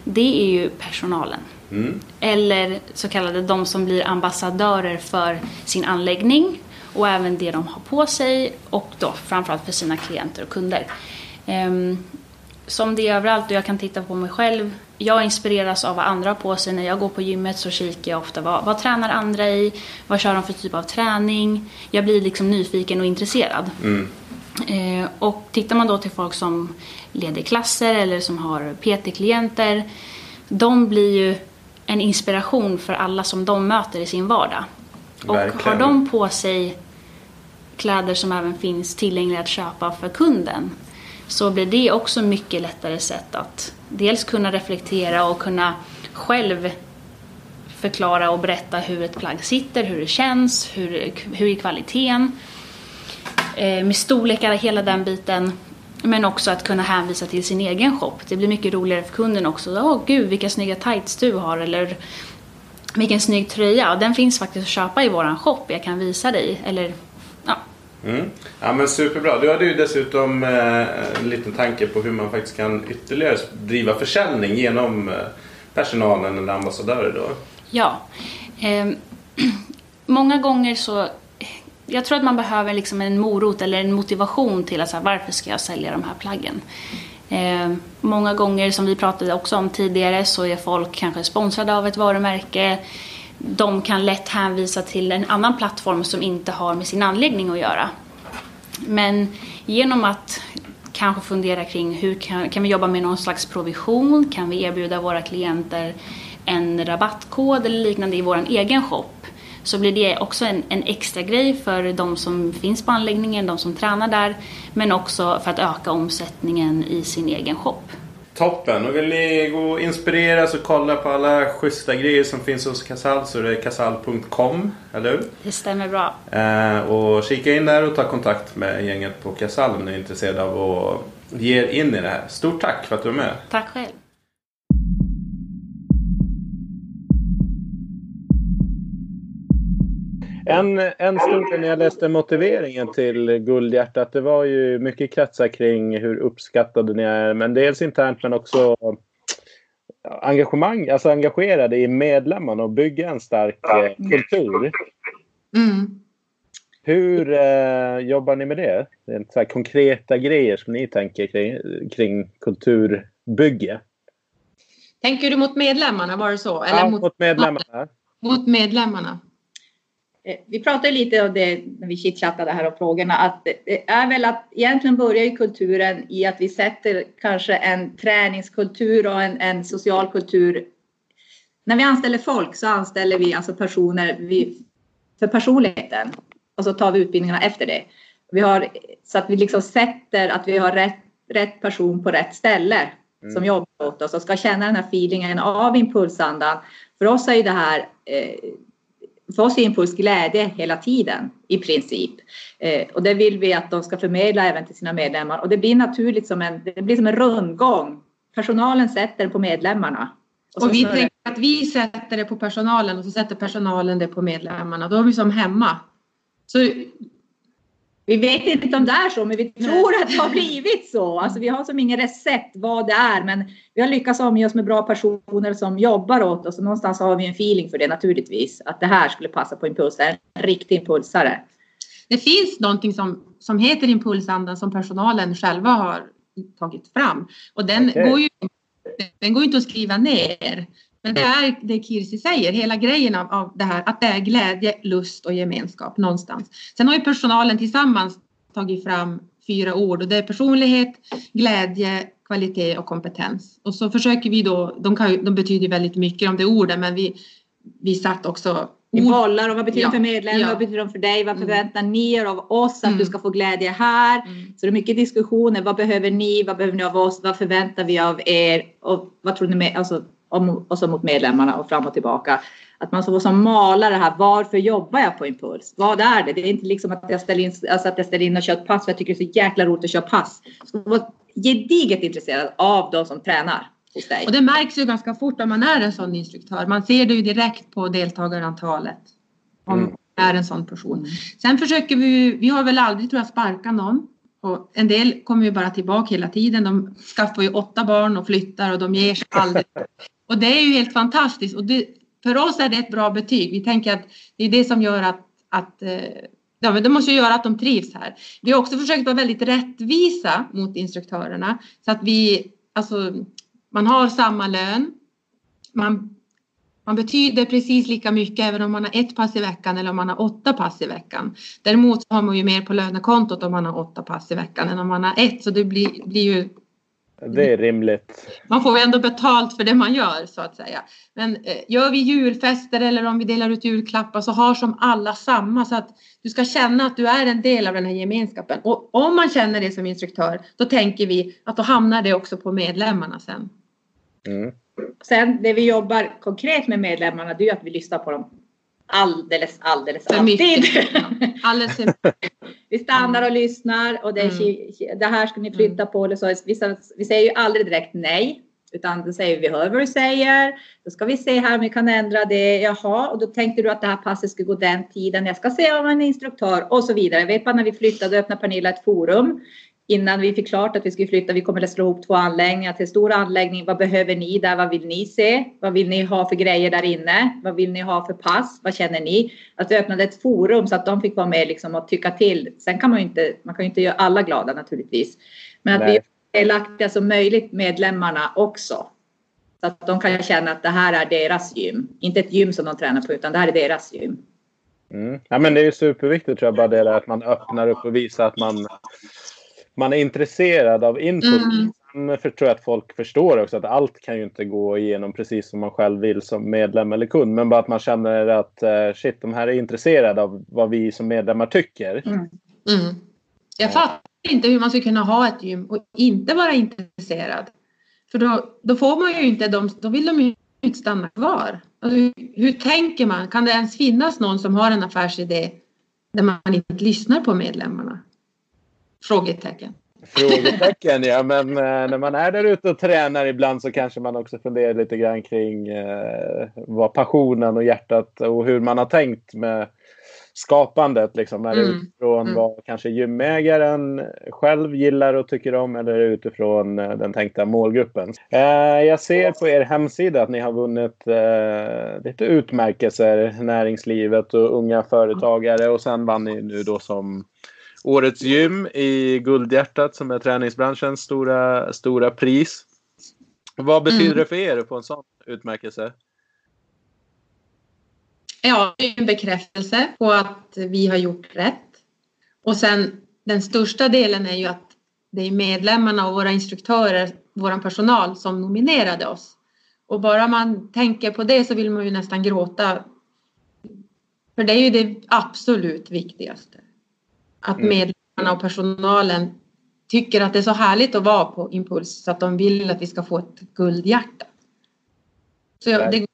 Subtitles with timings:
[0.05, 1.41] Det är ju personalen.
[1.71, 2.01] Mm.
[2.21, 6.59] Eller så kallade de som blir ambassadörer för sin anläggning
[6.95, 10.87] och även det de har på sig och då framförallt för sina klienter och kunder.
[11.47, 12.05] Um,
[12.67, 14.75] som det är överallt och jag kan titta på mig själv.
[14.99, 16.73] Jag inspireras av vad andra har på sig.
[16.73, 19.73] När jag går på gymmet så kikar jag ofta vad, vad tränar andra i?
[20.07, 21.71] Vad kör de för typ av träning?
[21.91, 23.71] Jag blir liksom nyfiken och intresserad.
[23.83, 24.09] Mm.
[24.67, 26.75] Eh, och tittar man då till folk som
[27.13, 29.85] leder klasser eller som har PT-klienter.
[30.49, 31.35] De blir ju
[31.91, 34.65] en inspiration för alla som de möter i sin vardag.
[35.27, 36.79] Och har de på sig
[37.77, 40.71] kläder som även finns tillgängliga att köpa för kunden
[41.27, 45.75] så blir det också mycket lättare sätt att dels kunna reflektera och kunna
[46.13, 46.71] själv
[47.81, 52.33] förklara och berätta hur ett plagg sitter, hur det känns, hur, hur är kvaliteten,
[53.57, 55.53] eh, med storlekar, hela den biten.
[56.03, 58.15] Men också att kunna hänvisa till sin egen shop.
[58.29, 59.71] Det blir mycket roligare för kunden också.
[59.71, 61.97] Åh oh, gud vilka snygga tights du har eller
[62.95, 63.97] vilken snygg tröja.
[63.97, 65.65] Den finns faktiskt att köpa i våran shop.
[65.67, 66.61] Jag kan visa dig.
[66.65, 66.93] Eller,
[67.45, 67.57] ja.
[68.05, 68.31] Mm.
[68.61, 69.39] Ja men superbra.
[69.39, 73.95] Du hade ju dessutom eh, en liten tanke på hur man faktiskt kan ytterligare driva
[73.95, 75.15] försäljning genom eh,
[75.75, 77.29] personalen eller ambassadörer då.
[77.71, 78.01] Ja.
[78.61, 78.87] Eh,
[80.07, 81.09] många gånger så
[81.91, 85.05] jag tror att man behöver liksom en morot eller en motivation till att så här,
[85.05, 86.61] varför ska jag sälja de här plaggen.
[87.29, 91.87] Eh, många gånger, som vi pratade också om tidigare, så är folk kanske sponsrade av
[91.87, 92.79] ett varumärke.
[93.39, 97.59] De kan lätt hänvisa till en annan plattform som inte har med sin anläggning att
[97.59, 97.89] göra.
[98.87, 99.29] Men
[99.67, 100.41] genom att
[100.93, 104.31] kanske fundera kring hur kan, kan vi jobba med någon slags provision?
[104.35, 105.95] Kan vi erbjuda våra klienter
[106.45, 109.05] en rabattkod eller liknande i vår egen shop?
[109.69, 113.59] Så blir det också en, en, extra grej för de som finns på anläggningen, de
[113.59, 114.37] som tränar där,
[114.75, 117.83] men också för att öka omsättningen i sin egen shop.
[118.35, 118.87] Toppen!
[118.87, 122.83] Och vill ni gå och inspireras och kolla på alla schyssta grejer som finns hos
[122.83, 125.25] Casall så är det casall.com, eller hur?
[125.43, 126.15] Det stämmer bra.
[126.31, 129.99] Eh, och kika in där och ta kontakt med gänget på Casall om ni är
[129.99, 132.25] intresserade av att ge er in i det här.
[132.29, 133.33] Stort tack för att du är med!
[133.51, 133.89] Tack själv!
[140.49, 145.99] En, en stund när jag läste motiveringen till Guldhjärtat, det var ju mycket kretsar kring
[145.99, 148.77] hur uppskattade ni är, men dels internt men också
[150.23, 154.73] engagemang, alltså engagerade i medlemmarna och bygga en stark eh, kultur.
[155.57, 156.01] Mm.
[156.83, 158.87] Hur eh, jobbar ni med det?
[159.07, 161.59] det är så konkreta grejer som ni tänker kring,
[161.91, 163.81] kring kulturbygge?
[165.03, 166.63] Tänker du mot medlemmarna, var det så?
[166.63, 167.89] Eller ja, mot, mot medlemmarna.
[168.23, 169.19] Mot medlemmarna.
[170.25, 174.09] Eh, vi pratade lite om det när vi chitchattade här om frågorna, att det är
[174.09, 179.41] väl att egentligen börjar ju kulturen i att vi sätter kanske en träningskultur och en,
[179.41, 180.65] en social kultur.
[181.67, 184.59] När vi anställer folk så anställer vi alltså personer vi,
[185.19, 186.09] för personligheten
[186.57, 187.85] och så tar vi utbildningarna efter det.
[188.33, 188.69] Vi har,
[189.05, 192.91] så att vi liksom sätter att vi har rätt, rätt person på rätt ställe
[193.23, 193.35] mm.
[193.35, 196.59] som jobbar åt oss och ska känna den här feelingen av impulsandan.
[196.99, 198.35] För oss är ju det här eh,
[199.37, 202.11] för oss är impuls glädje hela tiden i princip.
[202.59, 205.57] Eh, och det vill vi att de ska förmedla även till sina medlemmar och det
[205.57, 208.03] blir naturligt som en, det blir som en rundgång.
[208.35, 210.13] Personalen sätter det på medlemmarna.
[210.57, 214.09] Och, och vi tänker att vi sätter det på personalen och så sätter personalen det
[214.09, 214.89] på medlemmarna.
[214.89, 215.77] Då är vi som hemma.
[216.47, 216.59] Så
[218.09, 221.21] vi vet inte om det är så, men vi tror att det har blivit så.
[221.21, 223.45] Alltså, vi har som ingen recept vad det är, men
[223.75, 227.17] vi har lyckats omge oss med bra personer som jobbar åt oss och någonstans har
[227.17, 228.63] vi en feeling för det naturligtvis.
[228.65, 231.41] Att det här skulle passa på Impuls, en riktig impulsare.
[232.09, 236.07] Det finns någonting som, som heter Impulsandan som personalen själva har
[236.59, 238.11] tagit fram och den okay.
[238.11, 238.29] går ju
[239.19, 240.67] den går inte att skriva ner.
[241.15, 244.75] Det är det Kirsi säger, hela grejen av, av det här att det är glädje,
[244.83, 246.51] lust och gemenskap någonstans.
[246.77, 248.19] Sen har ju personalen tillsammans
[248.55, 250.95] tagit fram fyra ord och det är personlighet,
[251.33, 253.61] glädje, kvalitet och kompetens.
[253.63, 256.95] Och så försöker vi då, de, kan, de betyder väldigt mycket om det orden men
[256.95, 257.15] vi,
[257.83, 260.49] vi satt också vi bollar och vad betyder ja, för medlemmar, ja.
[260.49, 261.49] vad betyder de för dig, vad mm.
[261.49, 261.93] förväntar mm.
[261.93, 262.99] ni er av oss att mm.
[262.99, 264.27] du ska få glädje här?
[264.27, 264.55] Mm.
[264.57, 267.85] Så det är mycket diskussioner, vad behöver ni, vad behöver ni av oss, vad förväntar
[267.85, 270.05] vi av er och vad tror ni med, alltså
[270.69, 272.41] och så mot medlemmarna och fram och tillbaka.
[272.79, 275.75] Att man får som mala det här, varför jobbar jag på Impuls?
[275.77, 276.33] Vad är det?
[276.33, 278.53] Det är inte liksom att jag ställer in, alltså att jag ställer in och kör
[278.53, 280.43] ett pass för jag tycker det är så jäkla roligt att köra pass.
[280.59, 283.71] Jag ska vara gediget intresserad av de som tränar.
[283.95, 284.27] Hos dig.
[284.27, 286.67] Och det märks ju ganska fort om man är en sån instruktör.
[286.67, 288.99] Man ser det ju direkt på deltagarantalet.
[289.65, 289.91] Om mm.
[290.17, 291.07] man är en sån person.
[291.43, 294.07] Sen försöker vi, vi har väl aldrig tror jag sparkat någon.
[294.41, 296.65] Och en del kommer ju bara tillbaka hela tiden.
[296.65, 299.65] De skaffar ju åtta barn och flyttar och de ger sig aldrig.
[300.29, 301.87] Och det är ju helt fantastiskt och det,
[302.23, 303.51] för oss är det ett bra betyg.
[303.51, 306.01] Vi tänker att det är det som gör att, att eh,
[306.61, 308.15] ja, men det måste ju göra att de trivs här.
[308.43, 313.13] Vi har också försökt vara väldigt rättvisa mot instruktörerna så att vi, alltså,
[313.73, 314.93] man har samma lön.
[315.73, 316.17] Man,
[316.87, 319.97] man betyder precis lika mycket även om man har ett pass i veckan eller om
[319.97, 321.35] man har åtta pass i veckan.
[321.63, 324.79] Däremot har man ju mer på lönekontot om man har åtta pass i veckan än
[324.79, 326.49] om man har ett så det blir, blir ju
[327.21, 328.29] det är rimligt.
[328.49, 330.83] Man får ändå betalt för det man gör så att säga.
[331.15, 335.15] Men eh, gör vi julfester eller om vi delar ut julklappar så har som alla
[335.15, 335.89] samma så att
[336.23, 338.61] du ska känna att du är en del av den här gemenskapen.
[338.65, 342.37] Och om man känner det som instruktör då tänker vi att då hamnar det också
[342.37, 343.49] på medlemmarna sen.
[344.27, 344.55] Mm.
[345.05, 348.31] Sen det vi jobbar konkret med medlemmarna det är att vi lyssnar på dem
[348.89, 350.65] alldeles, alldeles för alltid.
[351.43, 351.77] alldeles
[352.71, 354.99] vi stannar och lyssnar och det, är, mm.
[354.99, 356.05] det här ska ni flytta på.
[356.05, 356.27] Eller så.
[356.27, 356.61] Vi,
[356.97, 358.43] vi säger ju aldrig direkt nej.
[358.73, 360.55] Utan då säger vi, vi hör vad du säger.
[360.85, 362.61] Då ska vi se här om vi kan ändra det.
[362.61, 365.27] Jaha, och då tänkte du att det här passet skulle gå den tiden.
[365.27, 367.21] Jag ska se om en instruktör och så vidare.
[367.21, 369.41] Jag vet bara när vi flyttade öppnade Pernilla ett forum
[369.89, 371.33] innan vi fick klart att vi skulle flytta.
[371.33, 373.65] Vi kommer att slå ihop två anläggningar till stor anläggning.
[373.65, 374.57] Vad behöver ni där?
[374.57, 375.45] Vad vill ni se?
[375.61, 377.41] Vad vill ni ha för grejer där inne?
[377.45, 378.61] Vad vill ni ha för pass?
[378.63, 379.33] Vad känner ni?
[379.55, 382.49] Att vi öppnade ett forum så att de fick vara med liksom och tycka till.
[382.59, 385.19] Sen kan man ju inte, man kan ju inte göra alla glada naturligtvis.
[385.63, 385.91] Men att Nej.
[386.33, 388.87] vi är delaktiga som möjligt medlemmarna också.
[389.61, 391.89] Så att de kan känna att det här är deras gym.
[392.01, 394.17] Inte ett gym som de tränar på utan det här är deras gym.
[394.91, 395.21] Mm.
[395.29, 398.27] Ja, men det är superviktigt tror jag bara det att man öppnar upp och visar
[398.27, 398.67] att man
[399.79, 401.43] man är intresserad av input.
[401.43, 401.73] Mm.
[401.93, 405.13] Sen för, tror jag att folk förstår också att allt kan ju inte gå igenom
[405.13, 407.35] precis som man själv vill som medlem eller kund.
[407.35, 410.93] Men bara att man känner att uh, shit, de här är intresserade av vad vi
[410.93, 412.03] som medlemmar tycker.
[412.07, 412.19] Mm.
[412.19, 412.95] Mm.
[413.59, 417.45] Jag fattar inte hur man ska kunna ha ett gym och inte vara intresserad.
[418.13, 421.61] För då, då får man ju inte de, då vill de ju inte stanna kvar.
[421.81, 423.29] Alltså, hur, hur tänker man?
[423.29, 425.51] Kan det ens finnas någon som har en affärsidé
[426.13, 428.01] där man inte lyssnar på medlemmarna?
[429.05, 429.75] Frågetecken.
[430.07, 431.23] Frågetecken, ja.
[431.25, 434.75] Men eh, när man är där ute och tränar ibland så kanske man också funderar
[434.75, 439.67] lite grann kring eh, vad passionen och hjärtat och hur man har tänkt med
[440.35, 441.17] skapandet.
[441.17, 441.47] Liksom.
[441.47, 441.77] Är det Mm.
[441.77, 442.35] utifrån Mm.
[442.35, 448.13] vad kanske gymägaren själv gillar och tycker om eller utifrån eh, den tänkta målgruppen?
[448.31, 448.41] Eh,
[448.83, 454.83] jag ser på er hemsida att ni har vunnit eh, lite utmärkelser, näringslivet och unga
[454.83, 457.25] företagare och sen vann ni nu då som
[457.85, 462.65] Årets gym i Guldhjärtat som är träningsbranschens stora, stora pris.
[463.57, 464.17] Vad betyder Mm.
[464.17, 465.93] det för er få en sån utmärkelse?
[468.43, 471.55] Ja, det är en bekräftelse på att vi har gjort rätt.
[472.45, 474.73] Och sen den största delen är ju att
[475.11, 479.35] det är medlemmarna och våra instruktörer, vår personal som nominerade oss.
[479.87, 482.85] Och bara man tänker på det så vill man ju nästan gråta.
[484.35, 486.61] För det är ju det absolut viktigaste.
[487.41, 487.69] Att Mm.
[487.69, 489.31] medlemmarna och personalen
[489.91, 492.83] tycker att det är så härligt att vara på Impuls så att de vill att
[492.83, 494.27] vi ska få ett guldhjärta.
[495.65, 496.07] Så jag, det,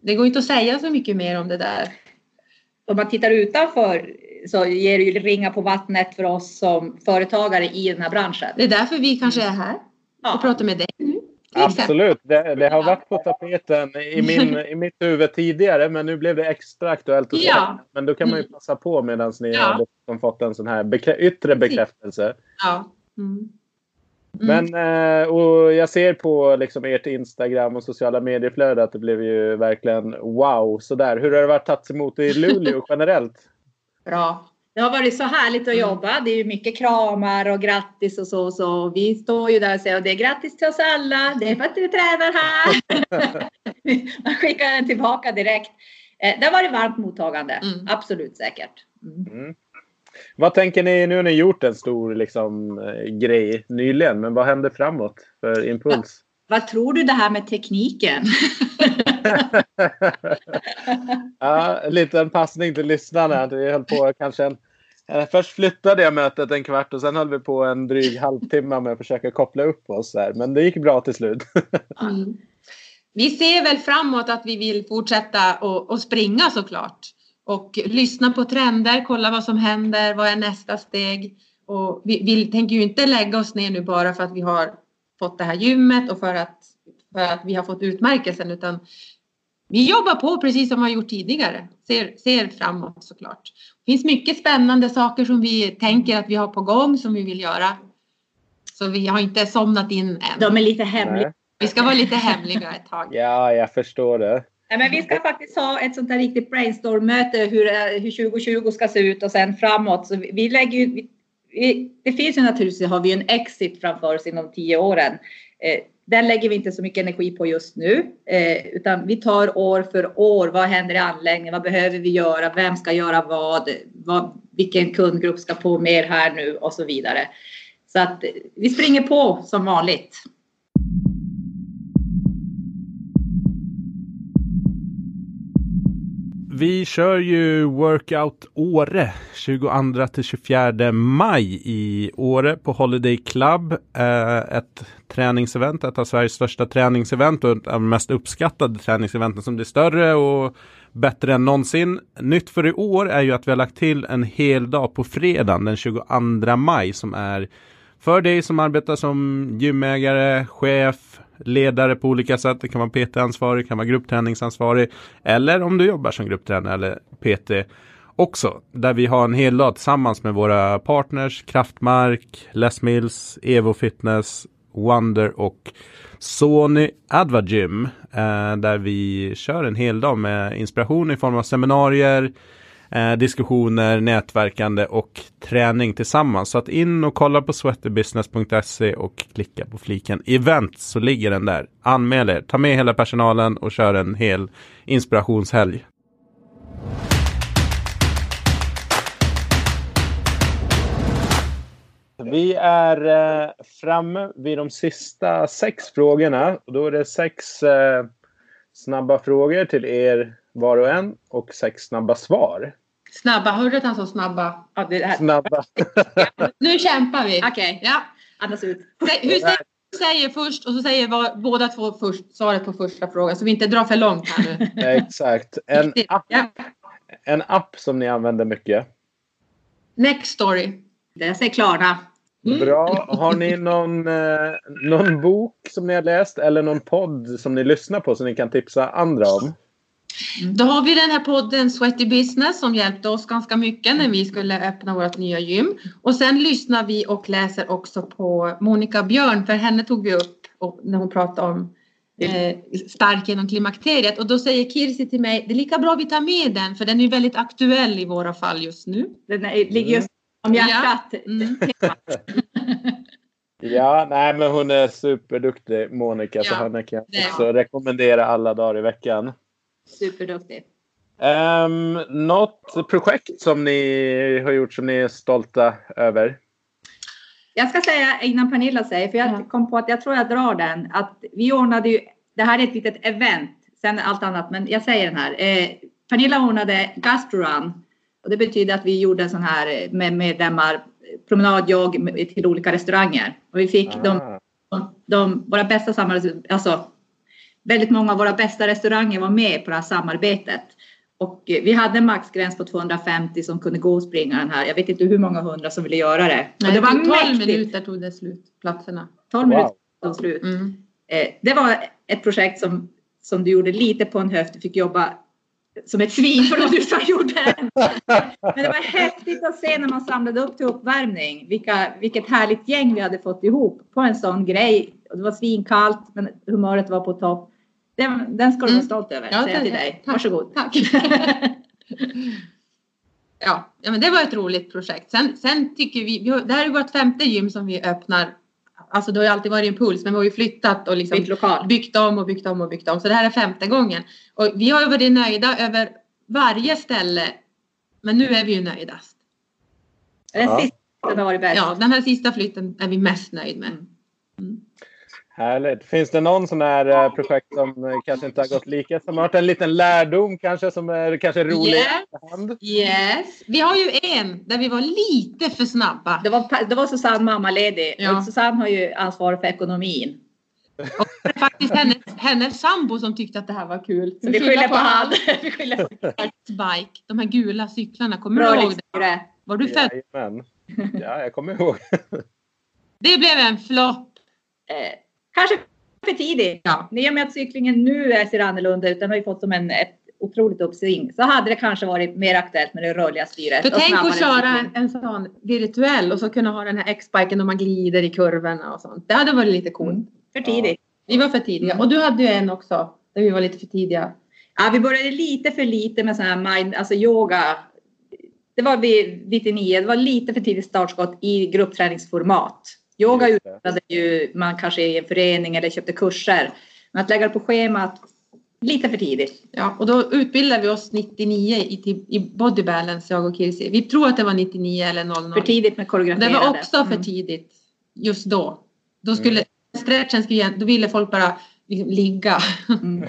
[0.00, 1.88] det går inte att säga så mycket mer om det där.
[2.86, 4.16] Om man tittar utanför
[4.48, 8.48] så ger det ju ringa på vattnet för oss som företagare i den här branschen.
[8.56, 9.76] Det är därför vi kanske är här
[10.22, 10.34] Ja.
[10.34, 10.86] och pratar med dig.
[11.54, 16.16] Absolut, det, det har varit på tapeten i, min, i mitt huvud tidigare men nu
[16.16, 17.32] blev det extra aktuellt.
[17.32, 17.78] att Ja.
[17.92, 18.52] Men då kan man ju Mm.
[18.52, 19.60] passa på medan ni Ja.
[19.62, 22.34] har liksom fått en sån här bekrä- yttre bekräftelse.
[22.64, 22.92] Ja.
[23.18, 23.48] Mm.
[24.40, 24.70] Mm.
[24.70, 29.22] Men eh, och jag ser på liksom ert Instagram och sociala medieflöde att det blev
[29.22, 31.16] ju verkligen wow sådär.
[31.16, 33.38] Hur har det varit tagits emot i Luleå generellt?
[34.04, 34.48] Bra.
[34.74, 35.78] Det har varit så härligt att Mm.
[35.80, 36.20] jobba.
[36.20, 38.50] Det är mycket kramar och grattis och så.
[38.50, 38.90] så.
[38.90, 41.34] Vi står ju där och säger och det är grattis till oss alla.
[41.40, 42.82] Det är för att du tränar här.
[44.24, 45.70] Man skickar den tillbaka direkt.
[46.18, 47.54] Eh, Det har varit varmt mottagande.
[47.54, 47.86] Mm.
[47.90, 48.72] Absolut säkert.
[49.02, 49.40] Mm.
[49.40, 49.54] Mm.
[50.36, 51.06] Vad tänker ni?
[51.06, 55.68] Nu har ni gjort en stor liksom, eh, grej nyligen, men vad händer framåt för
[55.68, 56.20] Impuls?
[56.52, 58.18] Vad tror du det här med tekniken?
[61.38, 63.46] ja, en liten passning till lyssnarna.
[63.46, 64.56] Vi höll på kanske en...
[65.08, 68.80] eh, Först flyttade jag mötet en kvart och sen höll vi på en dryg halvtimme
[68.80, 70.12] med att försöka koppla upp oss.
[70.12, 70.32] Där.
[70.34, 71.42] Men det gick bra till slut.
[72.02, 72.36] Mm.
[73.14, 76.98] Vi ser väl framåt att vi vill fortsätta och, och springa såklart.
[77.44, 81.36] Och lyssna på trender, kolla vad som händer, vad är nästa steg.
[81.66, 84.70] Och vi, vi tänker ju inte lägga oss ner nu bara för att vi har
[85.22, 86.58] fått det här gymmet och för att,
[87.12, 88.78] för att vi har fått utmärkelsen utan
[89.68, 91.68] vi jobbar på precis som vi har gjort tidigare.
[91.86, 93.42] Ser, ser framåt såklart.
[93.84, 97.22] Det finns mycket spännande saker som vi tänker att vi har på gång som vi
[97.22, 97.68] vill göra.
[98.72, 100.40] Så vi har inte somnat in än.
[100.40, 101.26] De är lite hemliga.
[101.26, 101.32] Nej.
[101.58, 103.08] Vi ska vara lite hemliga ett tag.
[103.14, 104.44] Ja, jag förstår det.
[104.70, 108.70] Nej, men vi ska faktiskt ha ett sånt här riktigt brainstorm-möte hur, eh, hur 2020
[108.70, 110.06] ska se ut och sen framåt.
[110.06, 111.06] Så vi, vi lägger ju,
[112.04, 115.12] det finns ju naturligtvis, har vi en exit framför oss inom tio åren.
[115.58, 119.58] Eh, den lägger vi inte så mycket energi på just nu, eh, utan vi tar
[119.58, 120.48] år för år.
[120.48, 121.52] Vad händer i anläggningen?
[121.52, 122.52] Vad behöver vi göra?
[122.54, 123.68] Vem ska göra vad?
[123.94, 127.28] vad vilken kundgrupp ska på mer här nu och så vidare.
[127.92, 130.16] Så att eh, vi springer på som vanligt.
[136.54, 143.72] Vi kör ju Workout Åre 22 till 24 maj i Åre på Holiday Club.
[143.96, 149.42] Eh, ett träningsevent, ett av Sveriges största träningsevent och ett av de mest uppskattade träningseventen
[149.42, 150.56] som blir större och
[150.92, 152.00] bättre än någonsin.
[152.20, 155.04] Nytt för i år är ju att vi har lagt till en hel dag på
[155.04, 157.48] fredagen den 22 maj som är
[158.00, 161.11] för dig som arbetar som gymägare, chef,
[161.44, 162.60] ledare på olika sätt.
[162.60, 164.90] Det kan vara PT-ansvarig, kan vara gruppträningsansvarig
[165.24, 167.68] eller om du jobbar som grupptränare eller PT
[168.16, 168.60] också.
[168.72, 174.46] Där vi har en hel dag tillsammans med våra partners Kraftmark, Les Mills, Evo Fitness,
[174.74, 175.72] Wonder och
[176.18, 177.88] Sony Advagym.
[178.12, 182.32] Eh, där vi kör en hel dag med inspiration i form av seminarier,
[182.92, 186.50] eh, diskussioner, nätverkande och träning tillsammans.
[186.50, 191.44] Så att in och kolla på sweaterbusiness.se och klicka på fliken event så ligger den
[191.44, 191.66] där.
[191.82, 194.50] Anmäl er, ta med hela personalen och kör en hel
[194.84, 195.84] inspirationshelg.
[202.24, 206.58] Vi är eh, framme vid de sista sex frågorna.
[206.66, 208.06] Då är det sex eh,
[208.72, 212.74] snabba frågor till er var och en och sex snabba svar.
[213.14, 214.64] Snabba, hörde du att han sa snabba?
[214.74, 215.16] Ja, det här.
[215.16, 215.64] Snabba.
[216.60, 217.42] Nu kämpar vi.
[217.44, 218.02] Okej, Ja.
[218.38, 218.78] andas ut.
[219.22, 219.56] Hur säger
[219.98, 223.50] säger först och så säger var, båda två först svaret på första frågan så vi
[223.50, 224.82] inte drar för långt här nu.
[224.86, 225.58] Exakt.
[225.66, 226.46] En app, Ja.
[227.24, 228.86] en app som ni använder mycket.
[229.94, 230.72] Next story.
[231.14, 231.98] Jag säger Klarna.
[232.60, 233.06] Bra.
[233.08, 234.52] Har ni någon, eh,
[234.90, 238.34] någon bok som ni har läst eller någon podd som ni lyssnar på som ni
[238.34, 239.52] kan tipsa andra om?
[240.54, 244.24] Då har vi den här podden Sweaty Business som hjälpte oss ganska mycket när vi
[244.24, 245.78] skulle öppna vårt nya gym.
[246.02, 250.46] Och sen lyssnar vi och läser också på Monica Björn för henne tog vi upp
[250.82, 251.74] när hon pratade om
[252.20, 252.56] eh,
[252.88, 254.18] stark genom klimakteriet.
[254.18, 256.84] Och då säger Kirsi till mig, det är lika bra vi tar med den för
[256.84, 259.08] den är väldigt aktuell i våra fall just nu.
[259.28, 260.08] Den är, ligger just
[260.46, 261.06] om hjärtat.
[261.10, 261.18] Ja.
[261.26, 261.56] Mm.
[263.64, 268.54] Ja, nej men hon är superduktig Monica så Ja, henne kan jag också rekommendera alla
[268.54, 269.32] dagar i veckan.
[269.86, 270.64] Superduktig.
[271.66, 271.92] Um,
[272.26, 276.38] något projekt som ni har gjort som ni är stolta över?
[277.54, 279.44] Jag ska säga innan Pernilla säger, för jag Ja.
[279.48, 282.00] kom på att jag tror jag drar den, att vi ordnade ju,
[282.36, 285.34] det här är ett litet event, sen allt annat, men jag säger den här.
[285.38, 285.68] Eh,
[286.10, 287.72] Pernilla ordnade Gastrorun
[288.24, 290.84] och det betyder att vi gjorde en sån här eh, med medlemmar,
[291.28, 291.92] promenadjogg
[292.34, 293.38] till olika restauranger.
[293.52, 294.38] Och vi fick de,
[294.74, 296.84] Ah, de, våra bästa samarbeten, alltså
[297.64, 300.62] väldigt många av våra bästa restauranger var med på det här samarbetet.
[301.18, 304.66] Och eh, vi hade en maxgräns på 250 som kunde gå och springa den här.
[304.66, 306.40] Jag vet inte hur många hundra som ville göra det.
[306.56, 307.46] Och Nej, det var tog 12 mäktigt.
[307.46, 309.08] minuter tog det slut, platserna.
[309.32, 309.48] 12 Wow.
[309.50, 310.42] minuter tog slut.
[310.42, 310.74] Mm.
[311.08, 312.88] Eh, det var ett projekt som,
[313.22, 314.54] som du gjorde lite på en höft.
[314.54, 315.14] Du fick jobba
[315.86, 317.70] som ett svin för att du så gjorde den.
[318.54, 321.46] Men det var häftigt att se när man samlade upp till uppvärmning.
[321.48, 324.94] Vilka, vilket härligt gäng vi hade fått ihop på en sån grej.
[325.10, 327.51] Och det var svinkallt men humöret var på topp.
[327.96, 328.86] Den, den ska du vara Mm.
[328.86, 329.28] stolt över.
[329.32, 329.80] Ja, säger jag till tack.
[329.80, 330.02] dig.
[330.04, 330.14] Tack.
[330.14, 330.54] Varsågod.
[330.54, 330.76] Tack.
[333.38, 335.10] ja, ja, men det var ett roligt projekt.
[335.10, 338.34] Sen, sen tycker vi, vi har, det här är vårt femte gym som vi öppnar.
[338.90, 341.66] Alltså det har ju alltid varit Impuls, men vi har ju flyttat och liksom lokal.
[341.66, 343.00] byggt om och byggt om och byggt om.
[343.00, 344.02] Så det här är femte gången.
[344.34, 345.88] Och vi har ju varit nöjda över
[346.26, 347.28] varje ställe.
[348.02, 349.16] Men nu är vi ju nöjdast.
[350.32, 350.60] Den Ja.
[350.60, 351.56] sista har varit bäst.
[351.56, 353.86] Ja, den här sista flytten är vi mest nöjd med.
[355.34, 355.84] Härligt.
[355.84, 359.00] Finns det någon sån här eh, projekt som eh, kanske inte har gått lika?
[359.00, 362.58] Som har varit en liten lärdom kanske som är kanske rolig efterhand?
[362.60, 363.42] Yes.
[363.46, 366.20] Vi har ju en där vi var lite för snabba.
[366.24, 367.94] Det var, det var Susanne mammaledig.
[367.98, 368.16] Ja.
[368.16, 370.20] Och Susanne har ju ansvar för ekonomin.
[370.98, 374.18] Och det är faktiskt hennes, hennes sambo som tyckte att det här var kul.
[374.22, 375.12] Så vi skyller på han.
[375.42, 376.12] vi skyller på
[376.48, 379.20] Bike, de här gula cyklarna, kommer du ihåg det?
[379.44, 379.90] Var du född?
[380.12, 380.44] Jajamän.
[381.00, 381.76] Ja, jag kommer ihåg.
[382.98, 384.08] Det blev en flopp.
[384.70, 384.98] Eh,
[385.32, 385.58] kanske
[386.04, 386.60] för tidigt.
[386.64, 386.88] Ja.
[386.92, 389.52] I och med att cyklingen nu är- ser annorlunda ut, den har ju fått som
[389.52, 393.62] en, ett otroligt uppsving, så hade det kanske varit mer aktuellt med det rörliga styret.
[393.62, 397.46] För tänk att köra en sån virtuell och så kunna ha den här X-biken och
[397.46, 399.08] man glider i kurvorna och sånt.
[399.08, 399.92] Det hade varit lite coolt.
[399.92, 400.06] Mm.
[400.32, 400.80] För tidigt.
[401.06, 401.78] Vi var för tidiga.
[401.78, 404.12] Och du hade ju en också där vi var lite för tidiga.
[404.56, 407.42] Ja, vi började lite för lite med sån här mind, alltså yoga.
[408.54, 412.62] Det var vid 99, det var lite för tidigt startskott i gruppträningsformat.
[412.98, 413.32] Yoga det.
[413.32, 416.50] utbildade ju man kanske i en förening eller köpte kurser.
[416.92, 418.00] Men att lägga det på schemat,
[418.60, 419.42] lite för tidigt.
[419.50, 423.68] Ja, och då utbildade vi oss 99 i, i body balance, jag och Kirsi.
[423.70, 425.32] Vi tror att det var 99 eller 00.
[425.32, 426.38] För tidigt med Det koreograferade.
[426.38, 427.02] var också för Mm.
[427.02, 427.52] tidigt
[427.94, 428.64] just då.
[429.02, 429.44] Då skulle
[429.82, 431.38] stretchen skulle, då ville folk bara
[431.68, 432.38] liksom ligga.
[432.68, 433.04] Mm.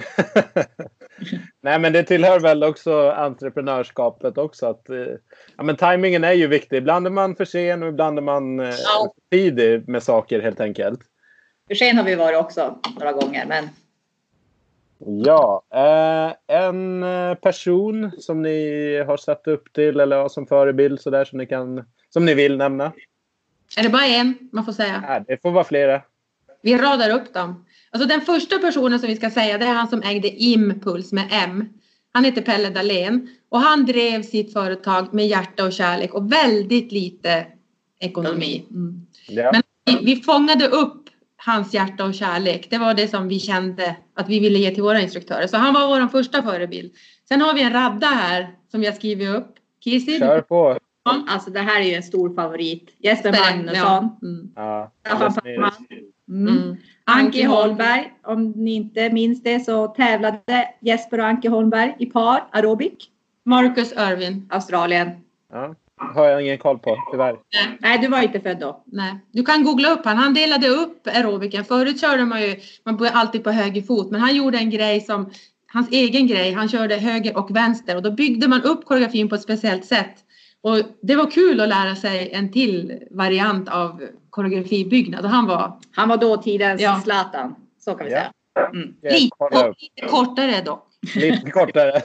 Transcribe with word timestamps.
Nej, 1.60 1.78
men 1.78 1.92
det 1.92 2.02
tillhör 2.02 2.40
väl 2.40 2.64
också 2.64 3.10
entreprenörskapet 3.10 4.38
också. 4.38 4.66
Att, 4.66 4.88
eh, 4.88 4.96
ja, 5.56 5.62
men 5.62 5.76
timingen 5.76 6.24
är 6.24 6.32
ju 6.32 6.46
viktig. 6.46 6.76
Ibland 6.76 7.06
är 7.06 7.10
man 7.10 7.36
för 7.36 7.44
sen 7.44 7.82
och 7.82 7.88
ibland 7.88 8.18
är 8.18 8.22
man 8.22 8.60
eh, 8.60 8.66
Ja. 8.68 9.14
tidig 9.30 9.88
med 9.88 10.02
saker 10.02 10.40
helt 10.40 10.60
enkelt. 10.60 11.00
För 11.68 11.74
sen 11.74 11.96
har 11.96 12.04
vi 12.04 12.14
varit 12.14 12.38
också 12.38 12.78
några 12.98 13.12
gånger, 13.12 13.46
men 13.46 13.68
Ja, 15.24 15.62
eh, 15.74 16.56
en 16.56 17.02
eh, 17.02 17.34
person 17.34 18.10
som 18.18 18.42
ni 18.42 18.96
har 19.06 19.16
satt 19.16 19.46
upp 19.46 19.72
till 19.72 20.00
eller 20.00 20.16
har 20.16 20.28
som 20.28 20.46
förebild 20.46 21.00
så 21.00 21.10
där 21.10 21.24
som 21.24 21.38
ni 21.38 21.46
kan 21.46 21.84
som 22.08 22.24
ni 22.24 22.34
vill 22.34 22.56
nämna. 22.56 22.92
Är 23.78 23.82
det 23.82 23.88
bara 23.88 24.06
en 24.06 24.38
man 24.52 24.64
får 24.64 24.72
säga? 24.72 25.04
Nej, 25.08 25.24
det 25.26 25.42
får 25.42 25.50
vara 25.50 25.64
flera. 25.64 26.02
Vi 26.62 26.76
radar 26.76 27.10
upp 27.10 27.34
dem. 27.34 27.64
Alltså 27.94 28.08
den 28.08 28.20
första 28.20 28.58
personen 28.58 28.98
som 29.00 29.08
vi 29.08 29.16
ska 29.16 29.30
säga 29.30 29.58
det 29.58 29.64
är 29.64 29.74
han 29.74 29.88
som 29.88 30.02
ägde 30.02 30.28
Impuls 30.28 31.12
med 31.12 31.28
M. 31.30 31.68
Han 32.12 32.24
heter 32.24 32.42
Pelle 32.42 32.70
Dahlén 32.70 33.28
och 33.48 33.60
han 33.60 33.86
drev 33.86 34.22
sitt 34.22 34.52
företag 34.52 35.14
med 35.14 35.26
hjärta 35.26 35.64
och 35.64 35.72
kärlek 35.72 36.14
och 36.14 36.32
väldigt 36.32 36.92
lite 36.92 37.46
ekonomi. 38.00 38.64
Mm. 38.70 39.06
Ja. 39.28 39.52
Men 39.52 39.62
vi, 39.86 40.14
vi 40.14 40.22
fångade 40.22 40.68
upp 40.68 41.08
hans 41.36 41.74
hjärta 41.74 42.04
och 42.04 42.14
kärlek. 42.14 42.66
Det 42.70 42.78
var 42.78 42.94
det 42.94 43.08
som 43.08 43.28
vi 43.28 43.40
kände 43.40 43.96
att 44.14 44.28
vi 44.28 44.40
ville 44.40 44.58
ge 44.58 44.74
till 44.74 44.82
våra 44.82 45.00
instruktörer. 45.00 45.46
Så 45.46 45.56
han 45.56 45.74
var 45.74 45.88
vår 45.88 46.08
första 46.08 46.42
förebild. 46.42 46.92
Sen 47.28 47.40
har 47.40 47.54
vi 47.54 47.62
en 47.62 47.72
radda 47.72 48.06
här 48.06 48.54
som 48.70 48.84
har 48.84 48.92
skrivit 48.92 49.28
upp. 49.28 49.54
Kirsi? 49.84 50.18
Kör 50.18 50.40
på. 50.40 50.78
alltså 51.28 51.50
det 51.50 51.60
här 51.60 51.80
är 51.80 51.84
ju 51.84 51.94
en 51.94 52.02
stor 52.02 52.34
favorit. 52.34 52.96
Jesper 52.98 53.32
Magnusson. 53.32 53.74
Ja. 53.74 54.18
Mm. 54.22 54.50
Ja, 54.54 54.92
nyss. 55.44 55.78
Mm. 56.28 56.76
Anki 57.06 57.42
Holmberg, 57.42 58.12
om 58.22 58.50
ni 58.50 58.74
inte 58.74 59.10
minns 59.10 59.42
det 59.42 59.60
så 59.60 59.86
tävlade 59.86 60.68
Jesper 60.80 61.18
och 61.18 61.26
Anki 61.26 61.48
Holmberg 61.48 61.96
i 61.98 62.06
par 62.06 62.48
aerobic, 62.52 62.92
Marcus 63.44 63.92
Irvin. 63.92 64.48
Australien. 64.50 65.10
Ja, 65.52 65.74
har 65.96 66.28
jag 66.28 66.42
ingen 66.42 66.58
koll 66.58 66.78
på, 66.78 66.96
tyvärr. 67.12 67.36
Nej, 67.80 67.98
du 67.98 68.08
var 68.08 68.22
inte 68.22 68.40
född 68.40 68.60
då. 68.60 68.82
Nej, 68.86 69.14
du 69.32 69.44
kan 69.44 69.64
googla 69.64 69.90
upp 69.90 70.04
han. 70.04 70.16
Han 70.16 70.34
delade 70.34 70.68
upp 70.68 71.06
aerobiken. 71.06 71.64
Förut 71.64 72.00
körde 72.00 72.24
man 72.24 72.42
ju, 72.42 72.56
man 72.84 72.96
började 72.96 73.18
alltid 73.18 73.44
på 73.44 73.50
höger 73.50 73.82
fot, 73.82 74.10
men 74.10 74.20
han 74.20 74.36
gjorde 74.36 74.58
en 74.58 74.70
grej 74.70 75.00
som 75.00 75.30
hans 75.72 75.90
egen 75.90 76.26
grej. 76.26 76.52
Han 76.52 76.68
körde 76.68 76.96
höger 76.96 77.36
och 77.36 77.56
vänster 77.56 77.96
och 77.96 78.02
då 78.02 78.10
byggde 78.10 78.48
man 78.48 78.62
upp 78.62 78.84
koreografin 78.84 79.28
på 79.28 79.34
ett 79.34 79.42
speciellt 79.42 79.84
sätt. 79.84 80.23
Och 80.64 80.78
det 81.02 81.16
var 81.16 81.30
kul 81.30 81.60
att 81.60 81.68
lära 81.68 81.94
sig 81.96 82.30
en 82.32 82.52
till 82.52 82.98
variant 83.10 83.68
av 83.68 84.02
koreografibyggnad 84.30 85.24
och 85.24 85.30
han 85.30 85.46
var 85.46 85.78
Han 85.92 86.08
var 86.08 86.16
dåtidens 86.16 86.80
Ja. 86.80 87.00
Zlatan. 87.04 87.54
Så 87.78 87.94
kan 87.94 88.06
vi 88.06 88.12
Ja. 88.12 88.18
säga. 88.18 88.30
Mm. 88.68 88.94
Lite, 89.02 89.74
lite 89.78 90.06
kortare 90.10 90.60
dock. 90.64 90.88
Lite 91.16 91.50
kortare. 91.50 92.02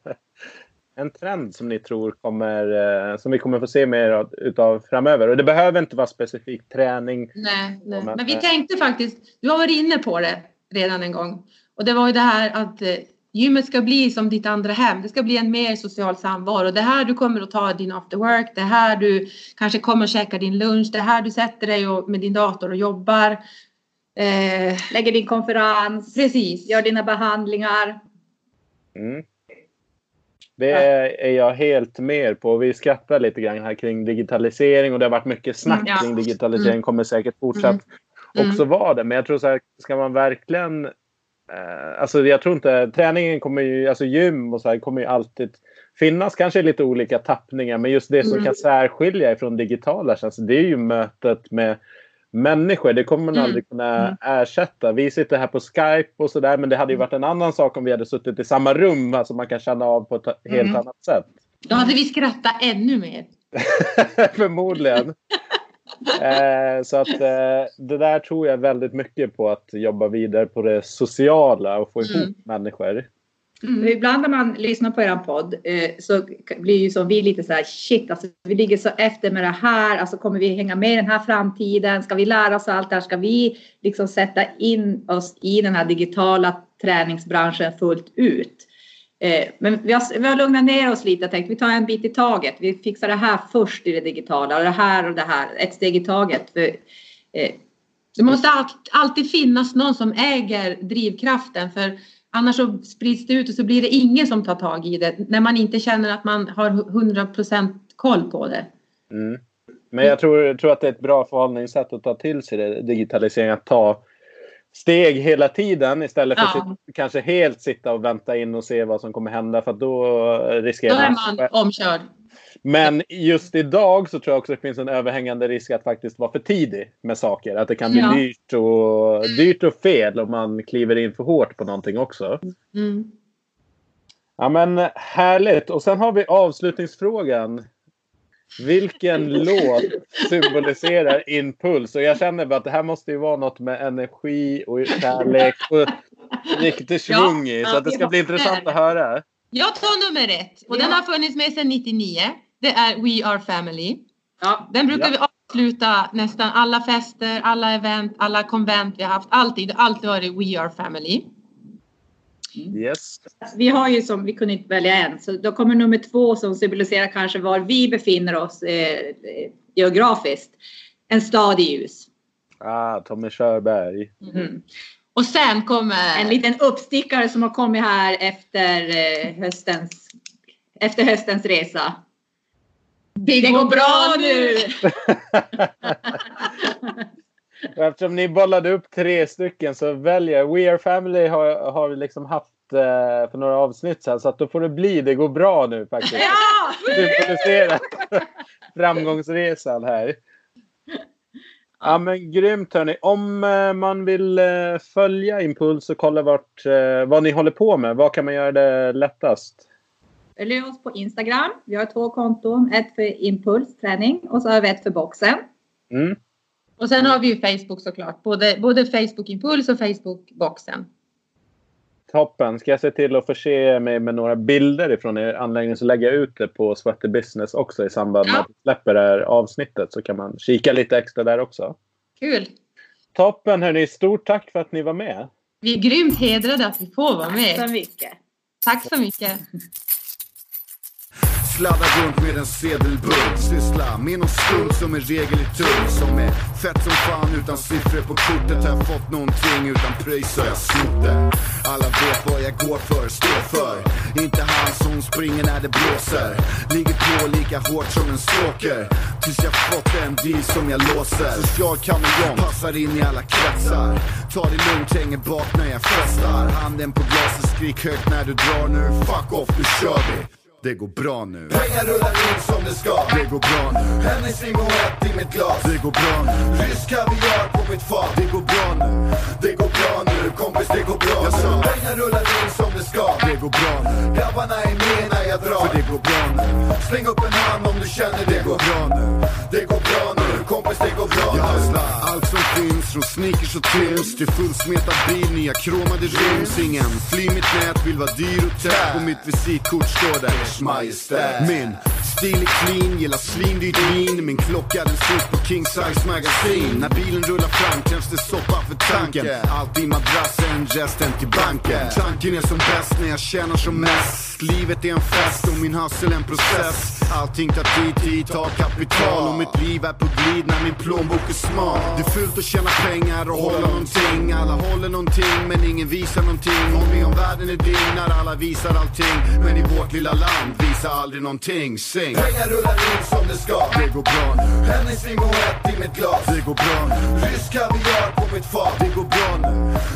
en 0.96 1.10
trend 1.10 1.54
som 1.54 1.68
ni 1.68 1.78
tror 1.78 2.14
kommer, 2.20 3.10
eh, 3.10 3.16
som 3.16 3.32
vi 3.32 3.38
kommer 3.38 3.60
få 3.60 3.66
se 3.66 3.86
mer 3.86 4.10
av- 4.10 4.34
utav 4.38 4.80
framöver. 4.90 5.28
Och 5.28 5.36
det 5.36 5.44
behöver 5.44 5.78
inte 5.78 5.96
vara 5.96 6.06
specifikt 6.06 6.72
träning. 6.72 7.30
Nej, 7.34 7.80
nej. 7.84 8.02
men- 8.04 8.16
Men 8.16 8.26
vi 8.26 8.34
tänkte 8.34 8.76
faktiskt, 8.76 9.18
du 9.40 9.50
har 9.50 9.58
varit 9.58 9.70
inne 9.84 9.98
på 9.98 10.20
det 10.20 10.42
redan 10.74 11.02
en 11.02 11.12
gång. 11.12 11.42
Och 11.76 11.84
det 11.84 11.92
var 11.92 12.06
ju 12.06 12.12
det 12.12 12.20
här 12.20 12.50
att 12.62 12.82
eh, 12.82 12.88
gymmet 13.32 13.66
ska 13.66 13.80
bli 13.82 14.10
som 14.10 14.28
ditt 14.28 14.46
andra 14.46 14.72
hem. 14.72 15.02
Det 15.02 15.08
ska 15.08 15.22
bli 15.22 15.36
en 15.36 15.50
mer 15.50 15.76
social 15.76 16.16
samvaro. 16.16 16.70
Det 16.70 16.80
här 16.80 17.04
du 17.04 17.14
kommer 17.14 17.40
att 17.40 17.50
ta 17.50 17.72
din 17.72 17.92
after 17.92 18.16
work. 18.16 18.52
Det 18.54 18.60
här 18.60 18.96
du 18.96 19.26
kanske 19.56 19.78
kommer 19.78 20.04
att 20.04 20.10
käka 20.10 20.38
din 20.38 20.58
lunch. 20.58 20.88
Det 20.92 20.98
här 21.00 21.22
du 21.22 21.30
sätter 21.30 21.66
dig 21.66 21.88
och, 21.88 22.10
med 22.10 22.20
din 22.20 22.32
dator 22.32 22.70
och 22.70 22.76
jobbar. 22.76 23.30
Eh, 24.16 24.76
Lägger 24.92 25.12
din 25.12 25.26
konferens. 25.26 26.14
precis. 26.14 26.70
Gör 26.70 26.82
dina 26.82 27.02
behandlingar. 27.02 28.00
Mm. 28.96 29.24
Det 30.56 30.70
är 30.70 31.30
jag 31.30 31.54
helt 31.54 31.98
med 31.98 32.40
på. 32.40 32.56
Vi 32.56 32.74
skrattar 32.74 33.20
lite 33.20 33.40
grann 33.40 33.62
här 33.62 33.74
kring 33.74 34.04
digitalisering 34.04 34.92
och 34.92 34.98
det 34.98 35.04
har 35.04 35.10
varit 35.10 35.24
mycket 35.24 35.56
snack 35.56 35.80
Mm, 35.80 35.86
ja. 35.90 35.96
kring 35.96 36.16
digitalisering. 36.16 36.82
Kommer 36.82 37.04
säkert 37.04 37.38
fortsatt 37.40 37.80
Mm. 38.38 38.50
också 38.50 38.64
vara 38.64 38.94
det. 38.94 39.04
Men 39.04 39.16
jag 39.16 39.26
tror 39.26 39.38
så 39.38 39.48
här, 39.48 39.60
ska 39.82 39.96
man 39.96 40.12
verkligen... 40.12 40.88
Eh, 41.52 42.00
alltså 42.02 42.26
jag 42.26 42.42
tror 42.42 42.54
inte... 42.54 42.90
Träningen 42.94 43.40
kommer 43.40 43.62
ju... 43.62 43.88
Alltså 43.88 44.04
gym 44.04 44.54
och 44.54 44.60
så 44.60 44.68
här 44.68 44.78
kommer 44.78 45.00
ju 45.00 45.06
alltid 45.06 45.50
finnas. 45.98 46.34
Kanske 46.34 46.62
lite 46.62 46.84
olika 46.84 47.18
tappningar. 47.18 47.78
Men 47.78 47.90
just 47.90 48.10
det 48.10 48.22
som 48.24 48.32
Mm. 48.32 48.44
kan 48.44 48.54
särskilja 48.54 49.32
ifrån 49.32 49.56
digitala 49.56 50.16
tjänster. 50.16 50.42
Det 50.42 50.54
är 50.56 50.62
ju 50.62 50.76
mötet 50.76 51.50
med 51.50 51.76
människor. 52.30 52.92
Det 52.92 53.04
kommer 53.04 53.24
man 53.24 53.34
Mm. 53.34 53.44
aldrig 53.44 53.68
kunna 53.68 54.16
ersätta. 54.20 54.92
Vi 54.92 55.10
sitter 55.10 55.38
här 55.38 55.46
på 55.46 55.60
Skype 55.60 56.10
och 56.16 56.30
sådär. 56.30 56.56
Men 56.56 56.68
det 56.70 56.76
hade 56.76 56.92
ju 56.92 56.98
varit 56.98 57.12
en 57.12 57.24
annan 57.24 57.52
sak 57.52 57.76
om 57.76 57.84
vi 57.84 57.90
hade 57.90 58.06
suttit 58.06 58.38
i 58.38 58.44
samma 58.44 58.74
rum. 58.74 59.14
Alltså 59.14 59.34
man 59.34 59.46
kan 59.46 59.58
känna 59.58 59.84
av 59.84 60.04
på 60.04 60.16
ett 60.16 60.26
helt 60.44 60.62
Mm. 60.68 60.76
annat 60.76 61.04
sätt. 61.04 61.24
Då 61.68 61.74
hade 61.74 61.94
vi 61.94 62.04
skrattat 62.04 62.56
ännu 62.62 62.98
mer. 62.98 63.24
Förmodligen. 64.36 65.14
eh, 66.22 66.82
så 66.84 66.96
att 66.96 67.20
eh, 67.20 67.64
det 67.78 67.98
där 67.98 68.18
tror 68.18 68.46
jag 68.46 68.58
väldigt 68.58 68.92
mycket 68.92 69.36
på 69.36 69.50
att 69.50 69.68
jobba 69.72 70.08
vidare 70.08 70.46
på 70.46 70.62
det 70.62 70.84
sociala 70.84 71.78
och 71.78 71.92
få 71.92 72.02
ihop 72.02 72.16
Mm. 72.16 72.34
människor. 72.44 73.04
För 73.60 73.88
Ibland 73.88 74.22
när 74.22 74.28
man 74.28 74.54
lyssnar 74.58 74.90
på 74.90 75.02
er 75.02 75.16
podd 75.16 75.54
eh, 75.64 75.90
så 75.98 76.22
blir 76.58 76.76
ju 76.76 76.90
som 76.90 77.08
vi 77.08 77.22
lite 77.22 77.42
så 77.42 77.52
här 77.52 77.62
shit, 77.64 78.10
alltså 78.10 78.26
vi 78.44 78.54
ligger 78.54 78.76
så 78.76 78.88
efter 78.98 79.30
med 79.30 79.42
det 79.42 79.56
här. 79.62 79.98
Alltså 79.98 80.16
kommer 80.16 80.38
vi 80.40 80.48
hänga 80.48 80.76
med 80.76 80.92
i 80.92 80.96
den 80.96 81.06
här 81.06 81.18
framtiden? 81.18 82.02
Ska 82.02 82.14
vi 82.14 82.24
lära 82.24 82.56
oss 82.56 82.68
allt 82.68 82.90
det 82.90 82.96
här? 82.96 83.00
Ska 83.00 83.16
vi 83.16 83.58
liksom 83.82 84.08
sätta 84.08 84.44
in 84.58 85.04
oss 85.08 85.36
i 85.42 85.62
den 85.62 85.74
här 85.74 85.84
digitala 85.84 86.62
träningsbranschen 86.82 87.72
fullt 87.78 88.12
ut? 88.16 88.68
Eh, 89.22 89.48
men 89.58 89.78
vi 89.82 89.92
har, 89.92 90.18
vi 90.18 90.28
har 90.28 90.36
lugnat 90.36 90.64
ner 90.64 90.92
oss 90.92 91.04
lite 91.04 91.24
och 91.24 91.30
tänkt 91.30 91.50
vi 91.50 91.56
tar 91.56 91.70
en 91.70 91.86
bit 91.86 92.04
i 92.04 92.08
taget. 92.08 92.54
Vi 92.58 92.74
fixar 92.74 93.08
det 93.08 93.14
här 93.14 93.38
först 93.52 93.86
i 93.86 93.92
det 93.92 94.00
digitala 94.00 94.58
och 94.58 94.64
det 94.64 94.70
här 94.70 95.08
och 95.08 95.14
det 95.14 95.22
här, 95.22 95.48
ett 95.56 95.74
steg 95.74 95.96
i 95.96 96.04
taget. 96.04 96.50
För, 96.52 96.60
eh, 97.32 97.50
Det 98.16 98.22
måste 98.22 98.48
alltid 98.92 99.30
finnas 99.30 99.74
någon 99.74 99.94
som 99.94 100.12
äger 100.12 100.76
drivkraften 100.82 101.70
för 101.70 101.98
annars 102.30 102.56
så 102.56 102.78
sprids 102.78 103.26
det 103.26 103.34
ut 103.34 103.48
och 103.48 103.54
så 103.54 103.64
blir 103.64 103.82
det 103.82 103.88
ingen 103.88 104.26
som 104.26 104.44
tar 104.44 104.54
tag 104.54 104.86
i 104.86 104.98
det 104.98 105.14
när 105.28 105.40
man 105.40 105.56
inte 105.56 105.80
känner 105.80 106.14
att 106.14 106.24
man 106.24 106.48
har 106.48 106.70
100% 106.70 107.74
koll 107.96 108.30
på 108.30 108.48
det. 108.48 108.66
Mm. 109.10 109.40
Men 109.90 110.06
jag 110.06 110.18
tror, 110.18 110.42
jag 110.42 110.58
tror 110.58 110.72
att 110.72 110.80
det 110.80 110.86
är 110.86 110.92
ett 110.92 111.00
bra 111.00 111.24
förhållningssätt 111.24 111.92
att 111.92 112.02
ta 112.02 112.14
till 112.14 112.42
sig 112.42 112.58
det, 112.58 112.82
digitalisering. 112.82 113.50
Att 113.50 113.66
ta 113.66 114.04
steg 114.72 115.16
hela 115.16 115.48
tiden 115.48 116.02
istället 116.02 116.38
för 116.38 116.46
Ja. 116.54 116.60
att 116.72 116.94
kanske 116.94 117.20
helt 117.20 117.60
sitta 117.60 117.92
och 117.92 118.04
vänta 118.04 118.36
in 118.36 118.54
och 118.54 118.64
se 118.64 118.84
vad 118.84 119.00
som 119.00 119.12
kommer 119.12 119.30
hända. 119.30 119.62
För 119.62 119.72
då 119.72 120.04
Då 120.04 120.38
riskerar 120.52 120.94
är 120.96 121.10
man... 121.10 121.36
man 121.36 121.48
omkörd. 121.50 122.00
Men 122.62 123.02
just 123.08 123.54
idag 123.54 124.10
så 124.10 124.20
tror 124.20 124.32
jag 124.32 124.38
också 124.38 124.52
att 124.52 124.58
det 124.62 124.68
finns 124.68 124.78
en 124.78 124.88
överhängande 124.88 125.48
risk 125.48 125.70
att 125.70 125.82
faktiskt 125.82 126.18
vara 126.18 126.32
för 126.32 126.38
tidig 126.38 126.92
med 127.02 127.18
saker. 127.18 127.56
Att 127.56 127.68
det 127.68 127.74
kan 127.74 127.92
bli 127.92 128.00
Ja. 128.00 128.12
dyrt, 128.14 128.52
och, 128.52 129.36
dyrt 129.36 129.62
och 129.62 129.74
fel 129.74 130.20
om 130.20 130.30
man 130.30 130.62
kliver 130.64 130.96
in 130.98 131.12
för 131.14 131.24
hårt 131.24 131.56
på 131.56 131.64
någonting 131.64 131.98
också. 131.98 132.38
Mm. 132.74 133.12
Ja 134.36 134.48
men 134.48 134.78
härligt. 134.94 135.70
Och 135.70 135.82
sen 135.82 135.98
har 135.98 136.12
vi 136.12 136.24
avslutningsfrågan. 136.28 137.64
Vilken 138.60 139.32
låt 139.32 139.82
symboliserar 140.28 141.30
impuls? 141.30 141.94
Och 141.94 142.02
jag 142.02 142.18
känner 142.18 142.46
bara 142.46 142.56
att 142.56 142.64
det 142.64 142.70
här 142.70 142.82
måste 142.82 143.10
ju 143.10 143.16
vara 143.16 143.36
något 143.36 143.58
med 143.58 143.86
energi 143.86 144.64
och 144.66 144.86
kärlek 144.86 145.54
och 145.70 145.86
riktig 146.58 147.00
svung 147.00 147.48
i. 147.48 147.64
Så 147.64 147.76
att 147.76 147.84
det 147.84 147.90
ska 147.90 148.06
bli 148.08 148.18
intressant 148.18 148.66
att 148.66 148.74
höra. 148.74 149.22
Jag 149.50 149.74
tar 149.74 150.10
nummer 150.10 150.28
ett 150.40 150.62
och 150.68 150.76
Ja. 150.76 150.82
den 150.82 150.92
har 150.92 151.02
funnits 151.02 151.36
med 151.36 151.52
sedan 151.52 151.68
99. 151.68 152.20
Det 152.60 152.68
är 152.68 152.96
We 152.96 153.26
Are 153.28 153.40
Family. 153.40 153.98
Ja, 154.42 154.70
Den 154.72 154.86
brukar 154.86 155.10
Ja. 155.12 155.28
vi 155.50 155.58
avsluta 155.58 156.10
nästan 156.12 156.50
alla 156.54 156.80
fester, 156.80 157.40
alla 157.44 157.72
event, 157.72 158.14
alla 158.18 158.42
konvent 158.42 158.94
vi 158.98 159.02
har 159.02 159.10
haft. 159.10 159.28
Alltid, 159.30 159.72
alltid 159.76 160.08
varit 160.10 160.32
We 160.32 160.60
Are 160.60 160.70
Family. 160.70 161.24
Yes. 162.54 163.20
vi 163.56 163.68
har 163.68 163.88
ju 163.88 164.02
som, 164.02 164.24
vi 164.24 164.32
kunde 164.32 164.52
inte 164.54 164.68
välja 164.68 164.94
en, 164.94 165.18
så 165.18 165.32
då 165.32 165.52
kommer 165.52 165.74
nummer 165.74 165.98
två 165.98 166.36
som 166.36 166.54
symboliserar 166.54 167.06
kanske 167.06 167.38
var 167.38 167.58
vi 167.58 167.88
befinner 167.88 168.36
oss 168.36 168.62
eh, 168.62 168.98
eh, 168.98 169.50
geografiskt. 169.74 170.50
En 171.08 171.20
stad 171.20 171.60
i 171.60 171.62
ljus. 171.62 172.06
Ah, 172.58 173.00
Tommy 173.00 173.30
Körberg. 173.30 174.10
Mm. 174.34 174.62
Och 175.14 175.24
sen 175.24 175.62
kommer... 175.62 176.20
En 176.20 176.28
liten 176.28 176.54
uppstickare 176.60 177.28
som 177.28 177.42
har 177.42 177.50
kommit 177.50 177.82
här 177.82 178.16
efter 178.20 178.88
eh, 178.88 179.34
höstens, 179.34 180.08
efter 180.80 181.04
höstens 181.04 181.44
resa. 181.44 181.94
Det 183.14 183.40
går 183.40 183.64
bra 183.64 184.14
nu! 184.18 184.56
Och 187.76 187.84
Eftersom 187.84 188.16
ni 188.16 188.28
bollade 188.28 188.70
upp 188.70 188.90
tre 188.90 189.26
stycken 189.26 189.74
så 189.74 189.92
väljer 189.92 190.38
jag. 190.38 190.54
We 190.54 190.70
Are 190.70 190.78
Family 190.78 191.26
har, 191.26 191.70
har 191.70 191.88
vi 191.88 191.96
liksom 191.96 192.26
haft 192.26 192.72
eh, 192.72 193.30
för 193.30 193.36
några 193.36 193.56
avsnitt 193.56 194.02
sedan. 194.02 194.20
Så 194.20 194.28
att 194.28 194.38
då 194.38 194.48
får 194.48 194.60
det 194.60 194.68
bli 194.68 195.00
Det 195.00 195.14
går 195.14 195.28
bra 195.28 195.66
nu 195.66 195.86
faktiskt. 195.86 196.14
Ja! 196.14 196.94
Symboliserar 196.94 197.78
framgångsresan 198.76 199.84
här. 199.84 200.14
Ja 201.80 201.98
men 201.98 202.30
grymt 202.30 202.74
hörni. 202.74 202.96
Om 203.02 203.44
eh, 203.44 203.72
man 203.72 204.04
vill 204.04 204.38
eh, 204.38 204.44
följa 204.94 205.40
Impuls 205.40 205.90
och 205.90 205.96
kolla 205.96 206.22
vart, 206.22 206.66
eh, 206.66 207.06
vad 207.06 207.22
ni 207.22 207.30
håller 207.30 207.50
på 207.50 207.76
med. 207.76 207.96
Vad 207.96 208.14
kan 208.14 208.24
man 208.24 208.34
göra 208.34 208.52
det 208.52 208.92
lättast? 208.92 209.68
Följ 210.36 210.62
oss 210.62 210.82
på 210.82 210.90
Instagram. 210.94 211.50
Vi 211.64 211.76
har 211.76 211.86
två 211.86 212.10
konton. 212.10 212.72
Ett 212.72 212.94
för 212.94 213.22
impulsträning 213.22 214.20
och 214.30 214.42
så 214.42 214.48
har 214.48 214.60
vi 214.60 214.68
ett 214.68 214.82
för 214.82 214.90
boxen. 214.90 215.34
Mm. 215.90 216.16
Och 216.82 216.88
sen 216.88 217.06
har 217.06 217.18
vi 217.18 217.26
ju 217.34 217.40
Facebook 217.40 217.80
såklart. 217.80 218.22
Både, 218.22 218.56
både 218.60 218.86
Facebook 218.86 219.28
Impuls 219.28 219.68
och 219.68 219.78
Facebook 219.78 220.30
Boxen. 220.30 220.86
Toppen. 222.12 222.58
Ska 222.58 222.70
jag 222.70 222.80
se 222.80 222.90
till 222.90 223.16
att 223.16 223.26
förse 223.26 223.80
mig 223.80 224.00
med 224.00 224.14
några 224.14 224.36
bilder 224.36 224.92
ifrån 224.92 225.18
er 225.18 225.34
anläggning 225.34 225.76
så 225.76 225.84
lägger 225.84 226.06
jag 226.06 226.14
ut 226.14 226.36
det 226.36 226.48
på 226.48 226.74
Sweaty 226.74 227.08
Business 227.08 227.54
också 227.54 227.86
i 227.86 227.90
samband 227.90 228.26
med 228.26 228.34
Ja. 228.34 228.40
att 228.40 228.46
vi 228.48 228.54
släpper 228.62 228.94
det 228.94 229.00
här 229.00 229.18
avsnittet. 229.20 229.92
Så 229.92 230.02
kan 230.02 230.16
man 230.16 230.38
kika 230.38 230.72
lite 230.72 230.98
extra 230.98 231.24
där 231.24 231.38
också. 231.38 231.74
Kul! 232.20 232.46
Toppen 233.12 233.62
hörni. 233.62 233.86
Stort 233.86 234.26
tack 234.26 234.50
för 234.50 234.58
att 234.58 234.72
ni 234.72 234.82
var 234.82 234.92
med. 234.92 235.28
Vi 235.60 235.74
är 235.74 235.78
grymt 235.78 236.18
hedrade 236.18 236.66
att 236.66 236.80
vi 236.80 236.86
får 236.86 237.14
vara 237.16 237.24
Så 237.26 237.30
med. 237.32 237.70
mycket. 237.70 238.12
Tack 238.64 238.88
så 238.88 239.00
mycket! 239.00 239.40
Sladdar 241.56 242.02
runt 242.02 242.22
med 242.22 242.36
en 242.36 242.46
sedelbunt. 242.46 243.38
Syssla 243.38 243.98
med 243.98 244.18
någon 244.18 244.28
skuld 244.28 244.74
som 244.74 244.94
är 244.94 245.00
regel 245.00 245.38
är 245.40 245.54
tung 245.56 245.88
Som 245.88 246.18
är 246.18 246.30
fett 246.62 246.82
som 246.84 246.92
fan 246.92 247.34
utan 247.40 247.56
siffror 247.56 248.02
på 248.02 248.14
kortet. 248.14 248.64
Har 248.64 248.76
jag 248.76 248.86
fått 248.86 249.10
någonting 249.10 249.68
utan 249.68 249.92
pröjs 250.04 250.34
så 250.34 250.40
jag 250.40 250.56
snott 250.56 251.02
det. 251.02 251.32
Alla 251.64 251.86
vet 251.86 252.20
vad 252.26 252.42
jag 252.42 252.54
går 252.68 252.78
för, 252.78 253.08
står 253.08 253.42
för. 253.54 253.76
Inte 254.22 254.42
han 254.42 254.72
som 254.72 255.02
springer 255.02 255.44
när 255.44 255.60
det 255.60 255.68
blåser. 255.68 256.36
Ligger 256.74 256.94
på 256.94 257.26
lika 257.36 257.58
hårt 257.58 257.90
som 257.90 258.10
en 258.10 258.18
stalker. 258.18 258.88
Tills 259.22 259.44
jag 259.44 259.54
fått 259.54 259.94
en 260.06 260.14
deal 260.14 260.42
som 260.42 260.70
jag 260.70 260.80
låser. 260.94 261.32
Social 261.42 261.76
kameleont, 261.76 262.40
passar 262.40 262.76
in 262.76 262.96
i 262.98 263.02
alla 263.02 263.22
kretsar. 263.22 263.98
Ta 264.34 264.42
det 264.44 264.60
lugnt, 264.68 264.94
hänger 264.94 265.18
bak 265.18 265.48
när 265.58 265.70
jag 265.70 265.82
festar. 265.82 266.48
Handen 266.48 266.92
på 266.92 267.02
glaset, 267.02 267.50
skrik 267.56 267.84
högt 267.84 268.10
när 268.10 268.24
du 268.24 268.34
drar 268.34 268.68
nu. 268.68 269.04
Fuck 269.06 269.32
off, 269.32 269.48
nu 269.58 269.64
kör 269.80 270.02
vi 270.08 270.41
det 270.62 270.74
går 270.74 270.88
bra 270.88 271.24
nu. 271.24 271.48
Pengar 271.48 271.84
rullar 271.84 272.10
in 272.10 272.40
som 272.42 272.64
det 272.64 272.74
ska. 272.74 272.96
Det 273.16 273.24
går 273.30 273.38
bra 273.38 273.64
nu. 273.72 274.02
Hennessy 274.08 274.52
Moët 274.52 275.10
i 275.10 275.16
mitt 275.16 275.32
glas. 275.32 275.62
Det 275.62 275.78
går 275.82 275.90
bra 275.90 276.14
nu. 276.26 276.64
Rysk 276.64 276.88
kaviar 276.88 277.48
på 277.52 277.72
mitt 277.72 277.82
fat. 277.82 278.12
Det 278.16 278.28
går 278.32 278.40
bra 278.40 278.86
nu. 278.86 279.12
Det 279.42 279.52
går 279.52 279.68
bra 279.78 280.02
nu 280.06 280.30
kompis 280.42 280.68
det 280.68 280.82
går 280.90 280.98
bra 281.04 281.18
nu. 281.22 281.62
Pengar 281.68 281.94
rullar 282.00 282.24
in 282.38 282.50
som 282.58 282.70
det 282.76 282.84
ska. 282.84 283.06
Det 283.26 283.36
går 283.42 283.52
bra 283.58 283.74
nu. 283.90 284.14
Grabbarna 284.16 284.56
är 284.70 284.74
med 284.84 285.02
när 285.12 285.24
jag 285.30 285.40
drar. 285.40 285.66
För 285.66 285.76
det 285.76 285.84
går 285.90 286.02
bra 286.08 286.22
nu. 286.38 286.46
Släng 286.88 287.06
upp 287.06 287.20
en 287.28 287.32
hand 287.32 287.66
om 287.66 287.76
du 287.82 287.88
känner 287.88 288.24
det 288.32 288.42
går 288.48 288.58
bra 288.66 288.80
nu. 288.96 289.06
Det 289.54 289.61
från 292.92 293.02
sneakers 293.02 293.56
och 293.56 293.62
trims. 293.62 294.16
Till 294.16 294.26
fullsmetad 294.26 294.94
bil, 295.08 295.30
nya 295.34 295.52
kromade 295.52 296.06
rims. 296.06 296.58
Ingen 296.58 296.90
flimmigt 297.10 297.46
nät 297.54 297.86
vill 297.86 297.98
vara 297.98 298.14
dyr 298.14 298.42
och 298.46 298.62
tät 298.62 298.92
På 298.94 299.00
mitt 299.00 299.18
visitkort 299.24 299.88
står 299.88 300.20
det 300.20 300.26
Ers 300.26 300.60
Majestät. 300.60 301.48
Min 301.48 301.76
stil 302.16 302.42
är 302.42 302.66
clean, 302.66 303.00
gillar 303.00 303.18
svindyrt 303.18 303.78
vin 303.92 304.26
Min 304.26 304.36
klocka 304.36 304.84
den 304.84 304.96
syns 304.96 305.26
på 305.30 305.36
king 305.48 305.64
size 305.66 306.06
magasin 306.06 306.76
När 306.78 306.88
bilen 306.88 307.22
rullar 307.22 307.48
fram 307.48 307.82
krävs 307.82 308.10
det 308.10 308.18
soppa 308.18 308.58
för 308.68 308.74
tanken. 308.90 309.26
Alltid 309.60 309.88
madrassen, 309.88 310.66
resten 310.70 311.12
till 311.18 311.28
banken. 311.28 311.90
Tanken 311.96 312.36
är 312.36 312.46
som 312.46 312.58
bäst 312.58 313.00
när 313.00 313.08
jag 313.08 313.18
tjänar 313.18 313.56
som 313.56 313.80
mest. 313.80 314.42
Livet 314.42 314.84
är 314.84 314.92
en 314.92 315.00
fest 315.00 315.48
och 315.48 315.58
min 315.58 315.74
hustle 315.74 316.14
en 316.14 316.24
process. 316.24 317.00
Allting 317.14 317.48
tar 317.48 317.62
tid, 317.62 317.94
tid 318.04 318.26
tar 318.26 318.48
kapital. 318.48 319.28
Och 319.28 319.34
mitt 319.34 319.60
liv 319.62 319.84
är 319.84 319.92
på 319.92 320.06
glid 320.16 320.44
när 320.46 320.62
min 320.64 320.74
plånbok 320.74 321.20
är 321.28 321.32
smal. 321.34 321.78
Det 321.96 322.02
är 322.06 322.10
fult 322.10 322.38
att 322.38 322.44
tjäna 322.44 322.70
pengar 322.70 323.30
och 323.30 323.38
hålla 323.38 323.66
någonting. 323.66 324.32
Alla 324.32 324.52
håller 324.52 324.88
någonting 324.88 325.38
men 325.48 325.64
ingen 325.64 325.88
visar 325.88 326.22
någonting. 326.22 326.72
Håll 326.74 326.88
med 326.94 327.06
om 327.06 327.12
världen 327.12 327.48
är 327.50 327.56
din 327.56 327.94
när 327.96 328.20
alla 328.20 328.34
visar 328.34 328.74
allting. 328.74 329.42
Men 329.44 329.56
i 329.56 329.62
vårt 329.76 329.92
lilla 329.92 330.12
land 330.12 330.50
visar 330.58 330.90
aldrig 330.90 331.22
någonting. 331.22 331.78
Sing! 331.78 332.14
Pengar 332.14 332.46
rullar 332.48 332.74
in 332.74 333.04
som 333.10 333.26
det 333.28 333.36
ska. 333.36 333.58
Det 333.78 333.88
går 333.94 334.02
bra 334.02 334.34
nu. 334.36 334.66
Hennes 334.72 335.06
limoett 335.06 335.74
i 335.74 335.80
mitt 335.80 335.94
glas. 335.96 336.24
Det 336.26 336.42
går 336.46 336.54
bra 336.54 336.78
nu. 336.88 337.26
Rysk 337.26 337.52
kaviar 337.52 338.10
på 338.16 338.34
mitt 338.34 338.46
fat 338.46 338.71
Det 338.80 338.90
går 338.96 339.06
bra 339.14 339.28
nu. 339.50 339.54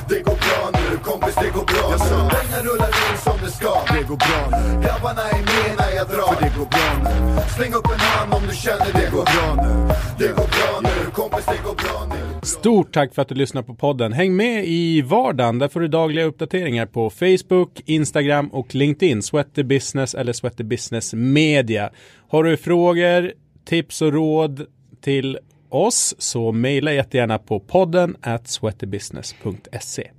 Det 0.09 0.21
går 0.27 0.39
bra 0.45 0.61
nu. 0.79 0.97
Kompis 1.09 1.35
det 1.43 1.51
går 1.57 1.67
bra 1.73 1.87
nu. 1.91 2.17
Pengar 2.37 2.61
rullar 2.69 2.93
in 3.05 3.17
som 3.27 3.37
det 3.45 3.51
ska. 3.51 3.73
Det 3.95 4.03
går 4.11 4.17
bra 4.27 4.41
nu. 4.59 4.83
Grabbarna 4.85 5.23
är 5.37 5.43
med 5.51 5.71
när 5.81 5.91
jag 5.99 6.07
drar. 6.09 6.33
För 6.35 6.43
det 6.45 6.53
går 6.59 6.69
bra 6.75 6.89
nu. 7.05 7.41
Släng 7.57 7.73
upp 7.75 7.89
en 7.95 8.01
hand 8.01 8.35
om 8.35 8.43
du 8.51 8.55
känner 8.57 8.91
det 9.01 9.11
går 9.17 9.25
bra 9.35 9.49
nu. 9.65 9.73
Det 10.19 10.29
går 10.29 10.49
bra 10.57 10.73
nu. 10.83 11.11
Kompis 11.13 11.47
det 11.47 11.61
går 11.65 11.75
bra 11.75 12.07
nu. 12.15 12.21
Stort 12.43 12.95
tack 12.95 13.15
för 13.15 13.23
att 13.23 13.29
du 13.29 13.35
lyssnar 13.35 13.63
på 13.63 13.75
podden. 13.75 14.13
Häng 14.13 14.37
med 14.37 14.65
i 14.67 15.03
vardagen. 15.03 15.59
Där 15.59 15.69
får 15.69 15.81
du 15.81 15.89
dagliga 15.89 16.25
uppdateringar 16.25 16.87
på 16.87 17.11
Facebook, 17.11 17.81
Instagram 17.87 18.49
och 18.49 18.75
LinkedIn. 18.75 19.23
Sweaty 19.23 19.63
Business 19.63 20.15
eller 20.15 20.33
Sweaty 20.33 20.65
Business 20.65 21.15
Media. 21.15 21.91
Har 22.29 22.45
du 22.45 22.57
frågor, 22.57 23.33
tips 23.69 24.03
och 24.03 24.13
råd 24.13 24.67
till 25.05 25.39
oss 25.69 26.15
så 26.19 26.53
mejla 26.53 26.93
jättegärna 26.93 27.39
på 27.39 27.61
podden 27.61 28.17
at 28.21 28.49
sweatybusiness.se. 28.49 30.11